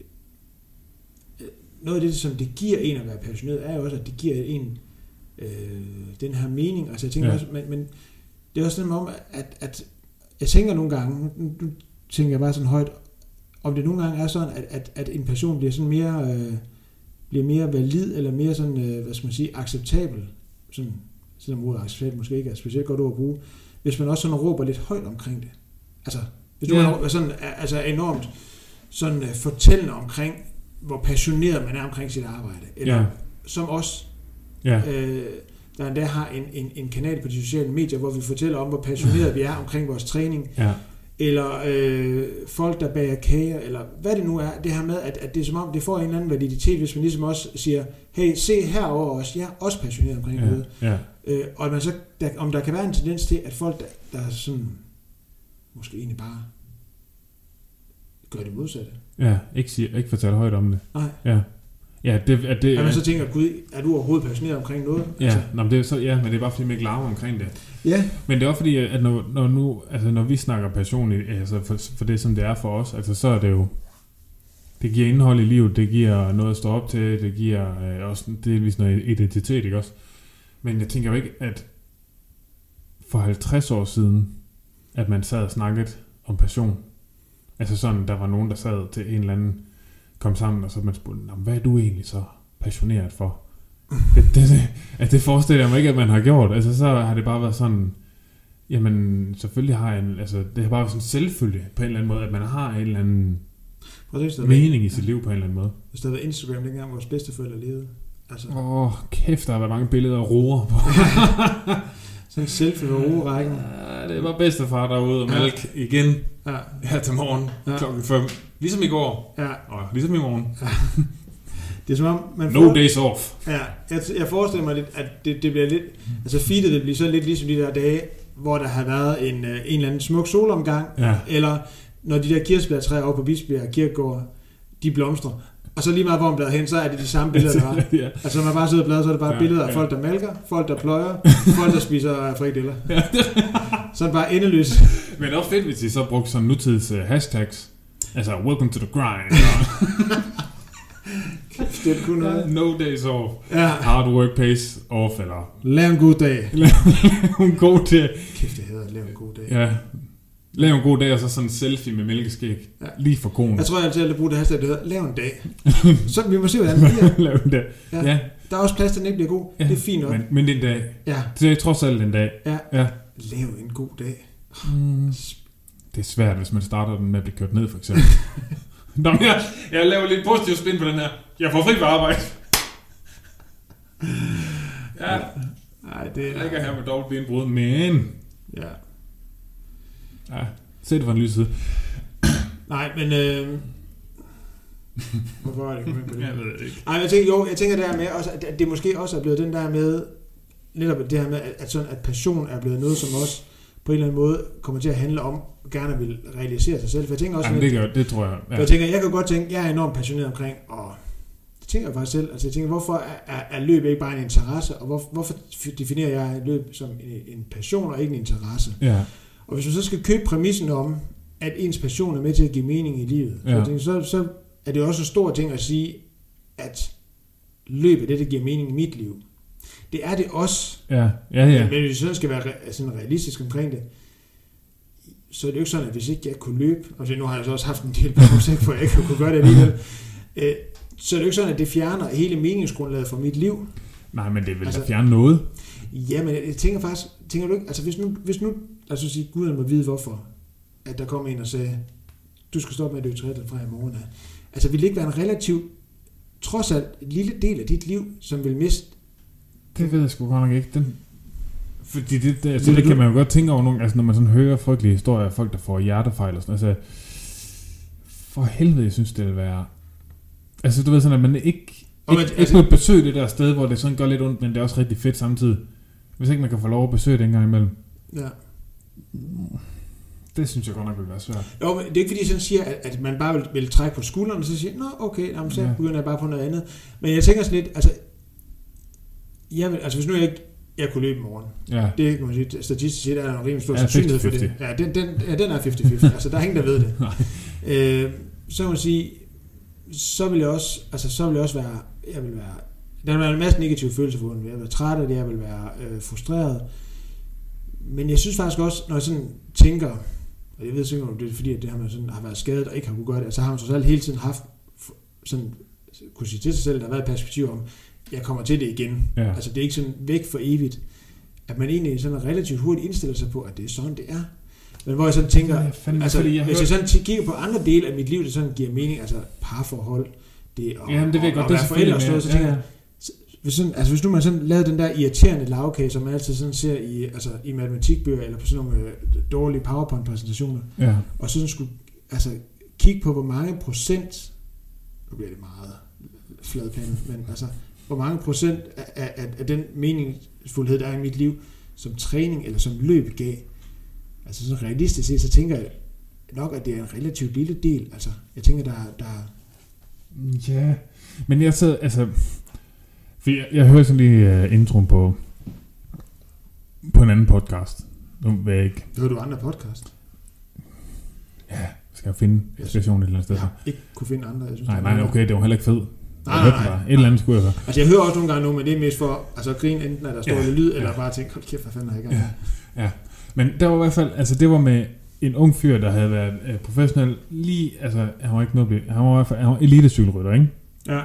[1.39, 1.47] øh,
[1.81, 4.17] noget af det, som det giver en at være passioneret, er jo også, at det
[4.17, 4.77] giver en
[5.37, 5.81] øh,
[6.21, 6.89] den her mening.
[6.89, 7.35] Altså jeg tænker Ja.
[7.35, 7.39] ja.
[7.41, 7.87] også, men, men
[8.55, 9.85] det er også sådan om, at, at
[10.41, 11.71] jeg tænker nogle gange, nu, nu
[12.09, 12.91] tænker jeg bare sådan højt,
[13.63, 16.53] om det nogle gange er sådan, at, at, at en passion bliver sådan mere, øh,
[17.29, 20.23] bliver mere valid, eller mere sådan, øh, hvad skal man sige, acceptabel,
[20.71, 20.93] sådan,
[21.39, 23.37] selvom ordet acceptabel måske ikke er et specielt godt ord at bruge,
[23.83, 25.49] hvis man også sådan råber lidt højt omkring det.
[26.05, 26.19] Altså,
[26.59, 26.81] hvis du Ja.
[26.91, 28.29] er sådan, altså enormt
[28.89, 30.33] sådan uh, fortællende omkring,
[30.81, 32.65] hvor passioneret man er omkring sit arbejde.
[32.77, 33.05] Eller Ja.
[33.47, 34.07] som os,
[34.63, 34.81] Ja.
[34.91, 35.25] øh,
[35.77, 38.67] der endda har en, en, en kanal på de sociale medier, hvor vi fortæller om,
[38.67, 40.71] hvor passionerede vi er omkring vores træning, Ja.
[41.19, 45.17] Eller øh, folk, der bager kager, eller hvad det nu er, det her med, at,
[45.17, 47.49] at det er som om, det får en eller anden validitet, hvis man ligesom også
[47.55, 50.45] siger, hey, se herover også, jeg er også passioneret omkring Ja.
[50.45, 50.65] noget.
[50.81, 50.97] Ja.
[51.27, 53.85] Øh, og man så, der, om der kan være en tendens til, at folk, der,
[54.11, 54.67] der er sådan,
[55.73, 56.43] måske egentlig bare
[58.29, 58.91] gør det modsatte.
[59.19, 59.37] Ja.
[59.55, 60.79] Ikke, sige, ikke fortælle højt om det.
[60.93, 61.03] Nej.
[61.25, 61.39] Ja.
[62.03, 65.05] Ja, det, at det, At man så tænker, gud, er du overhovedet passioneret omkring noget?
[65.19, 67.05] Ja, nå, men det er så, ja, men det er bare fordi, man ikke larmer
[67.09, 67.47] omkring det.
[67.85, 71.11] ja, Men det er også fordi, at når, når, nu, altså når vi snakker passion,
[71.11, 73.67] i- altså for, for det, som det er for os, altså så er det jo,
[74.81, 78.09] det giver indhold i livet, det giver noget at stå op til, det giver øh,
[78.09, 79.91] også delvis noget identitet, ikke også?
[80.61, 81.65] Men jeg tænker jo ikke, at
[83.11, 84.29] for 50 år siden,
[84.95, 85.87] at man sad og snakkede
[86.25, 86.77] om passion.
[87.59, 89.55] Altså sådan, der var nogen, der sad til en eller anden,
[90.23, 92.23] kom sammen, og så man spurgte, "Nå, men hvad er du egentlig så
[92.59, 93.39] passioneret for?
[94.15, 94.67] Det, det, det,
[94.99, 96.51] at det forestiller jeg mig ikke, at man har gjort.
[96.51, 97.93] Altså så har det bare været sådan,
[98.69, 101.99] jamen selvfølgelig har jeg en, altså det har bare været sådan selvfølge på en eller
[101.99, 103.39] anden måde, at man har en eller anden
[104.11, 105.71] hvis der mening i sit liv på en eller anden måde.
[105.91, 107.87] Hvis der havde været Instagram, dengang vores bedsteforældre levede.
[108.29, 110.75] Altså, Åh, oh, kæft, der har været mange billeder af roer på.
[112.33, 113.53] sådan en selfie ved roerækken.
[114.01, 115.39] Ja, det var bedstefar derude og Ja.
[115.39, 116.15] mælk igen
[116.47, 117.77] Ja, her til morgen Ja.
[117.77, 118.21] klokken 5.
[118.59, 119.47] Ligesom i går, ja.
[119.47, 120.47] og ligesom i morgen.
[121.87, 123.33] Det er som om, man No får, days off.
[123.47, 123.59] ja,
[123.89, 125.83] jeg, jeg forestiller mig lidt, at det, det bliver lidt,
[126.23, 128.01] altså feedet vil blive så lidt ligesom de der dage,
[128.35, 131.57] hvor der har været en, øh, en eller anden smuk solomgang, Ja, eller
[132.03, 134.23] når de der kirsebærtræer oppe på Bispebjerg Kirkegård,
[134.83, 135.31] de blomstrer.
[135.75, 137.65] Og så lige meget hvor man blader hen, så er det de samme billeder, der
[137.67, 137.75] var.
[138.03, 138.05] ja.
[138.23, 139.67] Altså når man bare sidder og bladrer, så er det bare Ja, ja, billeder af
[139.71, 139.75] ja.
[139.75, 141.15] folk, der malker, folk, der pløjer,
[141.59, 142.73] folk, der spiser frikadeller.
[143.93, 144.81] så er det bare endeløs.
[145.19, 147.69] Men det er også fedt, hvis de så brugte sådan nutids uh, hashtags.
[148.15, 149.39] Altså, welcome to the grind.
[151.83, 152.51] Det er kun noget.
[152.51, 153.33] no days off.
[153.51, 156.49] Ja, Hard work pays off, eller lav en god dag.
[157.39, 158.09] en god dag.
[158.35, 159.45] Kæft, jeg hedder lav en god dag.
[159.51, 159.69] Ja.
[160.53, 162.69] Lav en god dag, og så sådan en selfie med mælkeskæg.
[162.81, 162.85] Ja.
[162.99, 163.57] Lige for konen.
[163.57, 165.41] Jeg tror, jeg altid at bruge det hashtag, der hedder lav en dag.
[166.13, 167.11] Så vi må se, hvordan det bliver.
[167.17, 167.63] Lav en dag.
[167.91, 168.01] Ja.
[168.05, 169.51] Ja, Der er også plads til, at den ikke bliver god.
[169.59, 170.11] Ja, Det er fint nok.
[170.11, 170.83] men, men det er en dag.
[171.07, 172.31] Ja, Det er trods alt en dag.
[172.45, 172.57] ja.
[172.73, 172.87] Ja.
[173.17, 174.27] Lav en god dag.
[174.73, 175.13] Mm.
[175.95, 178.03] Det er svært, hvis man starter den med at blive kørt ned, for eksempel.
[178.95, 179.41] Nå, jeg,
[179.71, 181.09] jeg laver lidt positiv spin på den her.
[181.39, 182.19] Jeg får fri på arbejde.
[185.01, 185.17] Ja,
[185.83, 188.07] Nej, det jeg ligger her med dobbelt benbrud, men...
[188.57, 188.61] Ja.
[190.37, 190.45] Ja,
[190.83, 191.47] se det fra en lys side.
[192.69, 193.13] Nej, men...
[193.13, 193.59] Øh...
[195.43, 196.21] Hvorfor er det kommet på det?
[196.27, 196.83] Jeg ved det ikke.
[196.85, 199.21] Nej, jeg tænker, jo, jeg tænker det her med, også, at det måske også er
[199.21, 200.05] blevet den der med,
[200.73, 203.41] netop det her med, at, sådan, at passion er blevet noget, som også
[203.85, 207.03] på en eller anden måde kommer til at handle om, gerne vil realisere sig selv.
[207.07, 208.37] For jeg tænker også, Jamen, det, gør, det tror jeg.
[208.51, 208.55] Ja.
[208.55, 210.91] jeg tænker, jeg kan godt tænke, jeg er enormt passioneret omkring, og
[211.59, 214.17] det tænker jeg faktisk selv, altså jeg tænker, hvorfor er, er, er løb ikke bare
[214.17, 215.33] en interesse, og hvor, hvorfor
[215.77, 218.71] definerer jeg løb som en, en passion og ikke en interesse?
[218.81, 218.99] ja.
[219.47, 220.95] Og hvis man så skal købe præmissen om,
[221.41, 223.63] at ens passion er med til at give mening i livet, ja.
[223.65, 224.27] så, så, så
[224.65, 225.95] er det også en stor ting at sige,
[226.57, 226.91] at
[227.67, 229.21] løb er det, der giver mening i mit liv.
[229.91, 231.59] Det er det også, Ja, ja, ja.
[231.69, 233.79] men hvis vi sådan skal være re- sådan realistisk omkring det,
[235.31, 237.35] så er det jo ikke sådan, at hvis ikke jeg kunne løbe, og nu har
[237.35, 239.73] jeg så også haft en del projekt, hvor jeg ikke kunne gøre det alligevel,
[240.35, 240.53] øh,
[240.97, 243.67] så er det jo ikke sådan, at det fjerner hele meningsgrundlaget for mit liv.
[244.13, 245.39] Nej, men det vil altså, Altså- da fjerne noget.
[245.93, 248.53] Ja, men jeg tænker faktisk, tænker du ikke, altså hvis nu, hvis nu
[248.93, 250.23] os så sige, Gud må vide hvorfor,
[250.85, 251.79] at der kom en og sagde,
[252.53, 253.99] du skal stoppe med at løbe triathlon fra i morgen af.
[254.53, 255.63] Altså vil det ikke være en relativt,
[256.41, 258.85] trods alt, lille del af dit liv, som vil miste
[259.77, 260.69] Det ved jeg sgu godt nok ikke.
[260.73, 260.95] Den,
[261.83, 264.03] fordi det, det, altså, det du- kan man jo godt tænke over nogle, altså når
[264.03, 266.75] man sådan hører frygtelige historier af folk, der får hjertefejl og sådan altså,
[268.07, 269.65] for helvede, jeg synes, det vil være,
[270.63, 273.53] altså du ved sådan, at man ikke, Og man- ikke altså, besøge det der sted,
[273.53, 275.57] hvor det sådan gør lidt ondt, men det er også rigtig fedt samtidig.
[276.17, 277.69] Hvis ikke man kan få lov at besøge det en gang imellem.
[278.15, 278.27] Ja.
[280.37, 281.45] Det synes jeg godt nok vil være svært.
[281.61, 283.69] Jo, men det er ikke fordi, jeg sådan siger, at, at man bare vil, vil
[283.69, 285.69] trække på skuldrene, og så siger, nå, okay, jamen, så Ja.
[285.77, 286.63] begynder jeg bare på noget andet.
[286.99, 287.91] Men jeg tænker sådan lidt, altså,
[289.51, 290.41] jeg vil, altså hvis nu jeg ikke
[290.77, 293.39] jeg kunne løbe i morgen, Ja, det kan man sige, statistisk set er der en
[293.39, 294.39] rimelig stor Ja, sandsynlighed for 50-50.
[294.39, 294.51] det.
[294.59, 296.93] Ja, den, den, ja, den er 50-50, altså der er ingen, der ved det.
[297.65, 298.11] øh,
[298.49, 299.11] så kan man sige,
[299.91, 301.79] så vil jeg også, altså så vil jeg også være,
[302.13, 302.53] jeg vil være,
[303.05, 305.27] der vil være en masse negative følelser for Jeg vil være træt af det, jeg
[305.29, 306.61] vil være øh, frustreret.
[307.87, 309.89] Men jeg synes faktisk også, når jeg sådan tænker,
[310.59, 312.37] og jeg ved sikkert, om det er fordi, at det her, man sådan har været
[312.37, 314.43] skadet og ikke har kunne gøre det, så har man så selv hele tiden haft
[315.25, 315.53] sådan,
[316.13, 317.59] kunne sige til sig selv, at der har været et perspektiv om,
[318.11, 319.09] jeg kommer til det igen.
[319.17, 319.33] ja.
[319.35, 320.79] Altså det er ikke sådan væk for evigt,
[321.47, 324.23] at man egentlig sådan relativt hurtigt indstiller sig på, at det er sådan, det er.
[324.85, 327.31] Men hvor jeg sådan tænker, Ja, fandme, altså, fordi jeg hvis jeg sådan kigger på
[327.31, 330.07] andre dele af mit liv, der sådan giver mening, altså parforhold,
[330.57, 332.11] det og, Jamen, det ved jeg og, godt, og det er være forældre og sådan
[332.11, 332.61] noget, så tænker ja, jeg,
[333.43, 336.33] hvis, sådan, altså hvis nu man sådan lavede den der irriterende lavkage, som man altid
[336.33, 338.93] sådan ser i, altså, i matematikbøger, eller på sådan nogle øh,
[339.31, 340.95] dårlige PowerPoint-præsentationer, ja.
[341.19, 341.69] og så sådan skulle
[342.11, 342.29] altså,
[342.79, 344.33] kigge på, hvor mange procent,
[345.11, 345.71] nu bliver det meget
[346.41, 347.45] fladpande, men altså,
[347.87, 351.35] hvor mange procent af, af, af, den meningsfuldhed, der er i mit liv,
[351.75, 353.35] som træning eller som løb gav.
[354.25, 355.69] Altså sådan realistisk set, så tænker jeg
[356.33, 357.89] nok, at det er en relativt lille del.
[357.93, 359.05] Altså, jeg tænker, der, der
[360.47, 360.73] Ja,
[361.27, 362.07] men jeg sad, altså...
[363.23, 365.15] For jeg, jeg hører sådan lige uh, introen på,
[366.93, 367.85] på en anden podcast.
[368.21, 368.85] Nu vil jeg ikke...
[368.97, 369.93] hører du andre podcast.
[371.51, 373.35] Ja, skal jeg finde inspiration et eller andet sted.
[373.35, 374.45] Jeg har ikke kunne finde andre.
[374.45, 375.73] Jeg synes, Nej, nej, okay, det var heller ikke fed.
[376.25, 376.75] Nej, Jeg nej, hørte nej.
[376.87, 377.53] Et eller andet skulle jeg høre.
[377.67, 379.85] Altså, jeg hører også nogle gange nu, men det er mest for altså, at grine,
[379.85, 380.95] enten at der står Ja, lidt lyd, eller ja.
[380.95, 382.15] bare tænke, hold kæft, hvad fanden er jeg i gang?
[382.15, 382.21] Ja.
[382.75, 382.91] med?" Ja,
[383.35, 384.85] men der var i hvert fald, altså det var med
[385.21, 389.03] en ung fyr, der havde været øh, professionel lige, altså han var ikke noget, han
[389.03, 390.49] var i hvert fald, han var elitecykelrytter, ikke?
[390.87, 391.01] ja.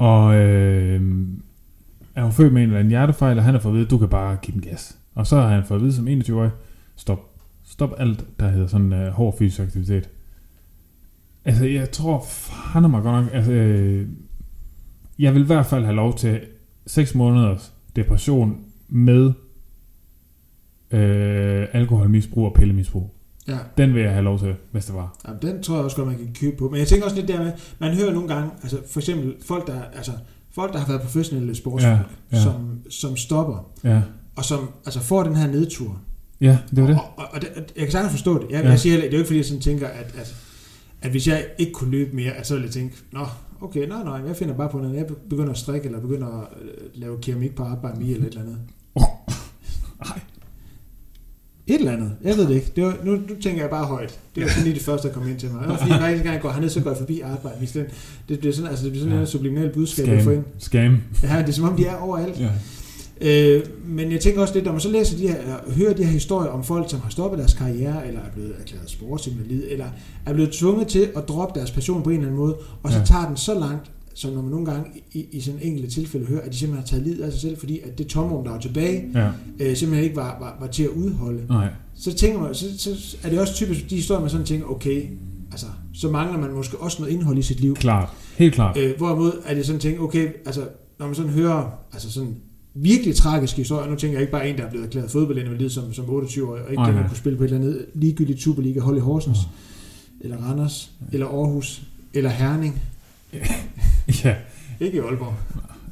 [0.00, 1.00] Og øh,
[2.14, 3.98] han hun født med en eller anden hjertefejl, og han har fået at vide, du
[3.98, 4.98] kan bare give den gas.
[5.14, 6.50] Og så har han fået at vide som 21-årig,
[6.96, 7.18] stop,
[7.64, 10.08] stop alt, der hedder sådan øh, hård fysisk aktivitet.
[11.44, 14.08] Altså, jeg tror fandme mig godt nok, altså, øh,
[15.18, 16.40] jeg vil i hvert fald have lov til
[16.86, 19.32] 6 måneders depression med
[20.90, 23.14] øh, alkoholmisbrug og pillemisbrug
[23.50, 23.58] ja.
[23.78, 25.16] Den vil jeg have lov til, hvis det var.
[25.28, 26.68] Jamen, den tror jeg også godt, man kan købe på.
[26.70, 29.66] Men jeg tænker også lidt der med, man hører nogle gange, altså for eksempel folk,
[29.66, 30.12] der, altså,
[30.54, 31.98] folk, der har været professionelle sportsfolk,
[32.32, 32.42] Ja, ja.
[32.42, 34.00] Som, som stopper, Ja,
[34.36, 35.98] og som altså, får den her nedtur.
[36.40, 36.96] ja det var det.
[36.96, 38.46] Og, og, og det, jeg kan sagtens forstå det.
[38.50, 38.68] Jeg, Ja.
[38.70, 40.34] jeg siger heller, det er jo ikke fordi, jeg sådan tænker, at, at,
[41.02, 43.26] at hvis jeg ikke kunne løbe mere, at så ville jeg tænke, nå,
[43.60, 44.96] okay, nej, nej, jeg finder bare på noget.
[44.96, 48.28] Jeg begynder at strikke, eller begynder at øh, lave keramik på arbejde med eller et
[48.28, 48.58] eller andet.
[50.10, 50.20] Ej.
[51.66, 52.12] Et eller andet.
[52.24, 52.72] Jeg ved det ikke.
[52.76, 54.18] Det var, nu, nu tænker jeg bare højt.
[54.34, 55.60] Det var sådan lige det første, der kom ind til mig.
[55.60, 57.66] Det var fordi, hver gang jeg går herned, så går jeg forbi arbejde.
[57.74, 57.84] Den,
[58.28, 59.20] det bliver sådan, altså, det bliver sådan Ja.
[59.20, 60.44] en subliminal budskab, jeg får ind.
[60.58, 60.96] Scam.
[61.14, 61.30] Scam.
[61.30, 62.40] Ja, det er som om, de er overalt.
[62.40, 62.48] Ja.
[63.20, 66.04] Øh, men jeg tænker også lidt, når man så læser de her, eller hører de
[66.04, 69.86] her historier om folk, som har stoppet deres karriere, eller er blevet erklæret sportsinvalid, eller
[70.26, 72.98] er blevet tvunget til at droppe deres passion på en eller anden måde, og så
[72.98, 73.04] ja.
[73.04, 76.40] tager den så langt, som når man nogle gange i, i sådan enkelte tilfælde hører,
[76.40, 78.60] at de simpelthen har taget livet af sig selv, fordi at det tomrum, der var
[78.60, 79.26] tilbage, Ja.
[79.60, 81.42] øh, simpelthen ikke var, var, var til at udholde.
[81.48, 81.68] Nej.
[81.94, 85.02] Så tænker man, så, så er det også typisk de historier, man sådan tænker, okay,
[85.50, 87.74] altså, så mangler man måske også noget indhold i sit liv.
[87.74, 88.08] Klart.
[88.38, 88.76] Helt klart.
[88.76, 92.36] Øh, hvorimod er det sådan tænkt, okay, altså, når man sådan hører, altså sådan
[92.74, 95.92] virkelig tragiske historier, nu tænker jeg ikke bare en, der er blevet erklæret fodboldinvalid som,
[95.92, 97.08] som 28-årig, og ikke nej.
[97.08, 99.38] kunne spille på et eller andet ligegyldigt Superliga-hold i Horsens,
[100.20, 101.82] eller Randers, eller Aarhus,
[102.14, 102.82] eller Herning,
[104.24, 104.36] Ja.
[104.80, 105.34] ikke i Aalborg.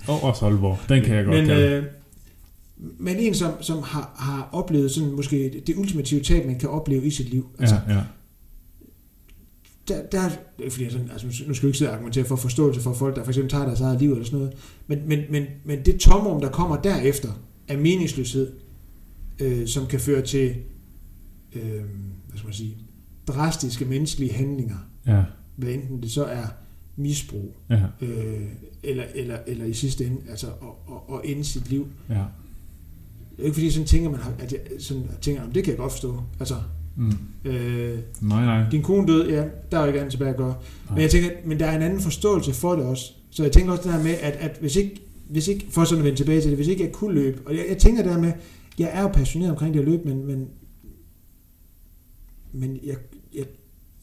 [0.08, 0.78] Og også Aalborg.
[0.88, 1.76] Den kan jeg godt men, kalde.
[1.76, 1.84] øh,
[2.98, 7.06] men en, som, som har, har oplevet sådan måske det, ultimative tab, man kan opleve
[7.06, 7.46] i sit liv.
[7.58, 8.00] Altså, ja, ja.
[9.88, 10.30] der, der er,
[10.64, 12.92] er fordi jeg sådan, altså, nu skal vi ikke sidde og argumentere for forståelse for
[12.92, 14.54] folk, der for eksempel tager deres eget liv eller sådan noget,
[14.86, 17.28] men, men, men, men det tomrum, der kommer derefter,
[17.68, 18.52] er meningsløshed,
[19.38, 20.54] øh, som kan føre til,
[21.52, 21.62] øh,
[22.28, 22.76] hvad skal man sige,
[23.26, 24.76] drastiske menneskelige handlinger,
[25.06, 25.22] Ja,
[25.56, 26.46] hvad enten det så er
[26.98, 28.42] misbrug, ja, øh,
[28.82, 30.52] eller, eller, eller i sidste ende, altså at,
[30.90, 31.86] at, at ende sit liv.
[32.08, 32.14] ja.
[33.36, 35.78] Det er ikke fordi, sådan tænker man, at jeg sådan tænker, "Jamen, det kan jeg
[35.78, 36.22] godt forstå.
[36.40, 36.54] Altså,
[36.96, 37.12] Mm.
[37.44, 38.70] øh, Nej, nej.
[38.70, 40.48] din kone døde, ja, der er jo ikke andet tilbage at gøre.
[40.48, 40.94] Nej.
[40.94, 43.12] Men jeg tænker, men der er en anden forståelse for det også.
[43.30, 45.98] Så jeg tænker også det her med, at, at hvis ikke, hvis ikke, for sådan
[45.98, 48.12] at vende tilbage til det, hvis ikke jeg kunne løbe, og jeg, jeg tænker det
[48.12, 48.32] her med,
[48.78, 50.48] jeg er jo passioneret omkring det at løbe, men, men,
[52.52, 52.96] men jeg,
[53.34, 53.44] jeg,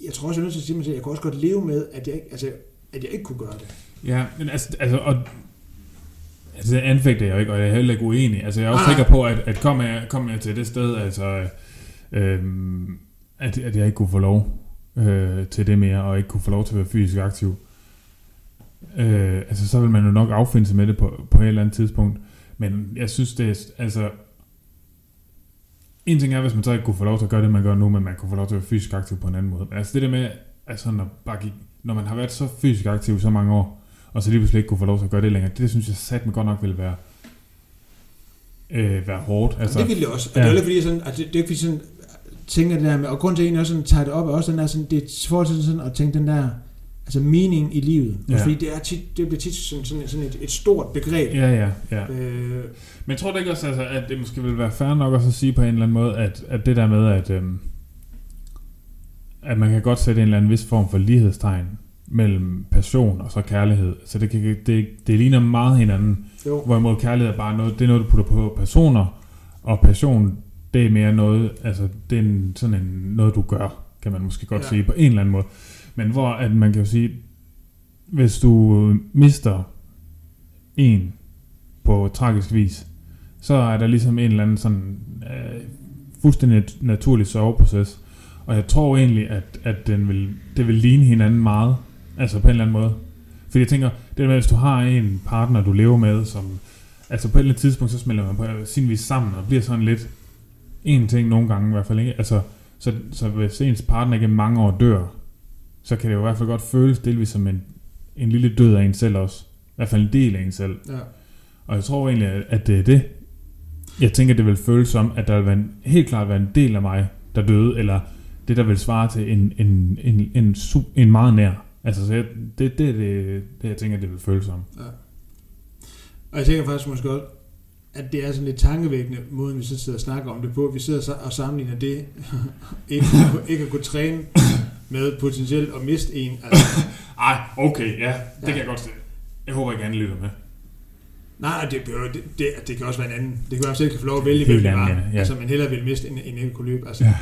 [0.03, 1.23] jeg tror også, jeg er nødt til at sige mig selv, at jeg kunne også
[1.23, 2.51] godt leve med, at jeg ikke, altså,
[2.93, 3.75] at jeg ikke kunne gøre det.
[4.05, 5.15] Ja, men altså, altså og,
[6.55, 8.43] altså det anfægter jeg jo ikke, og jeg er heller ikke uenig.
[8.43, 8.95] Altså, jeg er også nej.
[8.95, 11.47] sikker på, at, at kommer jeg, kom jeg til det sted, altså,
[12.11, 12.99] øhm,
[13.39, 14.59] at, at jeg ikke kunne få lov
[14.95, 17.55] øh, til det mere, og ikke kunne få lov til at være fysisk aktiv,
[18.97, 21.61] øh, altså, så vil man jo nok affinde sig med det på, på et eller
[21.61, 22.19] andet tidspunkt.
[22.57, 24.09] Men jeg synes, det er, altså,
[26.05, 27.63] en ting er, hvis man så ikke kunne få lov til at gøre det, man
[27.63, 29.51] gør nu, men man kunne få lov til at være fysisk aktiv på en anden
[29.51, 29.65] måde.
[29.69, 30.29] Men altså det der med,
[30.67, 31.53] altså når, bare gik,
[31.85, 33.81] når man har været så fysisk aktiv i så mange år,
[34.13, 35.87] og så lige pludselig ikke kunne få lov til at gøre det længere, det synes
[35.87, 36.95] jeg sat mig godt nok ville være,
[38.69, 39.51] øh, være hårdt.
[39.59, 40.29] Altså, Altså, det vil det også.
[40.35, 40.49] Ja.
[40.49, 41.81] Det er fordi, sådan, at det, det er fordi sådan,
[42.47, 44.31] tænker det der med, og grund til, at jeg også sådan, tager det op, er
[44.31, 46.49] også den der, sådan, det er forhold til sådan at tænke den der,
[47.05, 48.17] altså mening i livet.
[48.29, 48.33] Ja.
[48.33, 48.41] Ja.
[48.41, 51.33] Fordi det, er tit, det bliver tit sådan, sådan, sådan et, et stort begreb.
[51.35, 52.11] ja, ja, ja.
[52.13, 52.63] Øh,
[53.05, 55.27] Men jeg tror da ikke også, altså, at det måske vil være fair nok også
[55.27, 57.59] at sige på en eller anden måde, at, at det der med, at, øhm,
[59.45, 61.65] at man kan godt sætte en eller anden vis form for lighedstegn
[62.07, 63.95] mellem passion og så kærlighed.
[64.05, 66.25] Så det, kan, det, det ligner meget hinanden.
[66.45, 66.61] jo.
[66.65, 69.21] Hvorimod kærlighed er bare noget, det er noget, du putter på personer,
[69.63, 70.37] og passion,
[70.73, 74.21] det er mere noget, altså det er en, sådan en, noget, du gør, kan man
[74.21, 74.67] måske godt Ja.
[74.67, 75.43] sige, på en eller anden måde.
[75.95, 77.09] Men hvor at man kan jo sige,
[78.07, 79.63] hvis du mister
[80.77, 81.13] en
[81.83, 82.87] på tragisk vis,
[83.41, 85.61] så er der ligesom en eller anden sådan øh,
[86.21, 87.99] fuldstændig nat- naturlig soveproces.
[88.45, 91.75] Og jeg tror egentlig, at, at den vil, det vil ligne hinanden meget,
[92.17, 92.93] altså på en eller anden måde.
[93.45, 96.59] Fordi jeg tænker, det der med, hvis du har en partner, du lever med, som
[97.09, 99.61] altså på et eller andet tidspunkt, så smelter man på sin vis sammen, og bliver
[99.61, 100.09] sådan lidt
[100.83, 102.13] en ting nogle gange i hvert fald, ikke?
[102.17, 102.41] Altså,
[102.79, 105.05] så, så hvis ens partner ikke i mange år dør,
[105.83, 107.61] så kan det jo i hvert fald godt føles delvis som en,
[108.15, 109.45] en lille død af en selv også.
[109.67, 110.75] I hvert fald en del af en selv.
[110.89, 110.97] Ja.
[111.67, 113.03] Og jeg tror egentlig, at, at det er det.
[114.01, 116.49] Jeg tænker, det vil føles som, at der vil være en, helt klart være en
[116.55, 117.99] del af mig, der døde, eller
[118.47, 121.65] det, der vil svare til en, en, en, en, su- en meget nær.
[121.83, 122.25] Altså, så jeg,
[122.57, 124.59] det, det, er det, det, jeg tænker, det vil føles som.
[124.77, 124.81] Ja.
[126.31, 127.25] Og jeg tænker faktisk måske også,
[127.93, 130.71] at det er sådan lidt tankevækkende, måden vi så sidder og snakker om det på.
[130.73, 132.05] Vi sidder og sammenligner det,
[132.89, 133.05] ikke,
[133.47, 134.19] ikke at kunne træne
[134.89, 136.31] med potentielt at miste en.
[136.43, 136.65] Altså,
[137.19, 138.47] Ej, okay, ja, det Ja.
[138.47, 138.89] kan jeg godt se.
[139.47, 140.29] Jeg håber ikke, han lytter med.
[141.39, 143.31] Nej, det, det, det, det, kan også være en anden.
[143.49, 144.87] Det kan være, at selv kan få lov at vælge, Helt hvem det var.
[144.87, 145.19] anden, ja.
[145.19, 146.87] Altså, man hellere vil miste, end, end ikke kunne løbe.
[146.87, 147.13] Altså, Ja.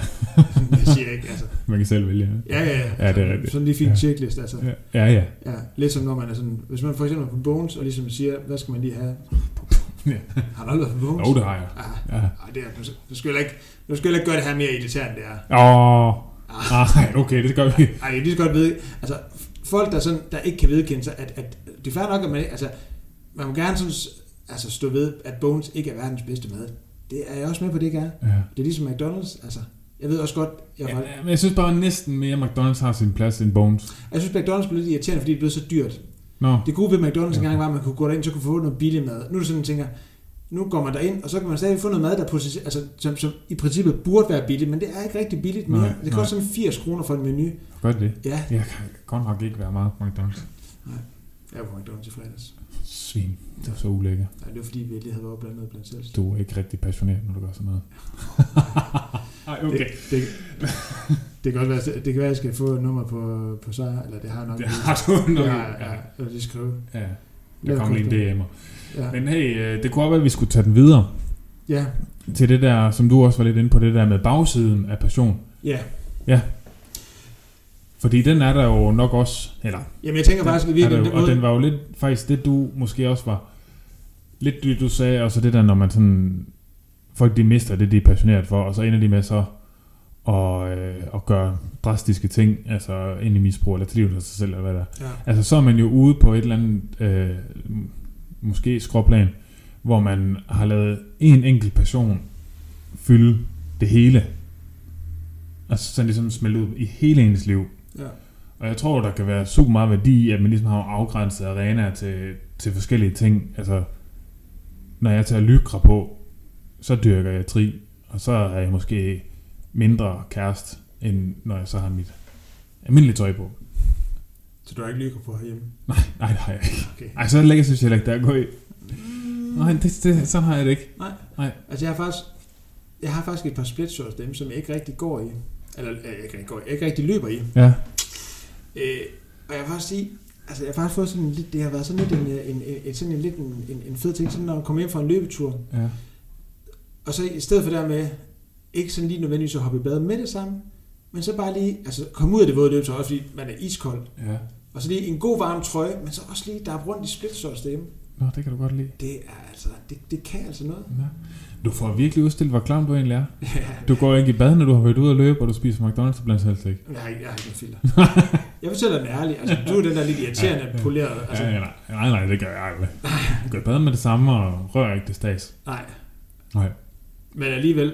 [0.71, 1.45] jeg siger ikke, altså.
[1.67, 2.29] Man kan selv vælge.
[2.49, 3.07] Ja, ja, ja.
[3.07, 3.51] Ja, det er rigtigt.
[3.51, 3.95] Sådan lige fin Ja.
[3.95, 4.57] checklist, altså.
[4.93, 5.13] Ja, ja.
[5.13, 5.23] ja.
[5.45, 7.83] Ja, lidt som når man er sådan, hvis man for eksempel er på Bones, og
[7.83, 9.15] ligesom siger, hvad skal man lige have?
[10.05, 10.11] Ja.
[10.55, 11.27] Har du aldrig været på Bones?
[11.27, 11.67] Jo, det har jeg.
[11.77, 12.15] Ah, Ja.
[12.15, 13.55] ej, det er, du, du skal heller ikke,
[13.89, 15.57] du skal heller ikke gøre det her mere irriterende, det er.
[16.09, 16.13] Åh,
[16.71, 17.83] Ah, ej, okay, det gør vi.
[17.83, 19.17] ej, jeg kan lige så godt vide, altså,
[19.65, 22.29] folk, der, sådan, der ikke kan vedkende sig, at, at det er fair nok, at
[22.29, 22.67] man, altså,
[23.35, 23.93] man må gerne sådan,
[24.49, 26.67] altså, stå ved, at Bones ikke er verdens bedste mad.
[27.09, 28.09] Det er jeg også med på, det ikke er.
[28.21, 28.27] Ja.
[28.27, 29.59] Det er ligesom McDonald's, altså.
[29.99, 33.13] Jeg ved også godt, jeg, Ja, men jeg synes bare næsten mere, McDonald's har sin
[33.13, 33.93] plads end Bones.
[34.11, 36.01] jeg synes, McDonald's blev lidt irriterende, fordi det blev så dyrt.
[36.39, 37.35] Nå, Det gode ved McDonald's Ja.
[37.37, 39.23] engang var, at man kunne gå derind, så kunne få noget billig mad.
[39.31, 39.85] Nu er det sådan, at tænker,
[40.49, 42.81] nu går man derind, og så kan man stadig få noget mad, der potentielt, altså,
[42.97, 45.81] som, som, i princippet burde være billigt, men det er ikke rigtig billigt mere.
[45.81, 47.49] Nej, det koster sådan 80 kroner for en menu.
[47.81, 48.11] gør det.
[48.25, 50.41] Ja, Jeg kan godt nok ikke være meget på McDonald's.
[51.53, 52.53] Jeg var på McDonald's i fredags.
[52.83, 53.37] Svin.
[53.61, 54.27] Det var så ulækkert.
[54.41, 56.03] Nej, det var fordi, vi lige havde været blandet blandt selv.
[56.15, 57.81] Du er ikke rigtig passioneret, når du gør sådan noget.
[59.47, 59.77] Ej, okay.
[60.09, 60.23] Det, det,
[61.43, 63.19] det, kan også være, det kan være, at jeg skal få et nummer på,
[63.65, 64.57] på sejr, eller det har jeg nok.
[64.57, 65.45] Det har du nok.
[65.45, 65.97] Ja, Ja, ja, ja.
[66.19, 66.23] ja.
[66.29, 66.73] lige skrive.
[66.93, 66.99] ja.
[66.99, 67.07] Det
[67.65, 68.45] Der er kom lige en DM'er.
[69.01, 69.11] Ja.
[69.11, 71.07] Men hey, øh, det kunne også være, at vi skulle tage den videre
[71.69, 71.85] ja,
[72.35, 74.99] til det der, som du også var lidt inde på, det der med bagsiden af
[74.99, 75.39] passion.
[76.27, 76.41] ja.
[78.03, 81.21] Fordi den er der jo nok også, eller Jamen, jeg tænker faktisk, at virkelig, jo,
[81.21, 83.43] og den var jo lidt, faktisk det du måske også var,
[84.39, 86.45] lidt det du sagde, og så det der, når man sådan,
[87.13, 89.43] folk de mister det, de er passioneret for, og så ender de med så
[90.27, 94.61] at, øh, at gøre drastiske ting, altså ind i misbrug, eller af sig selv, eller
[94.61, 94.85] hvad der er.
[95.01, 97.29] ja, Altså så er man jo ude på et eller andet, øh,
[98.41, 99.29] måske skråplan,
[99.81, 102.19] hvor man har lavet en enkelt person
[102.95, 103.39] fylde
[103.79, 104.25] det hele.
[105.69, 107.65] Altså sådan ligesom smelte ud i hele ens liv.
[107.97, 108.07] Ja.
[108.59, 111.45] Og jeg tror, der kan være super meget værdi i, at man ligesom har afgrænset
[111.45, 113.55] arenaer til, til forskellige ting.
[113.57, 113.83] Altså,
[114.99, 116.17] når jeg tager lykra på,
[116.81, 119.23] så dyrker jeg tri, og så er jeg måske
[119.73, 122.13] mindre kærest, end når jeg så har mit
[122.83, 123.51] almindelige tøj på.
[124.65, 125.61] Så du har ikke lykker på herhjemme?
[125.87, 126.87] Nej, det har jeg ikke.
[126.95, 127.09] Okay.
[127.17, 128.45] Ej, så lækkert synes jeg heller ikke, der er gå i.
[129.57, 130.89] Nej, det, det, sådan har jeg det ikke.
[131.69, 132.23] Altså, jeg har faktisk,
[133.01, 135.31] jeg har faktisk et par splitshorts dem, som jeg ikke rigtig går i.
[135.77, 137.41] Eller, øh, jeg ikke, rigtig går ikke rigtig løber i.
[137.55, 137.73] Ja.
[138.75, 138.99] Øh,
[139.47, 140.11] og jeg vil faktisk sige,
[140.47, 142.77] altså jeg har faktisk fået sådan lidt, det har været sådan lidt en, en, en,
[142.85, 144.99] en, sådan en, lidt en, en, en fed ting, sådan når man kommer hjem fra
[145.01, 145.89] en løbetur, Ja.
[147.05, 148.07] og så i stedet for der med,
[148.73, 150.61] ikke sådan lige nødvendigvis at hoppe i bad med det samme,
[151.11, 153.53] men så bare lige, altså komme ud af det våde løbetøj, også fordi man er
[153.59, 154.37] iskold, ja.
[154.73, 157.61] og så lige en god varm trøje, men så også lige der rundt i splitshorts
[157.61, 157.85] derhjemme.
[158.17, 158.89] Nå, det kan du godt lide.
[158.99, 160.83] Det er altså, det, det kan altså noget.
[160.99, 161.03] Ja.
[161.65, 163.25] Du får virkelig udstillet, hvor klam du egentlig er.
[163.41, 163.47] Ja,
[163.87, 165.83] Du går ikke i bad, når du har været ude at løbe, og du spiser
[165.83, 166.79] McDonald's blandt helst ikke.
[166.79, 167.77] ikke- jeg har ikke noget filter.
[168.61, 170.83] jeg fortæller den ærligt, altså du er den der lidt irriterende, Ja, ja.
[170.83, 172.87] poleret, altså, ja, ja, nej, nej, nej, det gør jeg aldrig.
[173.43, 175.53] Du går i bad med det samme og rører ikke det stas.
[175.65, 175.85] nej.
[176.55, 176.69] Nej.
[177.35, 177.93] Men alligevel,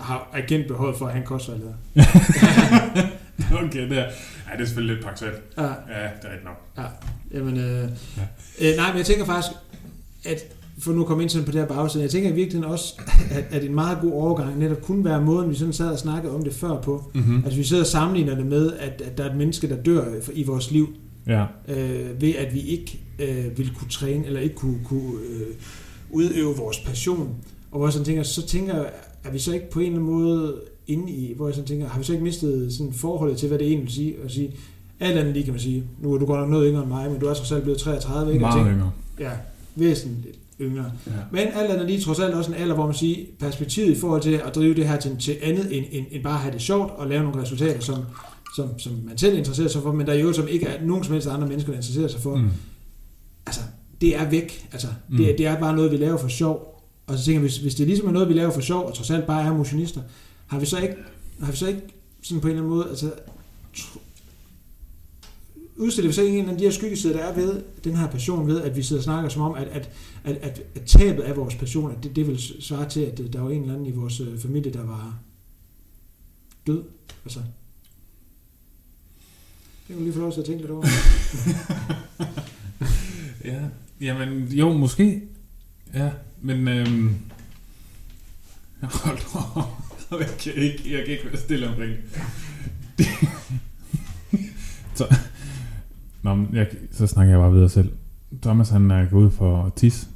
[0.00, 1.72] har agentbehovet for at have en kostvejleder.
[3.64, 5.36] okay, det er, ja, det er selvfølgelig lidt praktuelt.
[5.58, 6.84] Ja, Ja, det er rigtigt nok.
[7.34, 8.22] jamen, øh, Ja.
[8.60, 8.70] ja.
[8.70, 9.52] øh, nej, men jeg tænker faktisk,
[10.24, 10.38] at
[10.78, 12.94] for nu at komme ind sådan på det her bagside, jeg tænker i virkeligheden også,
[13.30, 16.34] at, at en meget god overgang netop kunne være måden, vi sådan sad og snakkede
[16.34, 17.10] om det før på.
[17.14, 17.36] Mm-hmm.
[17.44, 20.04] Altså vi sidder og sammenligner det med, at, at der er et menneske, der dør
[20.34, 20.88] i vores liv,
[21.26, 21.44] Ja.
[21.68, 25.46] øh, ved at vi ikke øh, vil kunne træne, eller ikke kunne, kunne øh,
[26.10, 27.34] udøve vores passion.
[27.70, 28.86] Og hvor jeg sådan tænker, så tænker jeg,
[29.24, 30.54] er vi så ikke på en eller anden måde
[30.86, 33.58] inde i, hvor jeg sådan tænker, har vi så ikke mistet sådan forholdet til, hvad
[33.58, 34.14] det egentlig vil sige?
[34.24, 34.54] At sige,
[35.00, 37.10] alt andet lige kan man sige, nu er du godt nok noget yngre end mig,
[37.10, 38.44] men du er trods alt blevet 33, ikke?
[38.44, 38.90] Og Meget tænker, yngre.
[39.20, 39.30] Ja,
[39.76, 40.92] væsentligt yngre.
[41.06, 41.12] Ja.
[41.32, 44.22] Men alt andet lige trods alt også en alder, hvor man siger, perspektivet i forhold
[44.22, 46.62] til at drive det her til, til andet end, end, end bare at have det
[46.62, 47.96] sjovt og lave nogle resultater, som,
[48.56, 51.04] som, som man selv interesserer sig for, men der er jo som ikke er nogen
[51.04, 52.36] som helst andre mennesker, der interesserer sig for.
[52.36, 52.48] Mm.
[53.46, 53.60] Altså,
[54.00, 54.68] det er væk.
[54.72, 55.16] Altså, Mm.
[55.16, 56.82] det, det er bare noget, vi laver for sjov.
[57.06, 58.94] Og så tænker jeg, hvis, hvis det ligesom er noget, vi laver for sjov, og
[58.94, 60.00] trods alt bare er motionister,
[60.46, 60.94] har vi så ikke,
[61.42, 61.80] har vi så ikke
[62.22, 63.10] sådan på en eller anden måde, altså,
[65.76, 68.62] udstiller vi så en af de her skyggesider, der er ved den her passion, ved
[68.62, 69.90] at vi sidder og snakker som om, at, at,
[70.24, 73.40] at, at, at tabet af vores passion, at det, det vil svare til, at der
[73.40, 75.18] var en eller anden i vores øh, familie, der var
[76.66, 76.82] død.
[77.24, 77.40] Altså,
[79.78, 80.86] det kan du lige få lov til at tænke lidt over.
[83.44, 83.60] Ja,
[84.00, 85.22] jamen jo, måske.
[85.94, 86.10] Ja,
[86.40, 87.16] men øhm,
[88.82, 90.20] hold da op.
[90.20, 91.96] jeg kan ikke, jeg kan ikke være stille omkring
[92.98, 93.06] det.
[94.98, 95.16] så,
[96.22, 97.92] Nå, men jeg, så snakker jeg bare videre selv.
[98.42, 100.08] Thomas han er gået ud for tis.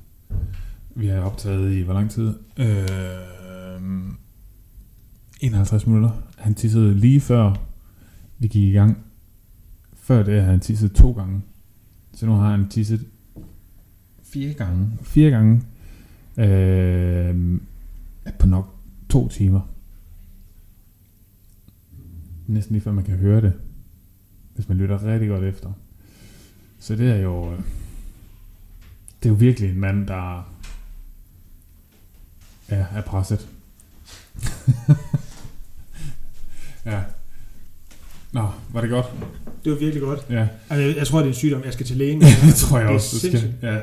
[0.94, 2.34] Vi har optaget i hvor lang tid?
[2.56, 3.80] Øh,
[5.40, 6.10] 51 minutter.
[6.38, 7.54] Han tissede lige før
[8.38, 8.98] vi gik i gang.
[9.94, 11.42] Før det har han tisset to gange.
[12.12, 13.06] Så nu har han tisset
[14.22, 14.90] fire gange.
[15.02, 15.62] Fire gange.
[16.38, 17.60] Øh,
[18.38, 18.74] på nok
[19.08, 19.60] to timer.
[22.46, 23.52] Næsten lige før man kan høre det.
[24.54, 25.72] Hvis man lytter rigtig godt efter.
[26.80, 27.50] Så det er jo...
[29.22, 30.52] Det er jo virkelig en mand, der
[32.70, 33.48] ja, er presset.
[36.86, 37.00] ja.
[38.32, 39.06] Nå, var det godt?
[39.64, 40.26] Det var virkelig godt.
[40.30, 40.48] Ja.
[40.70, 41.64] Altså, jeg, jeg tror, det er en sygdom.
[41.64, 42.20] Jeg skal til lægen.
[42.46, 43.54] det tror jeg Det også, du skal.
[43.62, 43.78] Ja.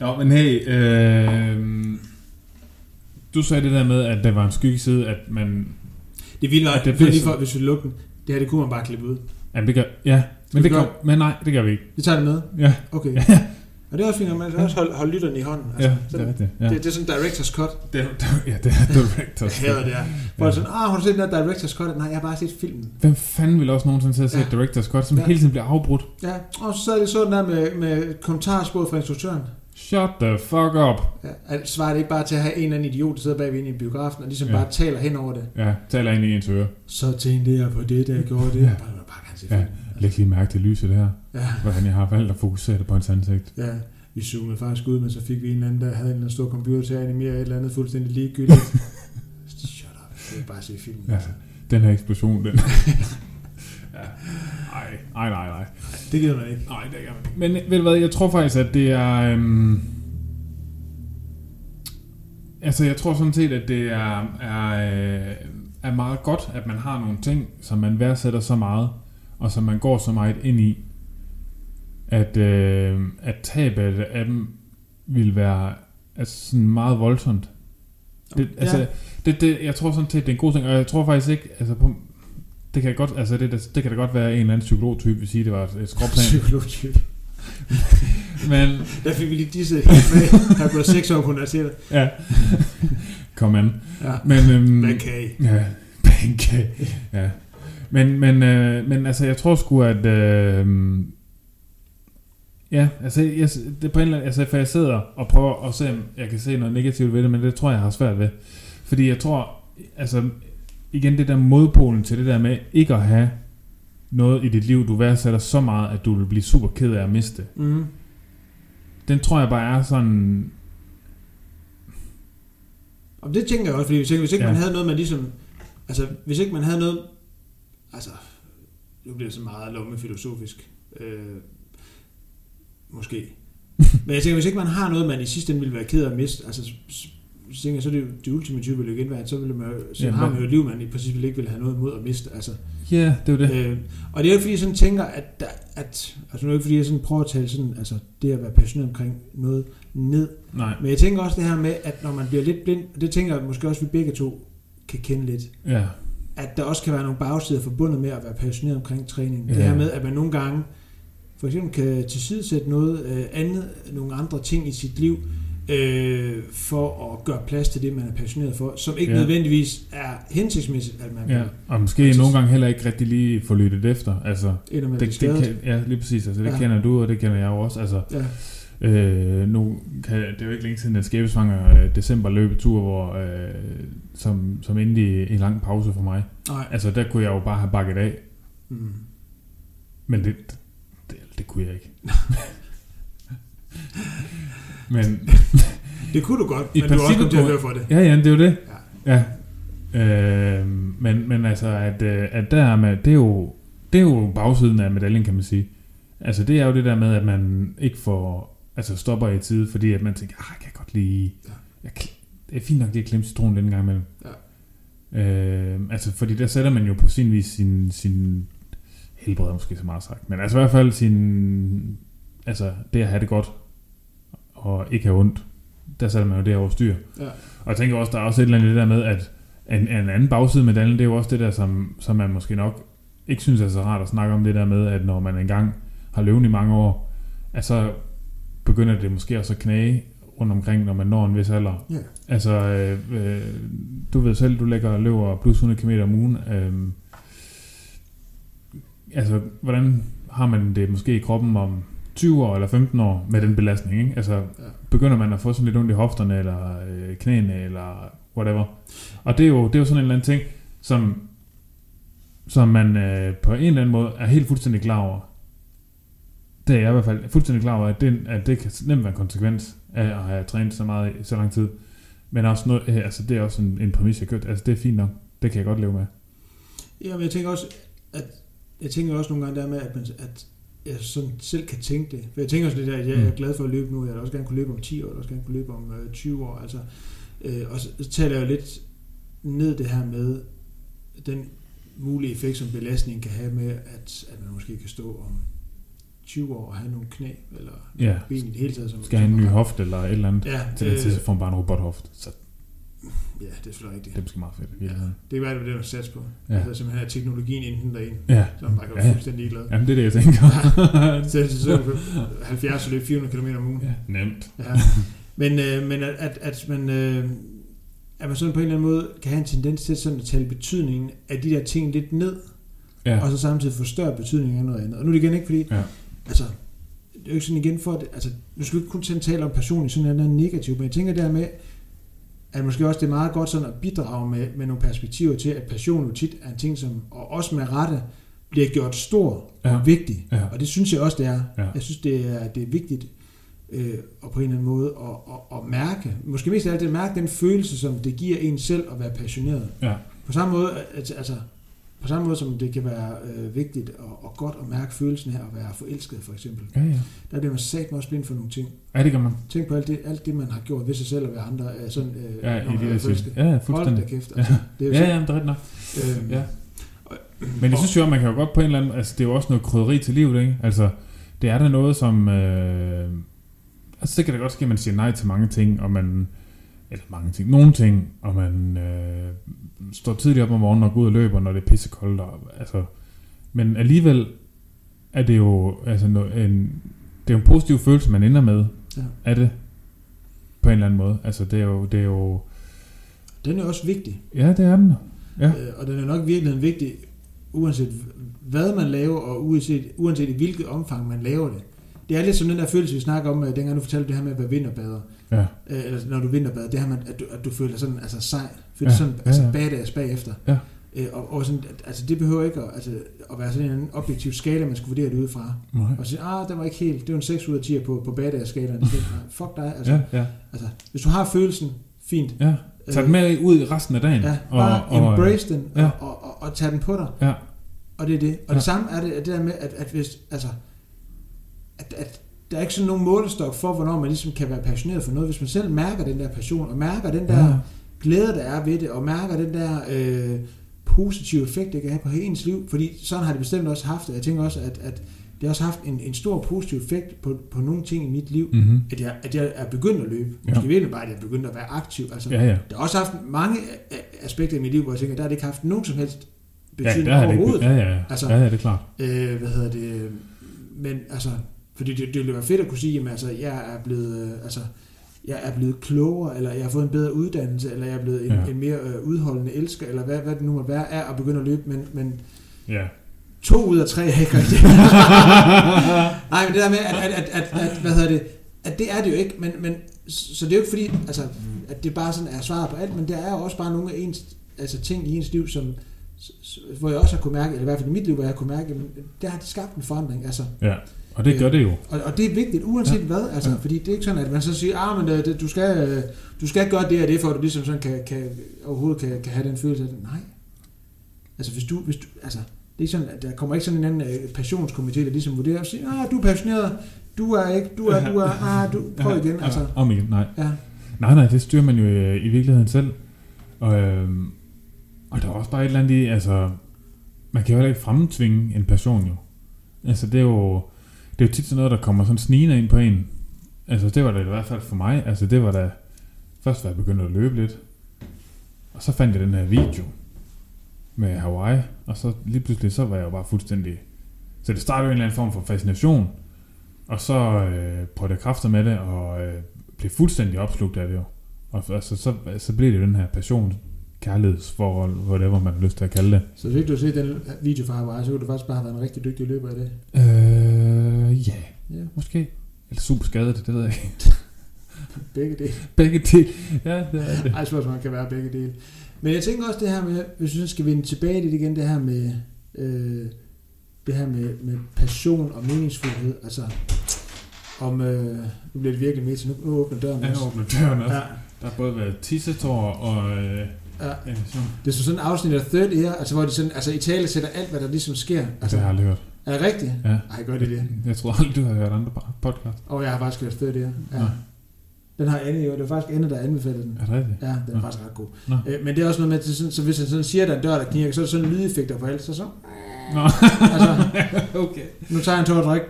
[0.00, 1.96] Nå, men hey, øh,
[3.34, 5.68] du sagde det der med, at der var en skyggeside, at man...
[6.40, 7.94] Det var, Ja, at det lige for, hvis vi lukker den.
[8.26, 9.16] Det her, det kunne man bare klippe ud.
[9.54, 10.22] Jamen, det gør, ja,
[10.54, 11.82] men, det gør, men nej, det gør vi ikke.
[11.96, 12.40] Vi tager det med.
[12.58, 13.14] Ja, Okay.
[13.14, 13.24] ja,
[13.92, 15.64] Og det er også fint, at man også holde, holde lytterne i hånden.
[15.78, 16.48] Altså, ja det er det.
[16.60, 16.64] Ja.
[16.68, 17.92] det, det, er sådan director's cut.
[17.92, 17.98] Det,
[18.46, 19.84] ja, det er director's Jeg cut.
[19.84, 20.04] det her.
[20.36, 20.52] Hvor ja.
[20.52, 21.96] sådan, ah, har du set den der director's cut?
[21.96, 22.88] Nej, jeg har bare set filmen.
[23.00, 24.44] Hvem fanden vil også nogensinde til at se Ja.
[24.64, 25.24] director's cut, som Ja.
[25.26, 26.02] hele tiden bliver afbrudt?
[26.22, 29.40] Ja, og så sad jeg så den der med, med kommentarspor fra instruktøren.
[29.76, 31.24] Shut the fuck up.
[31.50, 33.64] Ja, svarer det ikke bare til at have en eller anden idiot, der sidder bagved
[33.66, 34.54] i biografen, og ligesom Ja.
[34.54, 34.62] ja.
[34.62, 35.42] bare taler hen over det.
[35.56, 36.66] Ja, taler ind i ens øre.
[36.86, 38.54] Så tænkte jeg på det, der gjorde det.
[38.56, 38.60] Ja.
[38.60, 38.68] Ja.
[38.68, 39.56] Bare, bare kan se Ja.
[39.56, 39.68] filmen.
[40.00, 41.08] Læg lige mærke til lyset der.
[41.34, 41.46] Ja.
[41.62, 43.52] Hvordan jeg har valgt at fokusere det på hans ansigt.
[43.56, 43.70] Ja,
[44.14, 46.16] vi zoomede faktisk ud, men så fik vi en eller anden, der havde en eller
[46.16, 48.60] anden stor computer til at animere et eller andet fuldstændig ligegyldigt.
[49.46, 51.04] Shut up, jeg vil bare se filmen.
[51.08, 51.18] Ja.
[51.70, 52.54] Den her eksplosion, den...
[53.94, 53.98] ja.
[54.74, 55.64] Ej, ej, nej, nej.
[56.12, 56.62] Det gider man ikke.
[56.68, 57.60] Nej, det gør man ikke.
[57.60, 59.32] Men ved du hvad, jeg tror faktisk, at det er...
[59.32, 59.80] Øhm,
[62.62, 64.70] altså, jeg tror sådan set, at det er, er,
[65.20, 65.36] øh,
[65.82, 68.88] er meget godt, at man har nogle ting, som man værdsætter så meget,
[69.40, 70.78] og som man går så meget ind i,
[72.08, 74.48] at, øh, at tabet af dem
[75.06, 75.72] vil være
[76.16, 77.48] altså sådan meget voldsomt.
[78.36, 78.60] Det, Ja.
[78.60, 78.86] altså,
[79.26, 81.28] det, det, jeg tror sådan set, det er en god ting, og jeg tror faktisk
[81.30, 81.94] ikke, altså på,
[82.74, 85.18] det kan godt, altså det, det, det kan da godt være en eller anden psykologtype,
[85.18, 86.24] vil sige, det var et skråplan.
[86.30, 87.00] Psykologtype.
[88.48, 88.68] Men,
[89.04, 89.84] Der fik vi lige disse med.
[90.58, 91.72] Der er gået seks år på universitetet.
[91.90, 92.08] ja.
[93.34, 93.72] Kom an.
[94.04, 94.12] Ja.
[94.24, 94.92] Men, øhm, I?
[95.42, 95.64] Ja,
[96.04, 96.96] pancake.
[97.12, 97.30] ja.
[97.90, 100.06] Men, men, øh, men altså, jeg tror sgu, at...
[100.06, 100.98] Øh,
[102.70, 103.48] ja, altså, jeg,
[103.82, 106.28] det på en eller anden, altså, for jeg sidder og prøver at se, om jeg
[106.28, 108.28] kan se noget negativt ved det, men det tror jeg, jeg har svært ved.
[108.84, 109.50] Fordi jeg tror,
[109.96, 110.22] altså,
[110.92, 113.30] igen det der modpolen til det der med ikke at have
[114.10, 117.02] noget i dit liv, du værdsætter så meget, at du vil blive super ked af
[117.02, 117.44] at miste.
[117.54, 117.84] Mm.
[119.08, 120.50] Den tror jeg bare er sådan...
[123.20, 124.50] Og det tænker jeg også, fordi hvis ikke, hvis ikke ja.
[124.50, 125.26] man havde noget, man ligesom...
[125.88, 126.98] Altså, hvis ikke man havde noget...
[127.92, 128.10] Altså,
[129.04, 130.70] nu bliver det så meget lommefilosofisk.
[131.00, 131.36] Øh,
[132.90, 133.32] måske.
[134.06, 136.04] Men jeg tænker, hvis ikke man har noget, man i sidste ende ville være ked
[136.04, 137.08] af at miste, altså, så,
[137.62, 139.54] tænker jeg, så er det jo det ultimative vil jo igen være, at så, ville
[139.54, 141.76] man, så Ja, har man jo et liv, man i princippet ikke vil have noget
[141.76, 142.30] imod at miste.
[142.34, 142.52] Altså,
[142.90, 143.66] Ja, det er det.
[143.66, 143.78] Øh,
[144.12, 146.54] og det er jo ikke fordi, jeg sådan tænker, at, der, at altså nu er
[146.54, 149.64] ikke fordi, jeg sådan prøver at tale sådan, altså det at være passioneret omkring noget
[149.94, 150.28] ned.
[150.52, 150.74] Nej.
[150.80, 153.10] Men jeg tænker også det her med, at når man bliver lidt blind, og det
[153.10, 154.46] tænker jeg måske også, vi begge to
[154.88, 155.42] kan kende lidt.
[155.66, 155.84] Ja,
[156.36, 159.48] At der også kan være nogle bagsider forbundet med at være passioneret omkring træning.
[159.48, 159.54] Ja.
[159.54, 160.62] Det her med, at man nogle gange
[161.38, 165.18] for eksempel kan tilsidesætte noget øh, andet, nogle andre ting i sit liv,
[165.68, 169.18] øh, for at gøre plads til det, man er passioneret for, som ikke Ja.
[169.18, 171.42] nødvendigvis er hensigtsmæssigt, at man ja.
[171.68, 174.14] Og måske Altså- nogle gange heller ikke rigtig lige få lyttet efter.
[174.24, 176.26] Altså, ender det, det kan, ja, lige præcis.
[176.26, 176.58] Altså, det Ja.
[176.58, 177.80] kender du, og det kender jeg jo også.
[177.80, 178.24] Altså, Ja.
[178.80, 183.14] Øh, nu kan, det er jo ikke længe siden, at skæbesvanger øh, december løbetur, hvor,
[183.14, 183.54] øh,
[184.14, 186.24] som, som endte i en lang pause for mig.
[186.48, 186.64] Nej.
[186.70, 188.14] Altså, der kunne jeg jo bare have bakket af,
[188.68, 188.92] Mm.
[190.06, 190.36] men det,
[191.10, 191.90] det, det kunne jeg ikke.
[194.90, 195.28] men
[196.12, 197.86] Det kunne du godt, I men du også kommet til at høre for det.
[197.90, 198.56] ja, ja, det er jo det.
[199.06, 199.22] Ja.
[199.94, 200.60] Ja.
[200.60, 200.66] Øh,
[201.00, 203.54] men, men altså, at, øh, at der er med, det er jo
[203.92, 205.68] det er jo bagsiden af medaljen, kan man sige.
[206.20, 209.68] Altså, det er jo det der med, at man ikke får, altså stopper i tide,
[209.70, 211.52] fordi at man tænker, ah, jeg kan godt lige, Ja.
[211.84, 211.92] jeg,
[212.50, 214.02] det er fint nok lige at klemme citronen den gang imellem.
[214.24, 215.20] Ja.
[215.22, 218.46] Øh, altså, fordi der sætter man jo på sin vis sin, sin
[219.16, 221.98] helbred, måske så meget sagt, men altså i hvert fald sin,
[222.46, 223.52] altså det at have det godt,
[224.54, 225.44] og ikke have ondt,
[226.00, 226.94] der sætter man jo det over styr.
[227.18, 227.24] Ja.
[227.60, 229.30] Og jeg tænker også, der er også et eller andet der med, at
[229.70, 232.30] en, en anden bagside med medaljen, det er jo også det der, som, som man
[232.32, 232.86] måske nok
[233.26, 235.74] ikke synes er så rart at snakke om det der med, at når man engang
[236.12, 237.12] har løven i mange år,
[237.52, 237.92] at så
[238.64, 240.04] begynder det måske også at knage
[240.40, 241.84] rundt omkring, når man når en vis alder.
[241.90, 241.96] Ja.
[242.28, 243.42] Altså, øh, øh,
[244.12, 246.36] du ved selv, du lægger og løber plus 100 km om ugen.
[246.52, 246.72] Øh,
[249.14, 251.82] altså, hvordan har man det måske i kroppen om
[252.14, 254.12] 20 år eller 15 år med den belastning, ikke?
[254.16, 254.42] Altså, Ja.
[254.90, 258.64] begynder man at få sådan lidt ondt i hofterne, eller øh, knæene, eller whatever.
[259.24, 260.42] Og det er jo, det er jo sådan en eller anden ting,
[260.80, 261.22] som,
[262.48, 265.20] som man øh, på en eller anden måde er helt fuldstændig klar over.
[266.66, 269.02] Det er jeg i hvert fald fuldstændig klar over, at det, at det kan nemt
[269.04, 271.68] være en konsekvens af at have trænet så meget i så lang tid.
[272.30, 274.46] Men også noget, øh, altså det er også en, en præmis, jeg købt.
[274.48, 275.10] Altså det er fint nok.
[275.42, 276.06] Det kan jeg godt leve med.
[277.04, 277.66] Ja, men jeg tænker også,
[278.12, 278.24] at
[278.80, 280.46] jeg tænker også nogle gange der med, at, man, at
[280.86, 282.24] jeg sådan selv kan tænke det.
[282.34, 283.36] For jeg tænker også lidt, at jeg er Mm.
[283.36, 284.04] glad for at løbe nu.
[284.06, 285.72] Jeg vil også gerne kunne løbe om 10 år, jeg vil også gerne kunne løbe
[285.72, 286.56] om øh, 20 år.
[286.58, 286.78] Altså,
[287.44, 288.80] øh, og så, så taler jeg jo lidt
[289.42, 290.40] ned det her med
[291.26, 291.44] den
[291.96, 295.38] mulige effekt, som belastning kan have med, at, at man måske kan stå om
[296.34, 297.28] 20 år og have nogle knæ,
[297.58, 298.14] eller Ja.
[298.28, 298.90] ben i det hele taget.
[298.90, 300.44] Som, Skal have en ny hofte eller et eller andet.
[300.46, 302.10] Ja, Til det tid, så får man bare en robothoft.
[302.12, 302.30] Så
[303.40, 304.14] ja, det er selvfølgelig rigtigt.
[304.16, 304.68] det er måske meget fedt.
[304.80, 304.94] Ja, det
[305.32, 306.22] kan være, det er det, der satser på.
[306.48, 306.54] Ja.
[306.54, 308.44] Altså simpelthen at teknologien inden derinde, ja.
[308.60, 309.62] så man bare kan være Ja, fuldstændig glad.
[309.70, 310.40] Jamen, det er det, jeg tænker.
[311.28, 311.82] Så, så, så
[312.42, 313.82] 70 og løbe 400 km om ugen.
[313.82, 314.50] ja, nemt.
[314.58, 314.64] Ja.
[315.36, 317.30] Men, øh, men at, at, at, man, øh,
[318.18, 320.24] at man sådan på en eller anden måde kan have en tendens til sådan at
[320.24, 322.36] tale betydningen af de der ting lidt ned.
[323.06, 323.20] Ja.
[323.24, 324.98] og så samtidig få større betydning af noget andet.
[324.98, 325.82] Og nu er det igen ikke fordi, Ja.
[326.30, 326.44] Altså,
[327.12, 329.44] det er jo ikke sådan igen for, at, altså, nu skal vi ikke kun tale
[329.44, 331.46] om passion i sådan en negativ, men jeg tænker der med,
[332.52, 335.50] at måske også det er meget godt sådan at bidrage med, med nogle perspektiver til,
[335.50, 338.02] at passion jo tit er en ting, som og også med rette
[338.50, 339.76] bliver gjort stor Ja.
[339.76, 340.26] og vigtig.
[340.32, 340.40] Ja.
[340.52, 341.40] Og det synes jeg også, det er.
[341.58, 341.66] Ja.
[341.74, 343.06] Jeg synes, det er, det er vigtigt
[343.72, 346.80] øh, og på en eller anden måde at, at, at mærke, måske mest af alt
[346.80, 349.68] det, at mærke den følelse, som det giver en selv at være passioneret.
[349.82, 349.94] Ja.
[350.26, 351.34] På samme måde, at, altså,
[352.02, 355.32] på samme måde som det kan være øh, vigtigt og, og godt at mærke følelsen
[355.32, 356.64] her at være forelsket for eksempel.
[356.76, 357.00] Ja, ja.
[357.30, 358.68] Der bliver man sat også blind for nogle ting.
[358.94, 359.32] Ja, det gør man.
[359.48, 361.64] Tænk på alt det, alt det man har gjort ved sig selv og ved andre,
[361.84, 363.32] øh, sådan, øh, Ja, når i man det er forelsket.
[363.36, 364.04] Ja, ja, Hold fuldstændig.
[364.04, 364.32] da kæft.
[364.36, 364.38] Ja.
[364.40, 365.56] Altså, det er jo Ja, ja, det er rigtigt nok.
[366.24, 366.42] øh, Ja.
[367.60, 368.92] Men jeg synes jo, at man kan jo godt på en eller anden...
[368.94, 370.56] Altså, det er jo også noget krydderi til livet, ikke?
[370.62, 370.88] Altså,
[371.42, 372.28] det er da noget, som...
[372.28, 373.10] Øh,
[374.00, 376.28] altså, så kan det godt ske, at man siger nej til mange ting, og man...
[376.90, 377.50] Eller mange ting.
[377.50, 379.28] Nogle ting, og man øh,
[379.92, 382.20] står tidligt op om morgenen og går ud og løber, når det er pissekoldt.
[382.20, 382.84] Og, altså,
[383.52, 384.26] men alligevel
[385.12, 386.82] er det jo altså, en,
[387.28, 388.64] det er en positiv følelse, man ender med.
[388.96, 389.02] Ja.
[389.24, 389.50] Er det?
[390.62, 391.18] På en eller anden måde.
[391.24, 391.84] Altså, det er jo...
[391.84, 392.40] Det er jo
[393.44, 394.20] Den er også vigtig.
[394.34, 394.92] ja, det er den.
[395.40, 395.46] Ja.
[395.46, 396.94] Øh, og den er nok virkelig vigtig,
[397.52, 397.92] uanset
[398.40, 401.62] hvad man laver, og uanset, uanset i hvilket omfang man laver det.
[402.10, 404.16] Det er lidt som den der følelse, vi snakker om, øh, dengang du fortalte det
[404.16, 405.00] her med at være vinterbader.
[405.30, 405.40] Ja.
[405.40, 408.20] Øh, eller når du vinterbader, det her med, at du, at du føler sådan, altså
[408.20, 408.40] sej,
[408.74, 409.50] føler Ja, sådan, ja, altså ja.
[409.50, 410.32] badass bagefter.
[410.48, 410.56] Ja.
[410.96, 412.90] Øh, og, og sådan, altså det behøver ikke at, altså,
[413.32, 415.54] at være sådan en objektiv skala, man skal vurdere det ud fra.
[415.72, 415.86] Nej.
[415.98, 418.02] Og sige, ah, den var ikke helt, det var en 6 ud af 10 på,
[418.04, 418.84] på badass-skalaen.
[419.30, 421.70] Fuck dig, altså, Ja, ja, altså, hvis du har følelsen,
[422.06, 422.34] fint.
[422.40, 422.54] ja.
[422.92, 424.22] Tag den med ud i resten af dagen.
[424.22, 425.84] Ja, bare og, og, embrace den, ja.
[425.84, 427.06] og, og, og, og tage den på dig.
[427.20, 427.32] Ja.
[427.98, 428.30] Og det er det.
[428.30, 428.54] Og Ja.
[428.54, 430.48] det samme er det, det der med, at, at hvis, altså,
[431.80, 432.20] at, at
[432.50, 435.28] der er ikke sådan nogen målestok for, hvornår man ligesom kan være passioneret for noget.
[435.28, 437.44] Hvis man selv mærker den der passion, og mærker den der Ja.
[437.46, 437.54] ja.
[438.00, 440.40] glæde, der er ved det, og mærker den der øh,
[440.84, 442.68] positive effekt, det kan have på ens liv.
[442.68, 444.14] Fordi sådan har det bestemt også haft det.
[444.14, 444.96] Jeg tænker også, at, at
[445.40, 448.30] det har også haft en, en stor positiv effekt på, på nogle ting i mit
[448.30, 448.80] liv, Mm-hmm.
[448.92, 450.30] at jeg, at jeg er begyndt at løbe.
[450.48, 450.54] Ja.
[450.54, 452.04] Måske virkelig bare, at jeg er begyndt at være aktiv.
[452.12, 452.48] Altså, Ja, ja.
[452.50, 455.22] Det har også haft mange a- a- aspekter i mit liv, hvor jeg tænker, der
[455.22, 456.28] har det ikke haft nogen som helst
[456.78, 457.26] Ja, betydning det ikke.
[457.26, 457.62] overhovedet.
[457.64, 457.98] Ja, ja, ja.
[458.10, 458.78] Altså- ja, ja, det er klart.
[458.98, 460.10] Øh, hvad hedder det?
[460.76, 461.28] Men altså,
[461.80, 464.30] fordi det, det ville være fedt at kunne sige, at altså, jeg er blevet, øh,
[464.44, 464.60] altså,
[465.28, 468.22] jeg er blevet klogere, eller jeg har fået en bedre uddannelse, eller jeg er blevet
[468.26, 468.50] en, Ja.
[468.50, 471.40] en mere øh, udholdende elsker, eller hvad, hvad det nu må være, er at begynde
[471.40, 472.20] at løbe, men, men
[472.68, 472.82] Ja.
[473.42, 474.62] to ud af tre er ikke rigtigt.
[476.30, 478.22] Nej, men det der med, at, at, at, at, at, hvad hedder det,
[478.64, 479.74] at det er det jo ikke, men, men
[480.08, 481.22] så det er jo ikke fordi, altså,
[481.68, 483.92] at det bare sådan er svaret på alt, men der er jo også bare nogle
[483.92, 484.24] af ens,
[484.58, 485.74] altså ting i ens liv, som,
[486.80, 488.28] hvor jeg også har kunne mærke, eller i hvert fald i mit liv, hvor jeg
[488.30, 488.74] har kunne mærke,
[489.22, 490.74] der har det skabt en forandring, altså, ja.
[491.20, 491.70] Og det gør det jo.
[491.88, 493.04] og, og det er vigtigt, uanset Ja.
[493.04, 493.56] hvad, altså, Ja.
[493.56, 495.88] fordi det er ikke sådan, at man så siger, ah, men øh, det, du, skal,
[495.88, 496.02] øh,
[496.40, 498.22] du skal gøre det og det, for at du ligesom sådan kan, kan,
[498.64, 500.02] overhovedet kan, kan have den følelse af det.
[500.02, 500.20] Nej.
[501.38, 502.38] Altså, hvis du, hvis du, altså,
[502.78, 504.08] det er sådan, at der kommer ikke sådan en anden øh,
[504.38, 506.72] passionskomité, der ligesom vurderer og siger, ah, du er passioneret,
[507.18, 509.66] du er ikke, du er, du er, ah, du, prøv igen, Ja, altså.
[509.76, 510.24] Om igen, nej.
[510.38, 510.48] Ja,
[511.00, 512.92] Nej, nej, det styrer man jo øh, i virkeligheden selv.
[513.60, 514.26] Og, øhm,
[515.10, 516.50] og der er også bare et eller andet i, altså,
[517.32, 519.14] man kan jo heller ikke fremtvinge en passion jo.
[519.88, 520.62] Altså, det er jo,
[521.20, 523.06] det er jo tit sådan noget, der kommer sådan snigende ind på en.
[523.68, 525.06] Altså, det var det i hvert fald for mig.
[525.06, 525.70] Altså, det var da,
[526.40, 527.58] først var jeg begyndt at løbe lidt.
[528.74, 529.84] Og så fandt jeg den her video
[530.96, 531.60] med Hawaii.
[531.86, 533.78] Og så lige pludselig, så var jeg jo bare fuldstændig...
[534.42, 536.10] Så det startede jo en eller anden form for fascination.
[536.88, 539.34] Og så øh, prøvede jeg kræfter med det, og øh,
[539.76, 541.02] blev fuldstændig opslugt af det jo.
[541.50, 543.54] Og altså, så, så blev det den her passion,
[544.00, 546.22] kærlighedsforhold, whatever man har lyst til at kalde det.
[546.34, 548.76] så fik du se den video fra Hawaii, så kunne du faktisk bare have været
[548.76, 549.70] en rigtig dygtig løber af det.
[549.94, 550.29] Øh,
[551.26, 551.34] ja,
[551.70, 552.30] Ja, måske.
[552.70, 554.12] Eller super skadet, det ved jeg ikke.
[555.14, 555.52] begge dele.
[555.76, 556.28] Begge dele.
[556.64, 557.32] Ja, det er det.
[557.34, 558.52] Ej, spørgsmålet kan være begge dele.
[559.00, 561.56] Men jeg tænker også det her med, hvis vi skal vende tilbage til det igen,
[561.56, 562.12] det her med,
[562.54, 563.06] øh,
[563.86, 566.14] det her med, med passion og meningsfuldhed.
[566.22, 566.42] Altså,
[567.60, 568.16] om, øh,
[568.54, 570.24] nu bliver det virkelig med, så nu, nu åbner døren også.
[570.24, 570.94] åbner døren også.
[570.94, 571.00] Ja,
[571.40, 573.10] Der har både været tissetår og...
[573.18, 573.38] Øh,
[573.80, 573.88] ja.
[573.88, 574.46] ja, sådan.
[574.64, 576.78] Det er så sådan et afsnit af Third Ear, altså hvor de sådan, altså i
[576.78, 578.26] tale sætter alt, hvad der ligesom sker.
[578.40, 579.02] Altså, det har jeg aldrig hørt.
[579.34, 579.72] Er det rigtigt?
[579.84, 579.88] Ja.
[579.90, 580.62] Ej, gør det det.
[580.86, 581.90] Jeg tror aldrig, du har hørt andre
[582.22, 582.58] podcast.
[582.66, 583.70] Og jeg har faktisk hørt Third Ear.
[583.92, 583.98] Ja.
[583.98, 584.04] Nå.
[584.98, 586.78] Den har Anne jo, det var faktisk Anne, der anbefalede den.
[586.80, 587.16] Er det rigtigt?
[587.22, 587.60] Ja, den er Nå.
[587.60, 588.06] faktisk ret god.
[588.26, 588.36] Nå.
[588.46, 590.22] Øh, men det er også noget med, at det sådan, så hvis han sådan siger,
[590.22, 592.02] at der er en dør, der knirker, så er der sådan lydeffekter på alt.
[592.02, 592.22] Så så,
[592.94, 593.86] Nå, altså,
[594.44, 594.64] okay.
[594.88, 595.66] nu tager jeg en tår at drikke.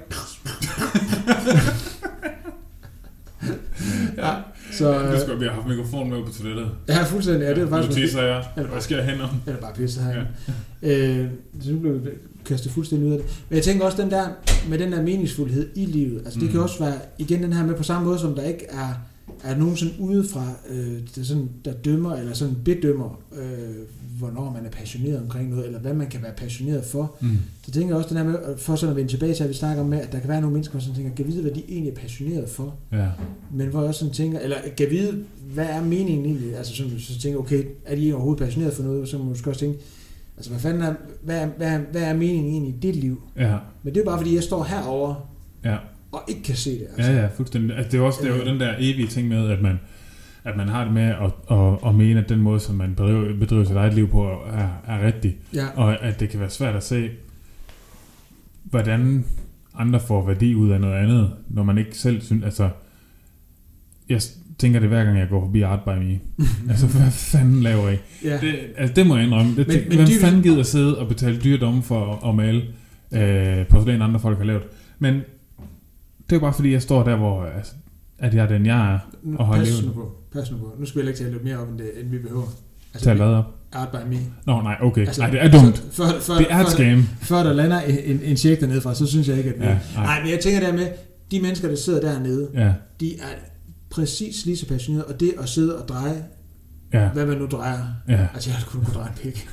[4.17, 4.35] ja,
[4.73, 6.71] så Du øh, skulle vi have haft mikrofonen med på toilettet.
[6.89, 7.43] ja, fuldstændig.
[7.45, 8.45] Ja, det er Nu faktisk tisser jeg.
[8.57, 9.31] Ja, det Hvad skal jeg hen om?
[9.47, 10.25] Eller bare pisse her.
[10.83, 11.21] Ja.
[11.23, 11.29] Øh,
[11.63, 12.11] så nu blev vi
[12.55, 13.43] kastet fuldstændig ud af det.
[13.49, 14.27] Men jeg tænker også, den der,
[14.69, 16.53] med den der meningsfuldhed i livet, altså det Mm.
[16.53, 18.93] kan også være, igen den her med på samme måde, som der ikke er,
[19.45, 23.75] er nogen sådan udefra, øh, der, sådan, der dømmer, eller sådan bedømmer, øh,
[24.19, 27.17] hvornår man er passioneret omkring noget, eller hvad man kan være passioneret for.
[27.21, 27.37] Mm.
[27.67, 29.55] Så tænker jeg også, den her med, for sådan at vende tilbage til, at vi
[29.55, 31.63] snakker om, med, at der kan være nogle mennesker, som tænker, kan vide, hvad de
[31.69, 32.75] egentlig er passioneret for.
[32.93, 33.07] Ja.
[33.55, 35.25] Men hvor jeg også sådan tænker, eller kan vide,
[35.55, 36.57] hvad er meningen egentlig?
[36.57, 39.09] Altså sådan, så tænker okay, er de overhovedet passioneret for noget?
[39.09, 39.79] Så må man måske også tænke,
[40.41, 43.23] altså hvad fanden er, hvad er, hvad er, hvad er meningen egentlig i dit liv?
[43.37, 43.57] Ja.
[43.83, 45.15] Men det er bare fordi, jeg står herover
[45.65, 45.77] Ja.
[46.13, 46.87] og ikke kan se det.
[46.97, 47.13] Altså.
[47.13, 47.77] Ja, ja, fuldstændig.
[47.77, 48.47] Altså, det er jo også det er jo Øh.
[48.47, 49.81] den der evige ting med, at man,
[50.45, 53.37] at man har det med at, at, at mene, at den måde, som man bedriver,
[53.39, 55.37] bedriver sit eget liv på, er, er rigtig.
[55.55, 55.67] ja.
[55.77, 57.11] Og at det kan være svært at se,
[58.65, 59.25] hvordan
[59.75, 62.69] andre får værdi ud af noget andet, når man ikke selv synes, altså,
[64.11, 64.21] jeg
[64.59, 66.19] tænker det hver gang, jeg går forbi Art by Me.
[66.71, 67.97] altså, hvad fanden laver I?
[68.25, 68.39] ja.
[68.41, 69.57] Det, altså, det må jeg indrømme.
[69.57, 72.29] Det, Men- men, men hvem dybest- fanden gider sidde og betale dyre domme for at,
[72.29, 72.63] at male
[73.13, 74.63] øh, porcelæn, andre folk har lavet?
[74.99, 75.21] Men
[76.31, 77.73] det er bare fordi, jeg står der, hvor altså,
[78.19, 78.99] at jeg er den, jeg er.
[79.37, 80.13] Og holde pas nu på.
[80.33, 80.75] Pas nu på.
[80.79, 82.47] Nu skal vi ikke tale lidt mere om det, end vi behøver.
[82.95, 83.45] Altså, Tag hvad op?
[83.73, 84.19] Art by me.
[84.47, 85.01] Nå, nej, okay.
[85.07, 85.67] Altså, Nej, det er dumt.
[85.67, 87.03] Altså, før, før, Det er et scam.
[87.21, 89.65] før der lander en, en, check dernede fra, så synes jeg ikke, at vi...
[89.65, 90.05] Ja, nej.
[90.05, 90.87] nej, men jeg tænker der med,
[91.31, 93.25] de mennesker, der sidder dernede, Ja, de er
[93.91, 96.25] præcis lige så passionerede, og det at sidde og dreje,
[96.95, 98.27] ja, hvad man nu drejer, ja.
[98.35, 99.49] altså jeg kunne kunne dreje en pik.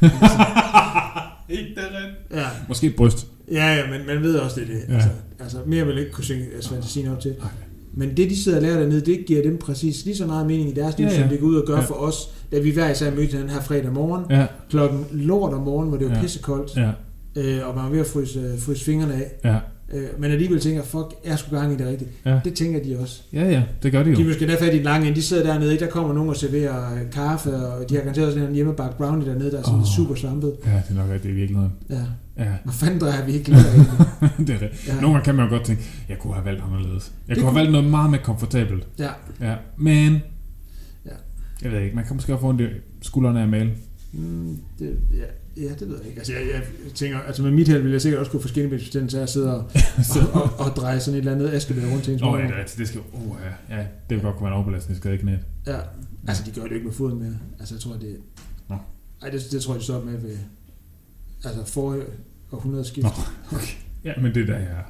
[1.50, 2.42] Ikke det rigtigt.
[2.42, 3.28] ja, Måske et bryst.
[3.52, 4.84] ja, ja, men man ved også, det er det.
[4.90, 4.94] Ja.
[4.94, 5.10] Altså,
[5.40, 7.36] altså, mere vil jeg ikke kunne synge fantasien op til.
[7.40, 7.48] Nej.
[7.94, 10.70] Men det, de sidder og lærer dernede, det giver dem præcis lige så meget mening
[10.70, 11.82] i deres liv, Ja, ja, som det går ud og gør Ja.
[11.84, 15.62] for os, da vi hver især mødte den her fredag morgen, Ja, klokken lort om
[15.62, 16.18] morgenen, hvor det var Ja.
[16.18, 16.24] ja.
[16.24, 16.92] pissekoldt, ja,
[17.36, 19.58] øh, og man var ved at fryse, øh, fryse fingrene af, ja.
[19.94, 22.12] Øh, men alligevel tænker, fuck, jeg skulle gang i det rigtigt.
[22.26, 22.40] Ja.
[22.44, 23.22] Det tænker de også.
[23.34, 24.28] Ja, ja, det gør det De jo.
[24.28, 25.16] er måske der fat i den lange.
[25.16, 28.50] De sidder dernede, der kommer nogen og serverer øh, kaffe, og de har garanteret sådan
[28.50, 29.86] en hjemmebagt brownie dernede, der er sådan oh.
[29.86, 30.54] super svampet.
[30.66, 31.74] Ja, det er nok rigtigt i virkeligheden.
[31.90, 32.02] Ja.
[32.38, 33.52] Ja, Hvor fanden drejer vi ikke
[34.48, 34.88] det er det.
[34.88, 34.94] Ja.
[35.02, 37.12] Nogle gange kan man jo godt tænke, jeg kunne have valgt anderledes.
[37.28, 38.88] Jeg Det kunne have valgt noget meget mere komfortabelt.
[39.00, 39.10] Ja.
[39.42, 40.22] Ja, men...
[41.06, 41.12] Ja.
[41.62, 42.68] Jeg ved ikke, man kan måske også få i
[43.02, 43.72] skuldrene af at male.
[44.14, 45.24] Mm, det, ja.
[45.58, 46.20] Ja, det ved jeg ikke.
[46.20, 46.41] Altså, jeg,
[46.86, 49.30] jeg tænker, altså med mit held ville jeg sikkert også kunne få skinnebensbetændelse af at
[49.30, 49.60] sidde og,
[50.34, 52.47] og, og, og, dreje sådan et eller andet askebær rundt til ens Åh, oh, ja,
[52.78, 53.38] det, skal, oh,
[53.70, 55.39] ja, ja, det vil godt kunne være en overbelastning, skade i knæet.
[55.68, 55.78] Ja,
[56.28, 57.38] altså de gør det jo ikke med foden mere.
[57.60, 58.18] Altså jeg tror, det...
[58.70, 58.76] Nå.
[59.22, 60.38] Ej, det, det tror jeg, de står med ved...
[61.45, 62.03] Altså forrige
[62.51, 63.08] århundrede skift.
[63.51, 63.58] Nå.
[64.03, 64.84] Ja, men det er der, jeg er.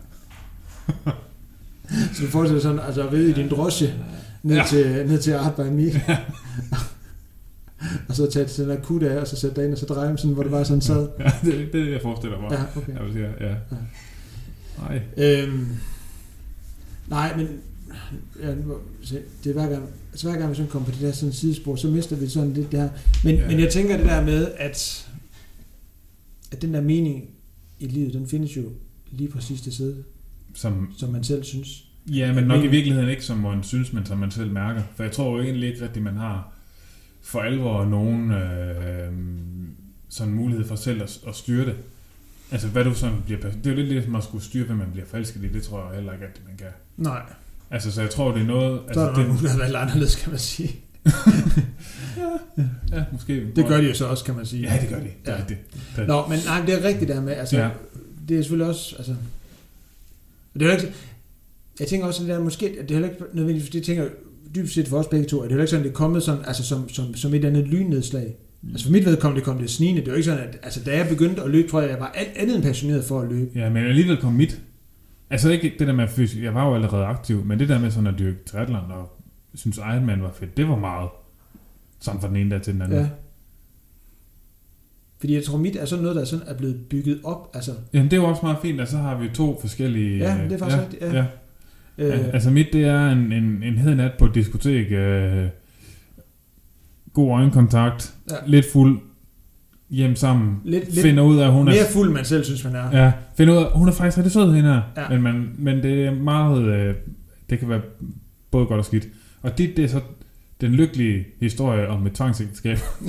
[2.13, 3.93] Så du forestiller sådan, altså ride i din drosje
[4.43, 4.61] ned, Ja.
[4.61, 4.67] ja.
[4.67, 5.91] til, ned til Art by Me.
[8.09, 8.69] og så tage til den
[9.01, 10.65] der af, og så sætte dig ind, og så dreje dem sådan, hvor det bare
[10.65, 11.09] sådan sad.
[11.19, 12.51] Ja, det, det er det, jeg forestiller mig.
[12.51, 12.93] Ja, okay.
[12.95, 13.55] Jeg vil sige, ja.
[14.77, 15.01] Nej.
[15.17, 15.67] Øhm,
[17.07, 17.47] nej, men
[18.41, 18.51] ja,
[19.43, 21.75] det er hver gang, altså hver gang vi sådan kommer på det der sådan sidespor,
[21.75, 22.89] så mister vi sådan lidt det her.
[23.23, 23.41] Men, Ja.
[23.41, 23.47] ja.
[23.47, 25.07] men jeg tænker det der med, at,
[26.51, 27.25] at den der mening
[27.79, 28.63] i livet, den findes jo
[29.11, 29.95] lige præcis det sted,
[30.55, 31.83] Som, som man selv synes.
[32.11, 34.81] ja, men nok i virkeligheden ikke, som man synes, men som man selv mærker.
[34.95, 36.53] For jeg tror jo egentlig ikke rigtigt, man har
[37.27, 39.11] for alvor nogen øh,
[40.09, 41.75] sådan mulighed for selv at, at styre det.
[42.51, 43.39] Altså, hvad du sådan bliver...
[43.41, 45.47] Det er jo lidt ligesom at skulle styre, hvad man bliver forelsket i.
[45.47, 46.67] Det tror jeg heller ikke, at man kan.
[46.97, 47.21] Nej,
[47.71, 48.81] Altså, så jeg tror, det er noget...
[48.93, 50.75] så er Altså, der nogen, der lidt anderledes, kan man sige.
[52.91, 53.51] ja, måske.
[53.55, 54.63] Det gør de jo så også, kan man sige.
[54.73, 55.03] Ja, det gør de.
[55.03, 55.43] Det er Ja.
[55.47, 55.57] Det
[55.97, 57.63] er- Nå, men nej, det er rigtigt der med, altså, Ja.
[57.65, 57.69] ja.
[58.29, 59.15] det er selvfølgelig også, altså,
[60.53, 60.93] det er ikke,
[61.79, 64.07] jeg tænker også, at det der måske, at det er heller ikke nødvendigvis, det tænker
[64.55, 66.41] dybest set for os begge to, at det er ikke sådan, det er kommet sådan,
[66.47, 68.35] altså som, som, som et andet lynnedslag.
[68.61, 68.69] Mm.
[68.69, 70.83] Altså for mit vedkommende, det kom det snigende, det er jo ikke sådan, at, altså
[70.83, 73.29] da jeg begyndte at løbe, tror jeg, jeg var alt andet end passioneret for at
[73.31, 73.51] løbe.
[73.55, 74.61] Ja, men alligevel kom mit.
[75.29, 77.91] Altså ikke det der med fysisk, jeg var jo allerede aktiv, men det der med
[77.91, 79.19] sådan at dyrke triathlon og
[79.55, 81.09] synes Ironman var fedt, det var meget
[81.99, 82.99] sådan fra den ene dag til den anden.
[82.99, 83.07] Ja.
[85.19, 88.11] Fordi jeg tror, mit er sådan noget, der sådan er blevet bygget op, altså, Jamen
[88.11, 90.17] det er jo også meget fint, at så har vi to forskellige...
[90.17, 91.13] Ja, det er faktisk rigtigt, ja.
[91.13, 91.25] ja.
[91.97, 95.45] Øh, Altså mit, det er en, en, en hed nat på et diskotek, øh,
[97.13, 98.35] god øjenkontakt, Ja.
[98.47, 98.99] lidt fuld,
[99.89, 101.71] hjem sammen, lidt, lidt finder ud af, hun er...
[101.71, 103.03] mere fuld, man selv synes, man er.
[103.03, 104.81] Ja, finder ud af, hun er faktisk rigtig sød, hende her.
[104.97, 105.09] Ja.
[105.09, 106.95] Men, man, men det er meget, øh,
[107.49, 107.81] det kan være
[108.51, 109.07] både godt og skidt.
[109.41, 110.01] Og det, det er så
[110.61, 112.77] den lykkelige historie om et tvangsægteskab.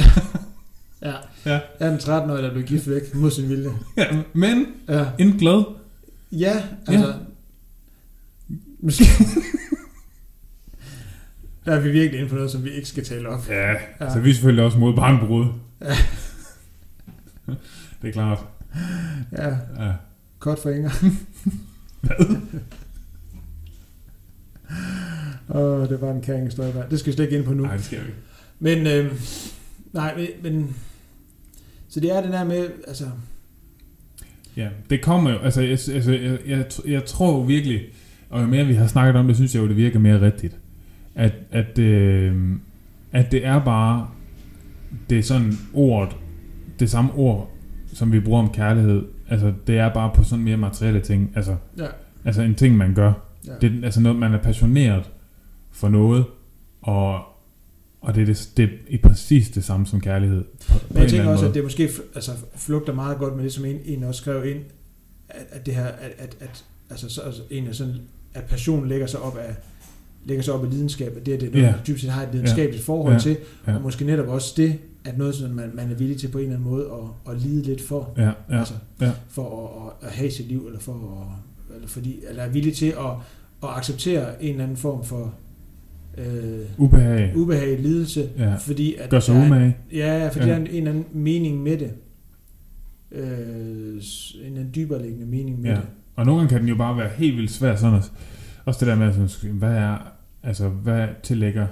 [1.02, 1.12] Ja.
[1.46, 1.52] Ja.
[1.80, 3.68] Jeg er en 13-årig, der blev gift væk mod sin vilje.
[3.96, 5.04] ja, men Ja.
[5.18, 5.64] en glad.
[6.32, 6.52] Ja,
[6.88, 7.06] altså...
[7.06, 7.12] Ja.
[11.64, 13.48] Der er vi virkelig inde på noget, som vi ikke skal tale op.
[13.48, 13.70] Ja,
[14.00, 14.12] ja.
[14.12, 15.46] Så vi er selvfølgelig også mod barnbrud.
[15.80, 15.96] Ja.
[18.02, 18.38] det er klart.
[19.32, 19.92] Ja, Ja.
[20.38, 20.90] kort for Inger.
[22.00, 22.36] Hvad?
[25.48, 26.88] Åh, oh, det var en kæring der.
[26.88, 27.62] Det skal vi slet ikke ind på nu.
[27.62, 28.18] Nej, det skal vi ikke.
[28.58, 29.20] Men, øh,
[29.92, 30.76] nej, men.
[31.88, 33.10] Så det er det der med, altså...
[34.56, 37.86] Ja, det kommer jo, altså, jeg, altså jeg, jeg, jeg tror jo virkelig,
[38.30, 40.56] og jo mere vi har snakket om det, synes jeg jo, det virker mere rigtigt.
[41.14, 42.52] At, at, øh,
[43.12, 44.08] at det er bare,
[45.10, 46.16] det er sådan ordet,
[46.80, 47.50] det samme ord,
[47.92, 49.02] som vi bruger om kærlighed.
[49.28, 51.32] Altså, det er bare på sådan mere materielle ting.
[51.36, 51.86] Altså, Ja,
[52.24, 53.12] altså en ting, man gør.
[53.46, 53.52] ja.
[53.60, 55.10] Det er altså noget, man er passioneret
[55.70, 56.24] for noget,
[56.82, 57.14] og,
[58.00, 60.44] og det, er det, det er præcis det samme som kærlighed.
[60.68, 63.44] På, Men en jeg tænker også, anden at det måske altså, flugter meget godt med
[63.44, 64.60] det, som en, en også skrev ind,
[65.28, 67.94] at, at det her, at, at, at altså, så, altså, en af sådan,
[68.38, 69.54] at passion lægger sig op af
[70.24, 72.28] lægger sig op af lidenskab, at det er det, noget, man dybest set har et
[72.32, 73.18] lidenskabeligt forhold Ja.
[73.20, 73.36] til,
[73.66, 76.44] og måske netop også det, at noget, som man, man er villig til på en
[76.44, 76.84] eller anden måde
[77.26, 79.10] at, at lide lidt for, Ja, ja, altså, ja.
[79.28, 79.68] for
[80.02, 83.10] at, at, have sit liv, eller for at, eller fordi, eller er villig til at,
[83.62, 85.34] at acceptere en eller anden form for
[86.18, 87.32] øh, ubehag.
[87.36, 88.54] ubehag, lidelse, Ja.
[88.54, 89.76] fordi at Gør sig der er umage.
[89.92, 90.46] Ja, for Ja.
[90.46, 91.90] der er en, en eller anden mening med det.
[93.12, 94.00] Øh, en
[94.44, 95.76] eller anden dybere liggende mening med Ja.
[95.76, 95.84] det.
[96.18, 98.12] Og nogle gange kan den jo bare være helt vildt svær sådan at,
[98.64, 99.98] også det der med, sådan, hvad er,
[100.42, 101.66] altså, hvad tillægger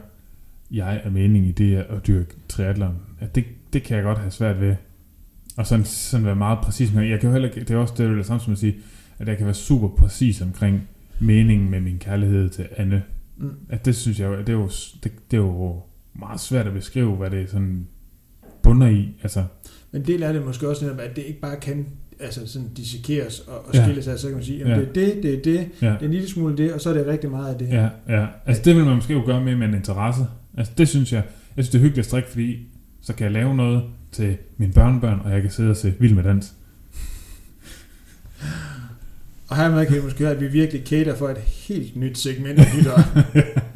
[0.70, 2.96] jeg af mening i det at dyrke triathlon?
[3.20, 4.76] At det, det kan jeg godt have svært ved.
[5.56, 7.04] Og sådan, sådan være meget præcis med.
[7.04, 8.76] Jeg kan jo heller det er også det, er det samme som at sige,
[9.18, 10.88] at jeg kan være super præcis omkring
[11.20, 13.02] meningen med min kærlighed til Anne.
[13.36, 13.50] Mm.
[13.68, 14.70] At det synes jeg det er jo,
[15.04, 15.82] det, det er jo
[16.14, 17.86] meget svært at beskrive, hvad det sådan
[18.62, 19.08] bunder i.
[19.22, 19.44] Altså,
[19.92, 21.86] Men en del af det måske også netop, at det ikke bare kan
[22.20, 23.82] altså sådan dissekeres og, og Ja.
[23.84, 24.80] skilles af, så kan man sige, jamen Ja.
[24.80, 25.86] det er det, det er det, ja.
[25.86, 27.68] det er en lille smule det, og så er det rigtig meget af det.
[27.68, 28.26] Ja, ja.
[28.46, 30.26] Altså det vil man måske jo gøre med med en interesse.
[30.56, 31.22] Altså det synes jeg,
[31.56, 32.66] jeg synes det er hyggeligt at strikke, fordi
[33.02, 33.82] så kan jeg lave noget
[34.12, 36.52] til mine børnebørn, og jeg kan sidde og se Vild med Dans.
[39.48, 42.58] Og hermed kan I måske høre, at vi virkelig cater for et helt nyt segment
[42.58, 43.02] af lyttere.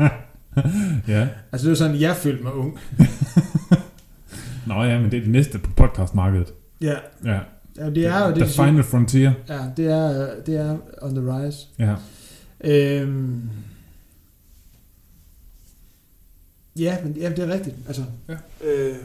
[1.09, 1.29] ja.
[1.53, 2.79] altså det er sådan, jeg følte mig ung.
[4.67, 6.53] Nå ja, men det er det næste på podcastmarkedet.
[6.81, 6.95] Ja,
[7.25, 7.39] Ja.
[7.81, 8.67] Ja det er jo det, The de siger.
[8.67, 9.33] Final Frontier.
[9.49, 11.67] Ja, det er, øh, det er on the rise.
[11.79, 11.95] Ja.
[12.65, 13.43] Øhm,
[16.79, 17.77] ja, men ja, det er rigtigt.
[17.87, 18.35] Altså, Ja.
[18.65, 18.97] øhm,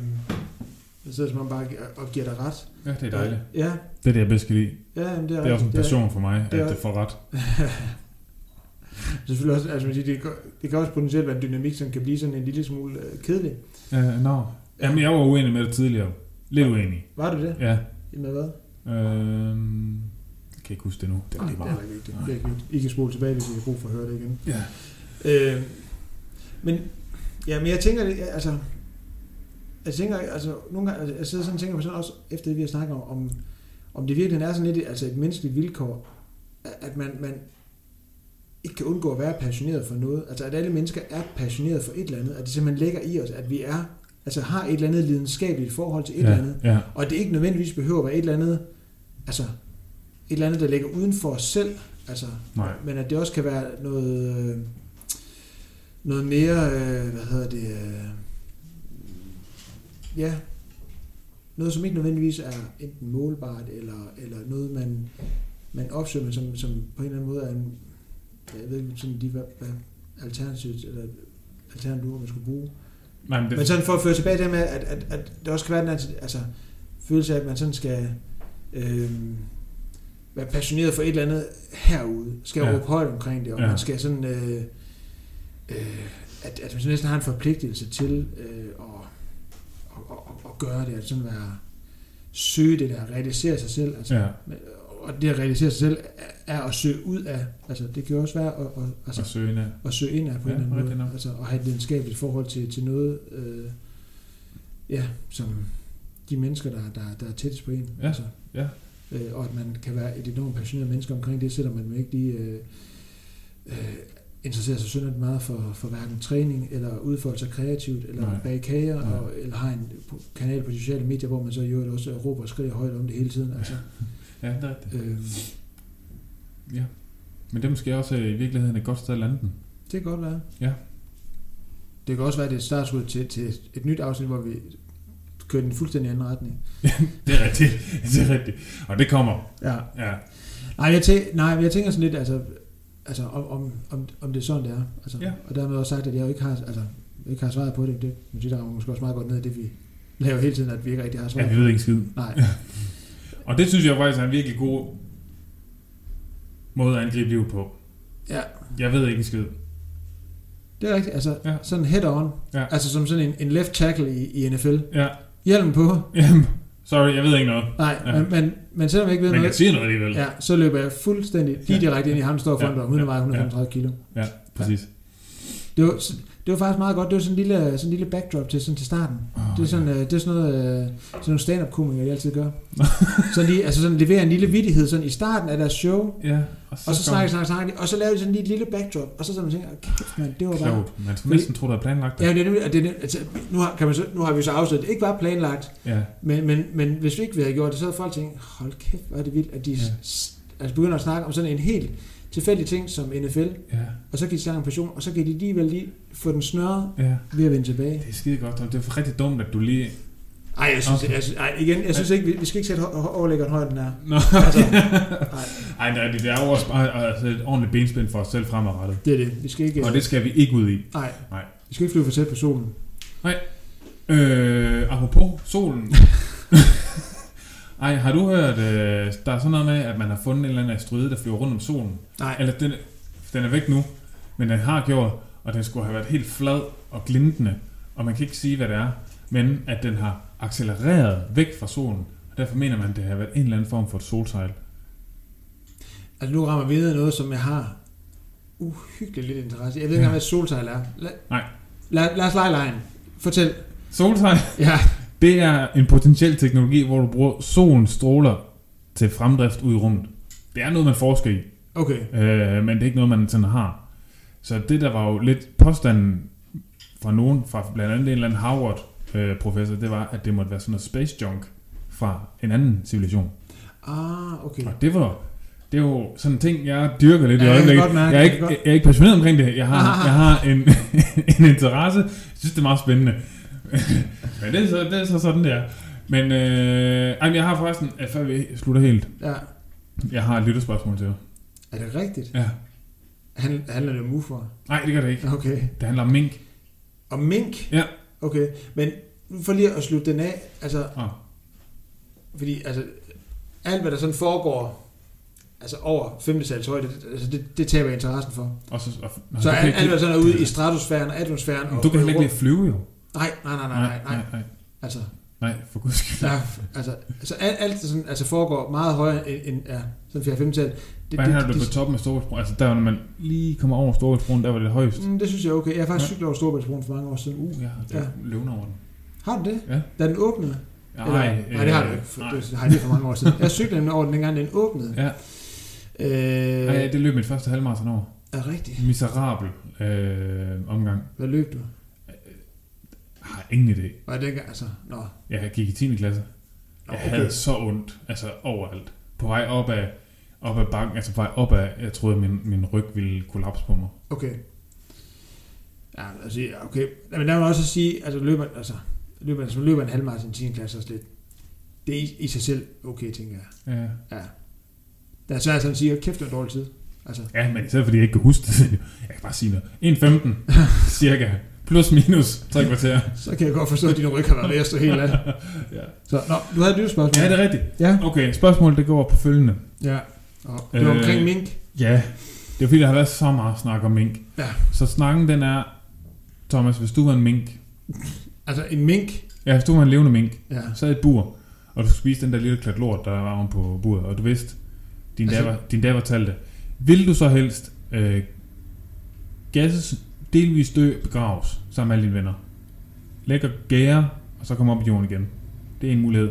[1.06, 2.68] Det sidder som om bare og giver dig ret.
[2.86, 3.40] Ja, det er dejligt.
[3.54, 3.72] Ja,
[4.04, 4.72] Det er det, jeg bedst kan lide.
[4.96, 5.76] ja det er, Det er også en rigtigt.
[5.76, 7.18] passion for mig, det er- at det får ret.
[9.28, 10.32] Selvfølgelig også, altså, det, kan,
[10.62, 13.20] det kan også potentielt være en dynamik, som kan blive sådan en lille smule øh,
[13.24, 13.52] kedelig.
[13.92, 14.42] Uh, no.
[14.82, 16.12] Jamen, jeg var uenig med det tidligere.
[16.50, 17.06] Lidt uenig.
[17.16, 17.56] Var du det?
[17.60, 17.78] Ja.
[18.14, 18.50] Med hvad?
[18.88, 19.94] Øhm,
[20.56, 21.22] jeg kan ikke huske det nu.
[21.32, 22.18] Det er lige det er vigtigt.
[22.26, 22.72] Det er ikke vigtigt.
[22.72, 24.40] I kan spole tilbage, hvis I har brug for at høre det igen.
[24.48, 24.64] Ja.
[25.26, 25.64] Øh,
[26.64, 26.80] men,
[27.48, 28.04] ja, men jeg tænker
[28.34, 28.58] altså,
[29.86, 32.50] jeg tænker, altså, nogle gange, altså, jeg sidder sådan og tænker på sådan også, efter
[32.50, 33.32] det vi har snakket om, om,
[33.94, 36.08] om det virkelig er sådan lidt, altså et menneskeligt vilkår,
[36.82, 37.34] at man, man
[38.64, 40.24] ikke kan undgå at være passioneret for noget.
[40.30, 43.20] Altså, at alle mennesker er passioneret for et eller andet, at det simpelthen ligger i
[43.20, 43.86] os, at vi er,
[44.26, 47.16] altså har et eller andet lidenskabeligt forhold til et ja, eller andet, Ja, og det
[47.16, 48.60] ikke nødvendigvis behøver at være et eller andet,
[49.28, 49.50] altså et
[50.30, 51.76] eller andet, der ligger uden for os selv,
[52.08, 52.26] altså,
[52.56, 52.74] Nej.
[52.86, 54.58] men at det også kan være noget, øh,
[56.04, 58.10] noget mere, øh, hvad hedder det, øh,
[60.18, 60.36] ja,
[61.56, 65.10] noget som ikke nødvendigvis er enten målbart, eller, eller noget, man,
[65.74, 67.72] man opsøger, men som, som på en eller anden måde er en,
[68.62, 69.70] jeg ved ikke sådan lige, hvad, hvad
[70.24, 71.02] alternativet, eller
[71.74, 72.72] alternativ ord, man skulle bruge.
[73.28, 75.48] Nej, men det, Men sådan for at føre tilbage det med, at, at, at det
[75.48, 76.40] også kan være den altså,
[77.00, 78.10] følelse af, at man sådan skal
[78.76, 79.12] øh,
[80.36, 82.70] være passioneret for et eller andet herude, skal Ja.
[82.70, 82.76] ja.
[82.76, 83.68] råbe højt omkring det, og Ja.
[83.68, 84.62] man skal sådan, øh,
[85.70, 86.06] øh,
[86.44, 90.86] at, at man næsten har en forpligtelse til øh, at, at, at, at, at gøre
[90.86, 91.58] det, at sådan være
[92.32, 94.28] søge det der, at realisere sig selv, altså, ja,
[95.02, 95.98] og det at realisere sig selv
[96.48, 99.28] er, at søge ud af, altså det kan jo også være at, at, altså, og
[99.28, 99.66] søge ind af.
[99.86, 101.10] at søge ind af på Ja, en eller anden måde.
[101.14, 103.66] Altså at have et lidenskabeligt forhold til, til noget, øh,
[104.90, 105.46] ja, som
[106.30, 107.90] de mennesker, der, der, der er tættest på en.
[108.02, 108.22] Ja, Altså,
[108.54, 108.68] ja.
[109.12, 112.12] Øh, og at man kan være et enormt passioneret menneske omkring det, selvom man ikke
[112.12, 112.60] lige øh,
[113.66, 113.94] øh,
[114.44, 118.40] interesserer sig synderligt meget for, for hverken træning, eller udfolde sig kreativt, eller Nej.
[118.44, 119.18] Bage kager, Nej.
[119.18, 119.92] og, eller har en
[120.36, 122.96] kanal på de sociale medier, hvor man så i øvrigt også råber og skriger højt
[122.96, 123.54] om det hele tiden.
[123.58, 123.74] Altså,
[124.44, 125.04] Ja, det er rigtigt.
[125.04, 125.18] øh,
[126.74, 126.84] Ja.
[127.52, 129.52] Men det er måske også øh, i virkeligheden et godt sted at lande den.
[129.92, 130.42] Det kan godt være.
[130.62, 130.74] Ja.
[132.08, 134.42] Det kan også være, at det er et startskud til, til et nyt afsnit, hvor
[134.42, 134.52] vi
[135.48, 136.60] kører i en fuldstændig anden retning.
[137.28, 137.72] Det er rigtigt.
[138.14, 138.58] Det er rigtigt.
[138.88, 139.52] Og det kommer.
[139.62, 139.74] Ja.
[139.74, 140.14] Ja.
[140.78, 142.42] Nej, jeg, tæ- nej, men jeg tænker sådan lidt, altså,
[143.06, 144.82] altså om, om, om, det er sådan, det er.
[145.04, 145.32] Altså, Ja.
[145.48, 146.82] Og dermed også sagt, at jeg jo ikke har, altså,
[147.30, 148.02] ikke har svaret på det.
[148.02, 149.62] Det man siger, der måske også meget godt ned i det, vi
[150.20, 152.02] laver hele tiden, at vi ikke rigtig har svaret Ja, vi ved ikke skid.
[152.16, 152.42] Nej,
[153.46, 154.96] Og det synes jeg faktisk er en virkelig god
[156.74, 157.76] måde at angribe livet på.
[158.30, 158.42] ja,
[158.80, 159.44] Jeg ved ikke en skid.
[160.82, 161.14] det er rigtigt.
[161.16, 161.56] Altså, Ja.
[161.62, 162.30] sådan head on.
[162.54, 162.66] Ja.
[162.72, 164.78] Altså som sådan en, en left tackle i, i NFL.
[164.94, 165.08] Ja.
[165.46, 166.02] Hjelm på.
[166.16, 166.48] Jamen,
[166.86, 167.64] sorry, jeg ved ikke noget.
[167.78, 168.12] Nej, Ja.
[168.16, 168.20] ja.
[168.22, 170.14] men, men, men selvom jeg ikke ved jeg noget, siger noget alligevel.
[170.16, 171.90] ja, så løber jeg fuldstændig lige Ja.
[171.90, 172.82] direkte ind i ham, der står foran Ja.
[172.82, 173.24] dig, uden at veje Ja.
[173.24, 173.90] 135 kilo.
[174.16, 174.88] Ja, præcis.
[175.78, 176.00] Det var,
[176.46, 177.08] det var faktisk meget godt.
[177.10, 179.16] Det var sådan en lille, sådan en lille backdrop til, sådan til starten.
[179.36, 182.12] Oh, Det er sådan, øh, det er sådan noget, øh, sådan nogle stand-up komikere, de
[182.12, 182.50] altid gør.
[183.36, 186.40] så lige, altså sådan leverer en lille vittighed sådan i starten af deres show, Ja,
[186.70, 189.16] og så snakker, snakker, snakker de, og så laver de sådan lige et lille backdrop,
[189.20, 190.70] og så sådan man tænker, kæft mand, det var bare...
[190.72, 191.06] Klogt.
[191.08, 192.26] Man skulle næsten tro, der er planlagt det.
[192.26, 193.18] Ja, det er nemlig, og det er, altså,
[193.52, 195.98] nu, har, kan man så, nu har vi så afsløret, det ikke var planlagt, Ja.
[196.22, 199.04] men, men, men hvis vi ikke havde gjort det, så havde folk tænkt, hold kæft,
[199.10, 199.78] hvor er det vildt, at de Ja.
[200.60, 201.92] altså begynder at snakke om sådan en helt
[202.36, 203.78] tilfældig ting som NFL, Ja,
[204.12, 206.42] og så kan de snakke om passion, og så kan de alligevel lige få den
[206.42, 207.16] snørret ja.
[207.34, 207.94] ved at vende tilbage.
[207.94, 208.60] Det er skide godt.
[208.62, 209.90] og Det er rigtig dumt, at du lige...
[210.58, 211.14] Ej, jeg synes, Okay.
[211.14, 213.78] jeg, synes, ej, igen, jeg synes ikke, vi, vi skal ikke sætte overlæggeren højere, den
[213.78, 213.92] er.
[214.06, 214.60] Nå, Altså,
[215.80, 219.06] Ej, nej, det er jo også bare altså, et ordentligt benspænd for os selv fremadrettet.
[219.06, 219.44] det er det.
[219.44, 220.86] Vi skal ikke, Og det skal vi ikke ud i.
[220.94, 221.42] nej, Nej.
[221.70, 222.66] vi skal ikke flyve for tæt på solen.
[224.10, 225.96] Øh, apropos solen.
[227.82, 230.50] Ej, har du hørt, øh, der er sådan noget med, at man har fundet en
[230.50, 232.00] eller anden asteroide, der flyver rundt om solen?
[232.20, 232.72] Nej, Eller den,
[233.34, 233.84] den er væk nu,
[234.38, 235.12] men den har gjort,
[235.44, 236.62] og den skulle have været helt flad
[236.92, 237.56] og glintende,
[237.96, 238.92] og man kan ikke sige, hvad det er,
[239.30, 243.16] men at den har accelereret væk fra solen, og derfor mener man, at det har
[243.16, 244.50] været en eller anden form for et solsejl.
[246.22, 247.76] altså nu rammer vi ned i noget, som jeg har
[248.60, 249.80] uhyggeligt lidt interesse.
[249.80, 250.80] Jeg ved ikke engang, hvad solsejl er.
[250.98, 251.44] La, Nej.
[251.90, 252.74] Lad, lad os lege lejen.
[253.20, 253.54] Fortæl.
[253.92, 254.80] Solsejl, Ja,
[255.26, 258.36] det er en potentiel teknologi, hvor du bruger solens stråler
[258.96, 260.06] til fremdrift ud i rummet.
[260.56, 261.38] Det er noget, man forsker i.
[261.76, 261.98] okay.
[262.14, 263.80] Øh, men det er ikke noget, man sådan har.
[264.42, 266.22] Så det der var jo lidt påstanden
[267.04, 270.60] fra nogen, fra blandt andet en eller anden Harvard-professor, det var, at det måtte være
[270.60, 271.46] sådan noget space junk
[271.90, 273.30] fra en anden civilisation.
[273.88, 274.64] Ah, okay.
[274.66, 275.16] Og det var,
[275.72, 277.94] det er jo sådan en ting, jeg dyrker lidt Ja, i jeg øjeblikket.
[277.94, 279.58] mærke, jeg, er jeg ikke, jeg er ikke passioneret omkring det.
[279.58, 280.58] Jeg har, jeg har en,
[281.40, 282.00] en interesse.
[282.00, 283.14] Jeg synes, det er meget spændende.
[284.42, 285.64] Men det er så, det er så sådan, det er.
[286.08, 289.34] Men øh, jeg har forresten, øh, før vi slutter helt, Ja.
[290.12, 291.16] jeg har et lytterspørgsmål til dig.
[291.72, 292.32] Er det rigtigt?
[292.34, 292.46] Ja.
[293.34, 294.44] Han, handler det om UFO'er?
[294.70, 295.28] Nej, det gør det ikke.
[295.34, 295.52] Okay.
[295.80, 296.40] Det handler om mink.
[297.10, 297.72] Og mink?
[297.72, 297.84] Ja.
[298.22, 298.90] Okay, men
[299.44, 301.10] for lige at slutte den af, altså, Ah.
[302.38, 302.84] fordi altså,
[303.66, 304.92] alt hvad der sådan foregår,
[305.62, 306.44] altså over 5.
[306.44, 308.56] sals højde, det, altså det, det taber jeg interessen for.
[308.72, 310.40] Og så, og, nå, Så du kan alt, ikke- alt hvad der sådan er ude
[310.40, 311.68] i stratosfæren og atmosfæren.
[311.70, 312.74] Men og, Du kan heller ikke lide at flyve, jo.
[313.16, 314.22] Nej, nej, nej, nej, nej, nej.
[314.32, 314.42] nej,
[314.82, 315.00] Altså,
[315.42, 316.30] nej, for guds skyld.
[316.30, 316.42] ja,
[316.76, 319.80] altså, altså alt, alt sådan, altså foregår meget højere end, end ja,
[320.10, 320.66] sådan 4 5 tal.
[321.12, 322.40] Det, Hvordan har du på toppen af Storebæltsbroen?
[322.40, 325.04] Altså der, når man lige kommer over Storebæltsbroen, der var det højst.
[325.08, 325.72] Mm, det synes jeg er okay.
[325.72, 326.14] Jeg har faktisk Ja.
[326.16, 327.38] cyklet over Storbæltsbroen for mange år siden.
[327.40, 328.02] Uh, ja, det Ja.
[328.24, 328.74] løvende over den.
[329.24, 329.60] Har du det?
[329.70, 329.82] Ja.
[330.00, 330.58] Da den åbnede?
[330.98, 332.06] Ja, Eller- nej, det har du øh, ikke.
[332.08, 332.32] For, nej.
[332.32, 333.34] det har jeg for mange år siden.
[333.40, 334.94] Jeg cyklede nemlig over den dengang, den åbnede.
[334.98, 335.10] Ja,
[336.00, 338.02] Øh, nej, det løb mit første halvmarathon over.
[338.34, 338.88] er rigtigt.
[338.88, 341.02] Miserabel øh, omgang.
[341.18, 341.58] Hvad løb du?
[343.46, 343.92] Har ingen idé.
[344.06, 345.04] Var det dengang, altså, nå.
[345.30, 345.96] Jeg gik i 10.
[345.96, 346.24] klasse.
[346.88, 347.16] Nå, Jeg okay.
[347.18, 348.94] havde så ondt, altså overalt.
[349.18, 349.88] På vej op ad,
[350.42, 353.64] op ad bakken, altså på vej op ad, jeg troede, min, min ryg ville kollapse
[353.68, 353.88] på mig.
[354.10, 354.34] Okay.
[355.98, 356.88] Ja, altså, okay.
[357.12, 358.74] Men der må man også sige, altså løber, altså,
[359.22, 360.52] løber, altså, løber en halvmarathon i 10.
[360.52, 361.02] klasse også lidt.
[361.88, 363.74] Det er i, i sig selv okay, tænker jeg.
[364.12, 364.18] Ja.
[364.18, 364.24] Ja.
[365.30, 366.66] Der er svært sådan at sige, kæft, det er en dårlig tid.
[367.06, 368.72] Altså, ja, men især fordi jeg ikke kan huske det.
[368.72, 369.98] Jeg kan bare sige noget.
[370.48, 370.52] 1.15,
[371.00, 371.32] cirka.
[371.68, 373.00] Plus minus tre kvarter.
[373.16, 375.10] så kan jeg godt forstå, at din ryg har været ved at stå helt af.
[375.72, 375.80] ja.
[376.08, 377.24] Så, nå, du havde et nyt spørgsmål.
[377.24, 377.64] ja, det er rigtigt.
[377.80, 377.98] Ja.
[378.04, 379.54] Okay, spørgsmålet det går på følgende.
[379.84, 379.98] Ja.
[380.44, 381.58] Og det var Øh, omkring mink.
[381.80, 382.02] Ja,
[382.60, 384.20] det er fordi, der har været så meget snak om mink.
[384.38, 384.46] Ja.
[384.74, 385.64] Så snakken den er,
[386.50, 387.60] Thomas, hvis du var en mink,
[388.48, 389.12] Altså en mink.
[389.46, 390.62] ja, hvis du var en levende mink, Ja.
[390.76, 391.36] så et bur,
[391.76, 394.18] og du skulle spise den der lille klat lort, der var oven på buret, og
[394.18, 394.56] du vidste,
[395.18, 396.34] din Altså- datter, din datter talte,
[396.80, 398.22] vil du så helst øh,
[399.52, 399.96] gasses,
[400.40, 402.34] delvis dø, begraves sammen med alle dine venner?
[403.26, 404.10] Lægger gære,
[404.40, 405.28] og så komme op i jorden igen.
[405.82, 406.30] Det er en mulighed.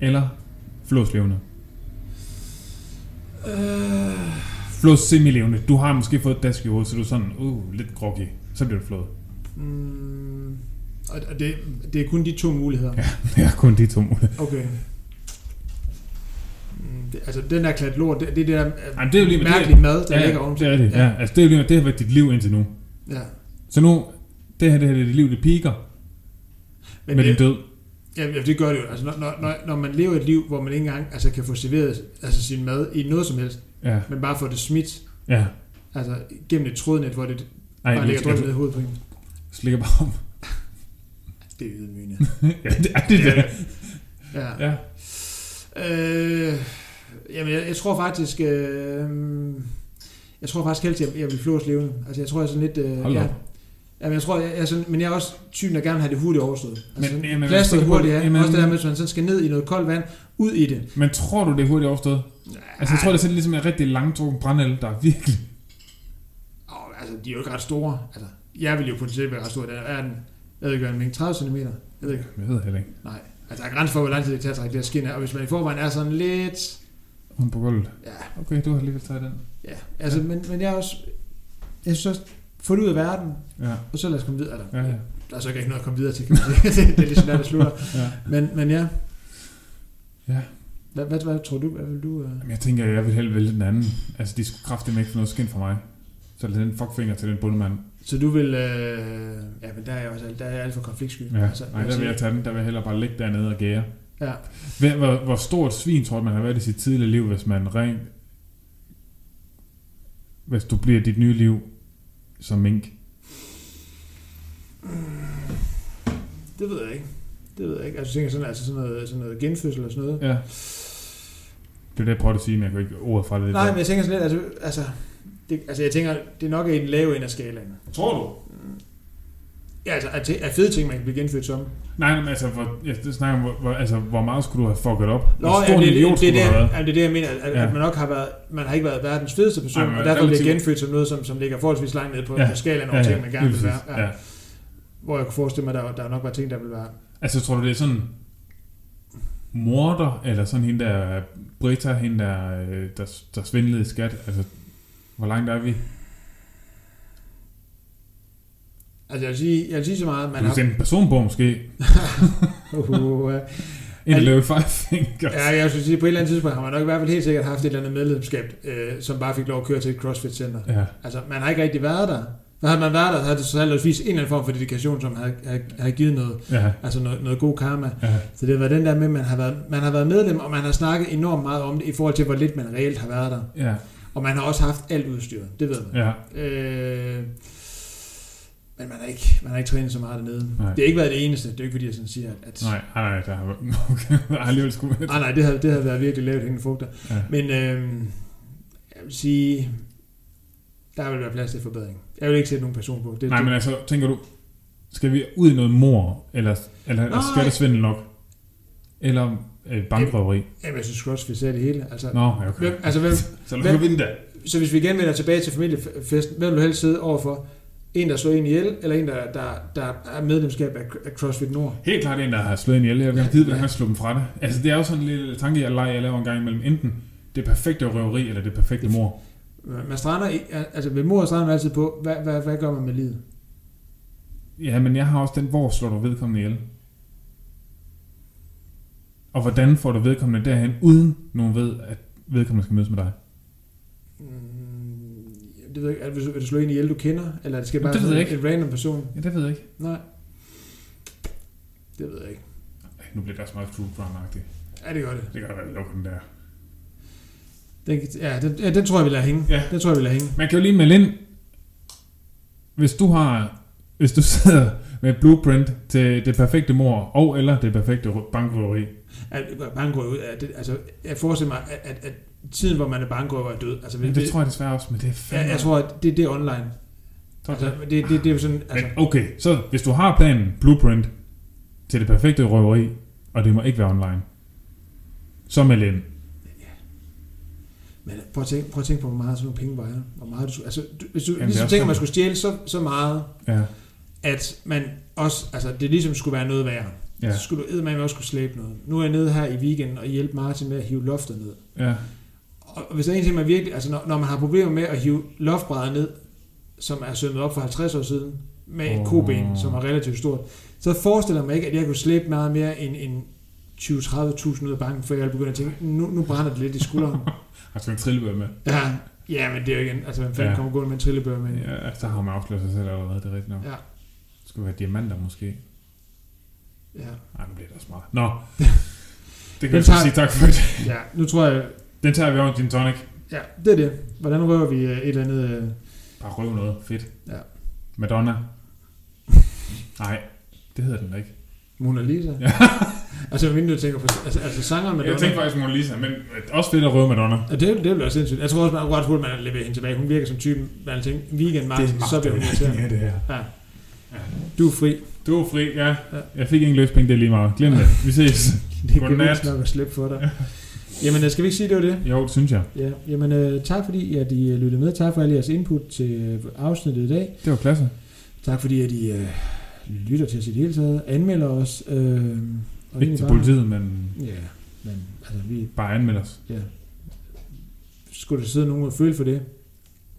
[0.00, 0.28] Eller
[0.86, 1.36] flås levende.
[3.48, 4.12] Øh,
[4.80, 5.58] Flås semi-levende.
[5.68, 8.22] Du har måske fået et dask i hovedet, så du er sådan, uh, lidt groggy.
[8.54, 9.04] Så bliver du flået.
[9.56, 10.56] mm,
[11.08, 11.54] og og det,
[11.92, 12.92] det er kun de to muligheder.
[12.96, 13.04] Ja.
[13.36, 14.42] Det er kun de to muligheder.
[14.42, 14.62] Okay.
[16.78, 19.22] Mm, det, altså den der klat lort, det, det er det der Jamen, det er
[19.24, 20.64] jo lige- mærkelige mad, der ja, ligger ovenpå.
[20.64, 20.90] det er det.
[20.90, 21.04] Ja.
[21.04, 21.12] ja.
[21.18, 22.66] Altså, det, er jo lige, det har været dit liv indtil nu.
[23.10, 23.20] Ja.
[23.70, 24.04] Så nu,
[24.60, 25.72] det her, det her det er liv, det piker
[27.06, 27.56] Men med din det, død.
[28.16, 28.86] ja, det gør det jo.
[28.90, 31.54] Altså, når, når, når, man lever et liv, hvor man ikke engang altså, kan få
[31.54, 35.46] serveret altså, sin mad i noget som helst, Ja, men bare får det smidt ja.
[35.94, 36.16] altså,
[36.48, 37.46] gennem et trådnet, hvor det
[37.84, 38.98] Ej, bare ligger drømt ned i hovedet på en.
[39.52, 40.12] slikker bare om.
[41.58, 42.26] Det er ydmygende.
[42.64, 43.24] ja, det er det.
[43.24, 43.34] Ja.
[44.40, 44.66] der.
[44.66, 44.66] Ja.
[44.66, 44.74] Ja.
[45.76, 46.54] Øh,
[47.30, 48.40] jamen, jeg, jeg tror faktisk...
[48.40, 49.10] Øh,
[50.42, 51.92] jeg tror faktisk helst, jeg, jeg vil flås levende.
[52.06, 52.78] Altså, jeg tror, jeg er sådan lidt...
[52.78, 53.24] Øh, Hold ja.
[53.24, 53.30] op.
[54.00, 56.18] Jamen, jeg tror, jeg, sådan, men jeg er også typen, der gerne vil have det
[56.22, 56.86] hurtigt overstået.
[56.96, 58.18] Altså, Men- men, jamen, plaster jeg er hurtigt, ja.
[58.20, 60.04] jamen- Også det der med, at man sådan skal ned i noget koldt vand,
[60.38, 60.96] ud i det.
[60.96, 62.22] Men tror du, det er hurtigt overstået?
[62.78, 65.34] Altså, jeg tror, det er sådan ligesom en rigtig langtrukken brændel, der er virkelig...
[66.68, 67.98] Og, altså, de er jo ikke ret store.
[68.14, 69.62] Altså, jeg vil jo potentielt være ret stor.
[69.66, 70.10] Der er den,
[70.60, 71.56] jeg ved ikke, hvad er den mængde, 30 cm.
[71.56, 71.66] Jeg
[72.00, 72.24] ved ikke.
[72.38, 72.90] Jeg ved heller ikke.
[73.04, 73.18] Nej.
[73.50, 74.84] Altså, der er grænser for, hvor lang tid det kan tage at trække det her
[74.84, 75.12] skin af.
[75.12, 76.78] Og hvis man i forvejen er sådan lidt...
[77.30, 77.90] Hun på gulvet.
[78.06, 79.32] Ja, Okay, du har alligevel taget den.
[79.64, 79.74] Ja.
[79.98, 80.96] Altså, men, men jeg er også...
[81.86, 82.32] Jeg synes også,
[82.62, 84.54] få det ud af verden, Ja, og så lad os komme videre.
[84.54, 84.94] Eller, ja, ja.
[85.30, 86.86] Der er så ikke noget at komme videre til, kan man sige.
[86.86, 87.70] det, det er ligesom der, det slutter.
[87.94, 88.10] ja.
[88.26, 88.86] Men, men ja.
[90.28, 90.40] Ja.
[90.92, 91.68] Hvad, hvad, hvad tror du?
[91.68, 92.08] Hvad vil du...
[92.08, 92.22] Uh...
[92.22, 93.84] Jamen, jeg tænker, jeg vil hellere vælge den anden.
[94.18, 95.76] Altså, de skulle kraftigt ikke få noget skin fra mig.
[96.38, 97.72] Så lad den fuckfinger til den bundemand.
[98.04, 98.54] Så du vil...
[98.54, 98.98] Øh...
[99.62, 101.22] Ja, men der er jeg også der er jeg alt for konfliktsky.
[101.32, 102.44] Ja, altså, nej, der vil jeg tage den.
[102.44, 103.82] Der vil jeg hellere bare ligge dernede og gære.
[104.20, 104.32] Ja.
[104.78, 107.46] Hvor, hvor, hvor stort svin tror du, man har været i sit tidligere liv, hvis
[107.46, 107.98] man rent...
[110.52, 111.60] Hvis du bliver dit nye liv
[112.40, 112.92] som mink?
[116.58, 117.04] Det ved jeg ikke.
[117.58, 117.98] Det ved jeg ikke.
[117.98, 120.22] Altså, jeg tænker sådan, altså sådan noget, sådan noget genfødsel og sådan noget.
[120.22, 120.28] Ja.
[120.28, 123.52] Det er det, jeg prøver at sige, men jeg kan ikke ordet fra det.
[123.52, 124.84] Nej, men jeg tænker sådan lidt, altså, altså,
[125.48, 127.74] det, altså jeg tænker, det er nok i den lave ende af skalaen.
[127.92, 128.41] Tror du?
[129.86, 131.60] Ja, altså, er, er fede ting, man kan blive genfødt som.
[131.98, 134.76] Nej, men altså, hvor, jeg snakker om, hvor, hvor, altså, hvor meget skulle du have
[134.76, 135.40] fucket op?
[135.40, 136.70] Nå, hvor ja, stor det, en det, idiot det, det, have været?
[136.70, 137.62] det, det er det, jeg mener, at, Ja.
[137.66, 140.26] at man nok har været, man har ikke været verdens fedeste person, men og derfor
[140.26, 142.48] bliver genfødt som noget, som, som ligger forholdsvis langt ned på, Ja.
[142.50, 143.78] på skalaen over ting, man gerne vil være.
[143.88, 144.00] Ja.
[144.02, 144.08] Ja.
[145.02, 146.86] Hvor jeg kunne forestille mig, at der, der nok var ting, der ville være...
[147.22, 148.02] Altså, tror du, det er sådan
[149.52, 151.20] morder, eller sådan hende der,
[151.60, 154.16] Britta, hende der, øh, der, der svindlede i skat?
[154.26, 154.42] Altså,
[155.16, 155.74] hvor langt er vi?
[159.12, 160.54] Altså jeg vil sige, jeg vil sige så meget, Du man kan har...
[160.54, 161.56] sende en personbog måske.
[162.72, 163.32] Uh,
[164.06, 165.32] En Al- løbe five fingers.
[165.32, 167.10] ja, jeg skulle sige, på et eller andet tidspunkt har man nok i hvert fald
[167.10, 169.90] helt sikkert haft et eller andet medlemskab, øh, som bare fik lov at køre til
[169.90, 170.58] et CrossFit-center.
[170.68, 170.84] Ja.
[171.04, 172.22] Altså, man har ikke rigtig været der.
[172.60, 174.44] For havde man været der, så havde det så altid vist en eller anden form
[174.44, 176.70] for dedikation, som havde, havde, havde givet noget, Ja.
[176.82, 177.90] altså noget, noget god karma.
[178.02, 178.08] Ja.
[178.36, 180.50] Så det været den der med, at man har, været, man har været medlem, og
[180.50, 183.08] man har snakket enormt meget om det, i forhold til, hvor lidt man reelt har
[183.08, 183.64] været der.
[183.66, 183.74] Ja.
[184.14, 186.02] Og man har også haft alt udstyret, det ved man.
[186.36, 186.42] Ja.
[186.42, 187.18] Øh,
[188.82, 190.50] Men man har ikke, man har ikke trænet så meget dernede.
[190.58, 190.68] Nej.
[190.68, 191.52] Det har ikke været det eneste.
[191.52, 192.62] Det er ikke fordi, jeg sådan siger, at...
[192.62, 193.56] Nej, nej, der har,
[193.92, 195.08] okay, har alligevel med.
[195.08, 196.86] nej, nej, det havde, det havde været virkelig lavt hængende frugter.
[197.10, 197.16] Ja.
[197.30, 197.92] Men øh,
[198.96, 199.70] jeg vil sige,
[200.96, 201.98] der vil være plads til forbedring.
[202.20, 203.16] Jeg vil ikke sætte nogen person på.
[203.20, 204.18] Det, Nej, det, men altså, tænker du,
[204.92, 206.56] skal vi ud i noget mor, eller,
[206.86, 207.20] eller Nej.
[207.34, 207.96] skal det svindel nok?
[209.00, 209.36] Eller
[209.70, 210.42] øh, bankrøveri?
[210.64, 211.86] Jamen, jeg synes godt, vi ser det hele.
[211.90, 212.58] Altså, Nå, okay.
[212.58, 213.12] hvem, altså hvem,
[213.46, 214.06] Så lad os vinde
[214.46, 217.46] så hvis vi igen vender tilbage til familiefesten, hvem vil du helst sidde overfor?
[217.94, 221.50] En, der slår en ihjel, eller en, der, der, der er medlemskab af, af CrossFit
[221.50, 221.76] Nord?
[221.84, 222.98] Helt klart en, der har slået en ihjel.
[222.98, 224.22] Jeg vil gerne vide, hvordan han slog dem fra det.
[224.40, 226.62] Altså, det er jo sådan en lille tanke, jeg leger, jeg laver en gang imellem.
[226.64, 226.94] Enten
[227.34, 229.20] det perfekte røveri, eller det perfekte mor.
[229.64, 230.38] Man strander,
[230.74, 233.16] altså ved mor strander man altid på, hvad, hvad, hvad gør man med livet?
[234.58, 236.58] Ja, men jeg har også den, hvor slår du vedkommende ihjel?
[239.32, 243.12] Og hvordan får du vedkommende derhen, uden nogen ved, at vedkommende skal mødes med dig?
[244.18, 244.26] Mm,
[245.74, 246.02] det ved jeg ikke.
[246.06, 247.32] Er det, vil du slå en ihjel, du kender?
[247.44, 249.06] Eller det skal bare det ved være jeg en random person?
[249.16, 249.62] Ja, det ved jeg ikke.
[249.78, 249.98] Nej.
[251.98, 252.40] Det ved jeg ikke.
[253.00, 254.42] Ej, Nu bliver det også meget true crime-agtigt.
[254.88, 255.20] Ja, det gør det.
[255.34, 256.18] Det være, at lukker den der.
[257.86, 259.44] Den, ja, den, ja, den tror jeg, vi lader hænge.
[259.48, 259.62] Ja.
[259.70, 260.28] Den tror jeg, vi lader hænge.
[260.36, 261.12] Man kan jo lige melde ind,
[262.74, 263.60] hvis du har,
[263.96, 264.70] hvis du sidder
[265.02, 268.86] med blueprint til det perfekte mor, og eller det perfekte rø- bankrøveri.
[270.40, 272.12] Det, altså, jeg forestiller mig, at, at, at
[272.50, 273.78] tiden, hvor man er bankrøver, er død.
[273.82, 275.42] Altså, Ja, det, det tror jeg desværre også, men det er fandme...
[275.44, 276.72] jeg, jeg tror, at det, det er online.
[277.48, 277.90] Altså, det?
[277.90, 281.08] det, det, det er jo sådan, altså, Men okay, så hvis du har planen, blueprint,
[281.88, 282.88] til det perfekte røveri,
[283.34, 284.22] og det må ikke være online,
[285.48, 285.96] så meld ind.
[288.04, 290.02] men prøv at, tænke, prøv at tænke på, hvor meget sådan nogle penge vejer.
[290.16, 292.80] Hvor meget du, altså, du, hvis du ligesom tænker, man sådan- skulle stjæle så, så
[292.80, 293.60] meget, Ja,
[294.22, 294.82] at man
[295.16, 296.86] også, altså det ligesom skulle være noget værd.
[297.22, 297.26] Ja.
[297.28, 298.74] ja, Så skulle du eddermame også kunne slæbe noget.
[298.86, 301.52] Nu er jeg nede her i weekenden og hjælpe Martin med at hive loftet ned.
[301.86, 301.94] ja.
[302.74, 304.82] Og hvis der er en ting, man virkelig, altså når, når man har problemer med
[304.82, 306.08] at hive loftbrædder ned,
[306.78, 308.32] som er sømmet op for 50 år siden,
[308.66, 309.06] med et Åh.
[309.06, 310.40] koben, som er relativt stort,
[310.80, 313.22] så forestiller jeg mig ikke, at jeg kunne slæbe meget mere end, end
[313.80, 316.84] 20-30.000 ud af banken, før jeg begynder at tænke, nu, nu brænder det lidt i
[316.84, 317.20] skulderen.
[317.72, 318.46] Har du en trillebør med?
[318.66, 318.80] ja,
[319.28, 320.56] ja, men det er jo igen, altså hvem fanden Ja.
[320.56, 321.50] kommer gående med en trillebør med?
[321.58, 323.64] Ja, så har man afsløret sig selv allerede, det er rigtigt nok.
[323.64, 323.74] Ja.
[324.46, 325.56] Skulle være diamanter måske.
[326.94, 327.00] Ja.
[327.38, 328.04] Nej, nu bliver det også meget.
[328.12, 328.30] Nå,
[329.60, 330.86] det kan så tager- sige tak for det.
[330.86, 331.64] ja, nu tror jeg,
[332.02, 332.94] Den tager vi over din tonic.
[333.32, 333.92] ja, det er det.
[334.20, 335.44] Hvordan rører vi øh, et eller andet...
[335.50, 335.62] øh,
[336.20, 336.74] Bare røv noget.
[336.84, 337.06] Fedt.
[337.28, 337.32] Ja.
[337.96, 338.34] Madonna.
[339.98, 340.18] Nej,
[340.76, 341.28] det hedder den da ikke.
[341.78, 342.30] Mona Lisa?
[342.40, 342.52] Ja.
[343.32, 344.06] altså, hvis du tænker på...
[344.24, 346.10] Altså, altså sangeren med Jeg tænkte faktisk Mona Lisa, men
[346.52, 347.38] også fedt at røve Madonna.
[347.50, 348.40] Ja, det, det bliver sindssygt.
[348.40, 349.96] Jeg tror også, man er ret hurtigt, man leverer hende tilbage.
[349.96, 352.78] Hun virker som typen, man tænker, weekend Martin, så bliver hun irriterende.
[352.82, 353.12] Ja, det her.
[353.30, 353.38] Ja.
[354.58, 354.96] Du er fri.
[355.26, 355.86] Du er fri, ja.
[355.88, 355.94] Ja.
[356.36, 357.52] Jeg fik ingen løspenge, det er lige meget.
[357.56, 357.86] Glem det.
[358.06, 358.48] Vi ses.
[358.82, 359.44] Det kan Godnat.
[359.44, 360.30] nok at slippe for dig.
[361.04, 361.98] Jamen, øh, skal vi ikke sige, det var det?
[362.06, 362.62] Jo, det synes jeg.
[362.76, 364.92] Ja, jamen øh, tak fordi, at I øh, lyttede med.
[364.92, 367.36] Tak for alle jeres input til øh, afsnittet i dag.
[367.44, 367.88] Det var klasse.
[368.44, 369.26] Tak fordi, at I øh,
[370.08, 371.02] lytter til os i det hele taget.
[371.06, 371.82] Anmelder os.
[371.88, 372.38] Øh,
[372.92, 374.24] og Ikke til bare- politiet, men Ja,
[374.84, 376.40] men altså, vi, bare anmeld os.
[376.50, 376.54] ja.
[378.12, 379.40] Skulle der sidde nogen og føle for det,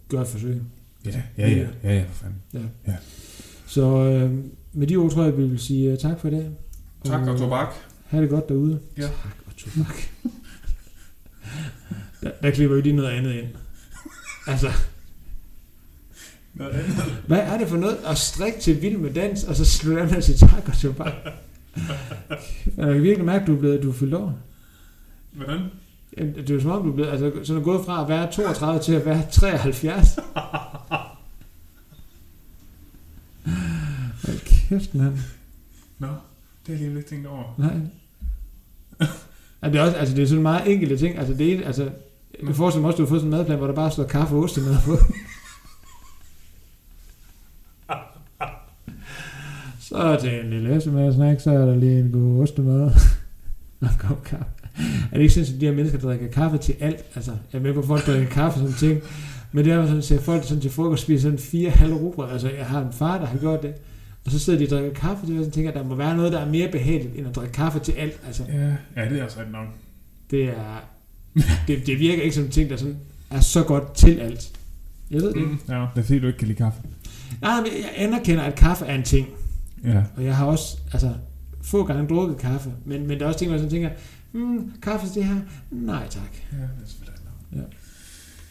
[0.08, 0.60] gør et forsøg.
[1.06, 1.66] Ja, ja, ja.
[1.84, 2.98] Ja, ja, for fanden.
[3.66, 4.30] Så øh,
[4.72, 6.48] med de ord tror jeg, vi vil sige uh, tak for i dag.
[7.04, 7.68] Tak og tobak.
[8.06, 8.78] Ha' det godt derude.
[8.96, 9.02] Ja.
[9.02, 9.94] Tak og tobak.
[12.24, 13.46] der, der klipper vi lige noget andet ind.
[14.46, 14.70] Altså,
[17.26, 20.08] hvad er det for noget at strikke til vild med dans, og så slutte af
[20.08, 21.12] med at sige tak og tobak?
[22.76, 24.32] Jeg kan virkelig mærke, at du er, blevet, du er fyldt over.
[25.32, 25.60] Hvordan?
[26.18, 28.08] Jamen, Det er jo som om, du er blevet, altså, så er gået fra at
[28.08, 30.18] være 32 til at være 73.
[34.24, 35.18] Hold kæft, mand.
[35.98, 36.06] Nå,
[36.66, 37.54] det har jeg lige ikke tænkt over.
[37.58, 37.74] Nej.
[39.62, 41.18] Ja, det er også, altså det er sådan meget enkelte ting.
[41.18, 41.90] Altså det ene, altså,
[42.44, 43.90] jeg kan forestille mig også, at du har fået sådan en madplan, hvor der bare
[43.90, 44.96] står kaffe og ost i mad på.
[49.80, 52.82] så er det en lille eftermiddagssnack, så er der lige en god ostemad.
[52.82, 52.92] og
[53.80, 54.44] en kop kaffe.
[55.12, 57.04] Er det ikke sindssygt, at de her mennesker, der drikker kaffe til alt?
[57.14, 59.02] Altså, jeg er med på, at folk drikker kaffe og sådan ting.
[59.52, 62.30] Men det er sådan, at folk sådan til frokost spiser sådan fire halve rugbrød.
[62.30, 63.74] Altså, jeg har en far, der har gjort det.
[64.24, 66.16] Og så sidder de og drikker kaffe, det er sådan, tænker, at der må være
[66.16, 68.20] noget, der er mere behageligt, end at drikke kaffe til alt.
[68.26, 68.72] Altså, Ja,
[69.02, 69.66] ja det er også ret nok.
[70.30, 70.84] det er...
[71.68, 72.96] Det, det virker ikke som en ting, der sådan
[73.30, 74.50] er så godt til alt.
[75.10, 75.42] Jeg ved det.
[75.42, 76.80] Mm, ja, det er fordi, du ikke kan lide kaffe.
[77.40, 79.28] Nej, men jeg anerkender, at kaffe er en ting.
[79.84, 80.02] Ja.
[80.16, 81.10] Og jeg har også, altså,
[81.62, 82.72] få gange drukket kaffe.
[82.84, 83.90] Men, men der er også ting, hvor jeg sådan tænker,
[84.32, 85.40] hmm, kaffe til det her?
[85.70, 86.30] Nej tak.
[86.52, 87.03] Ja, det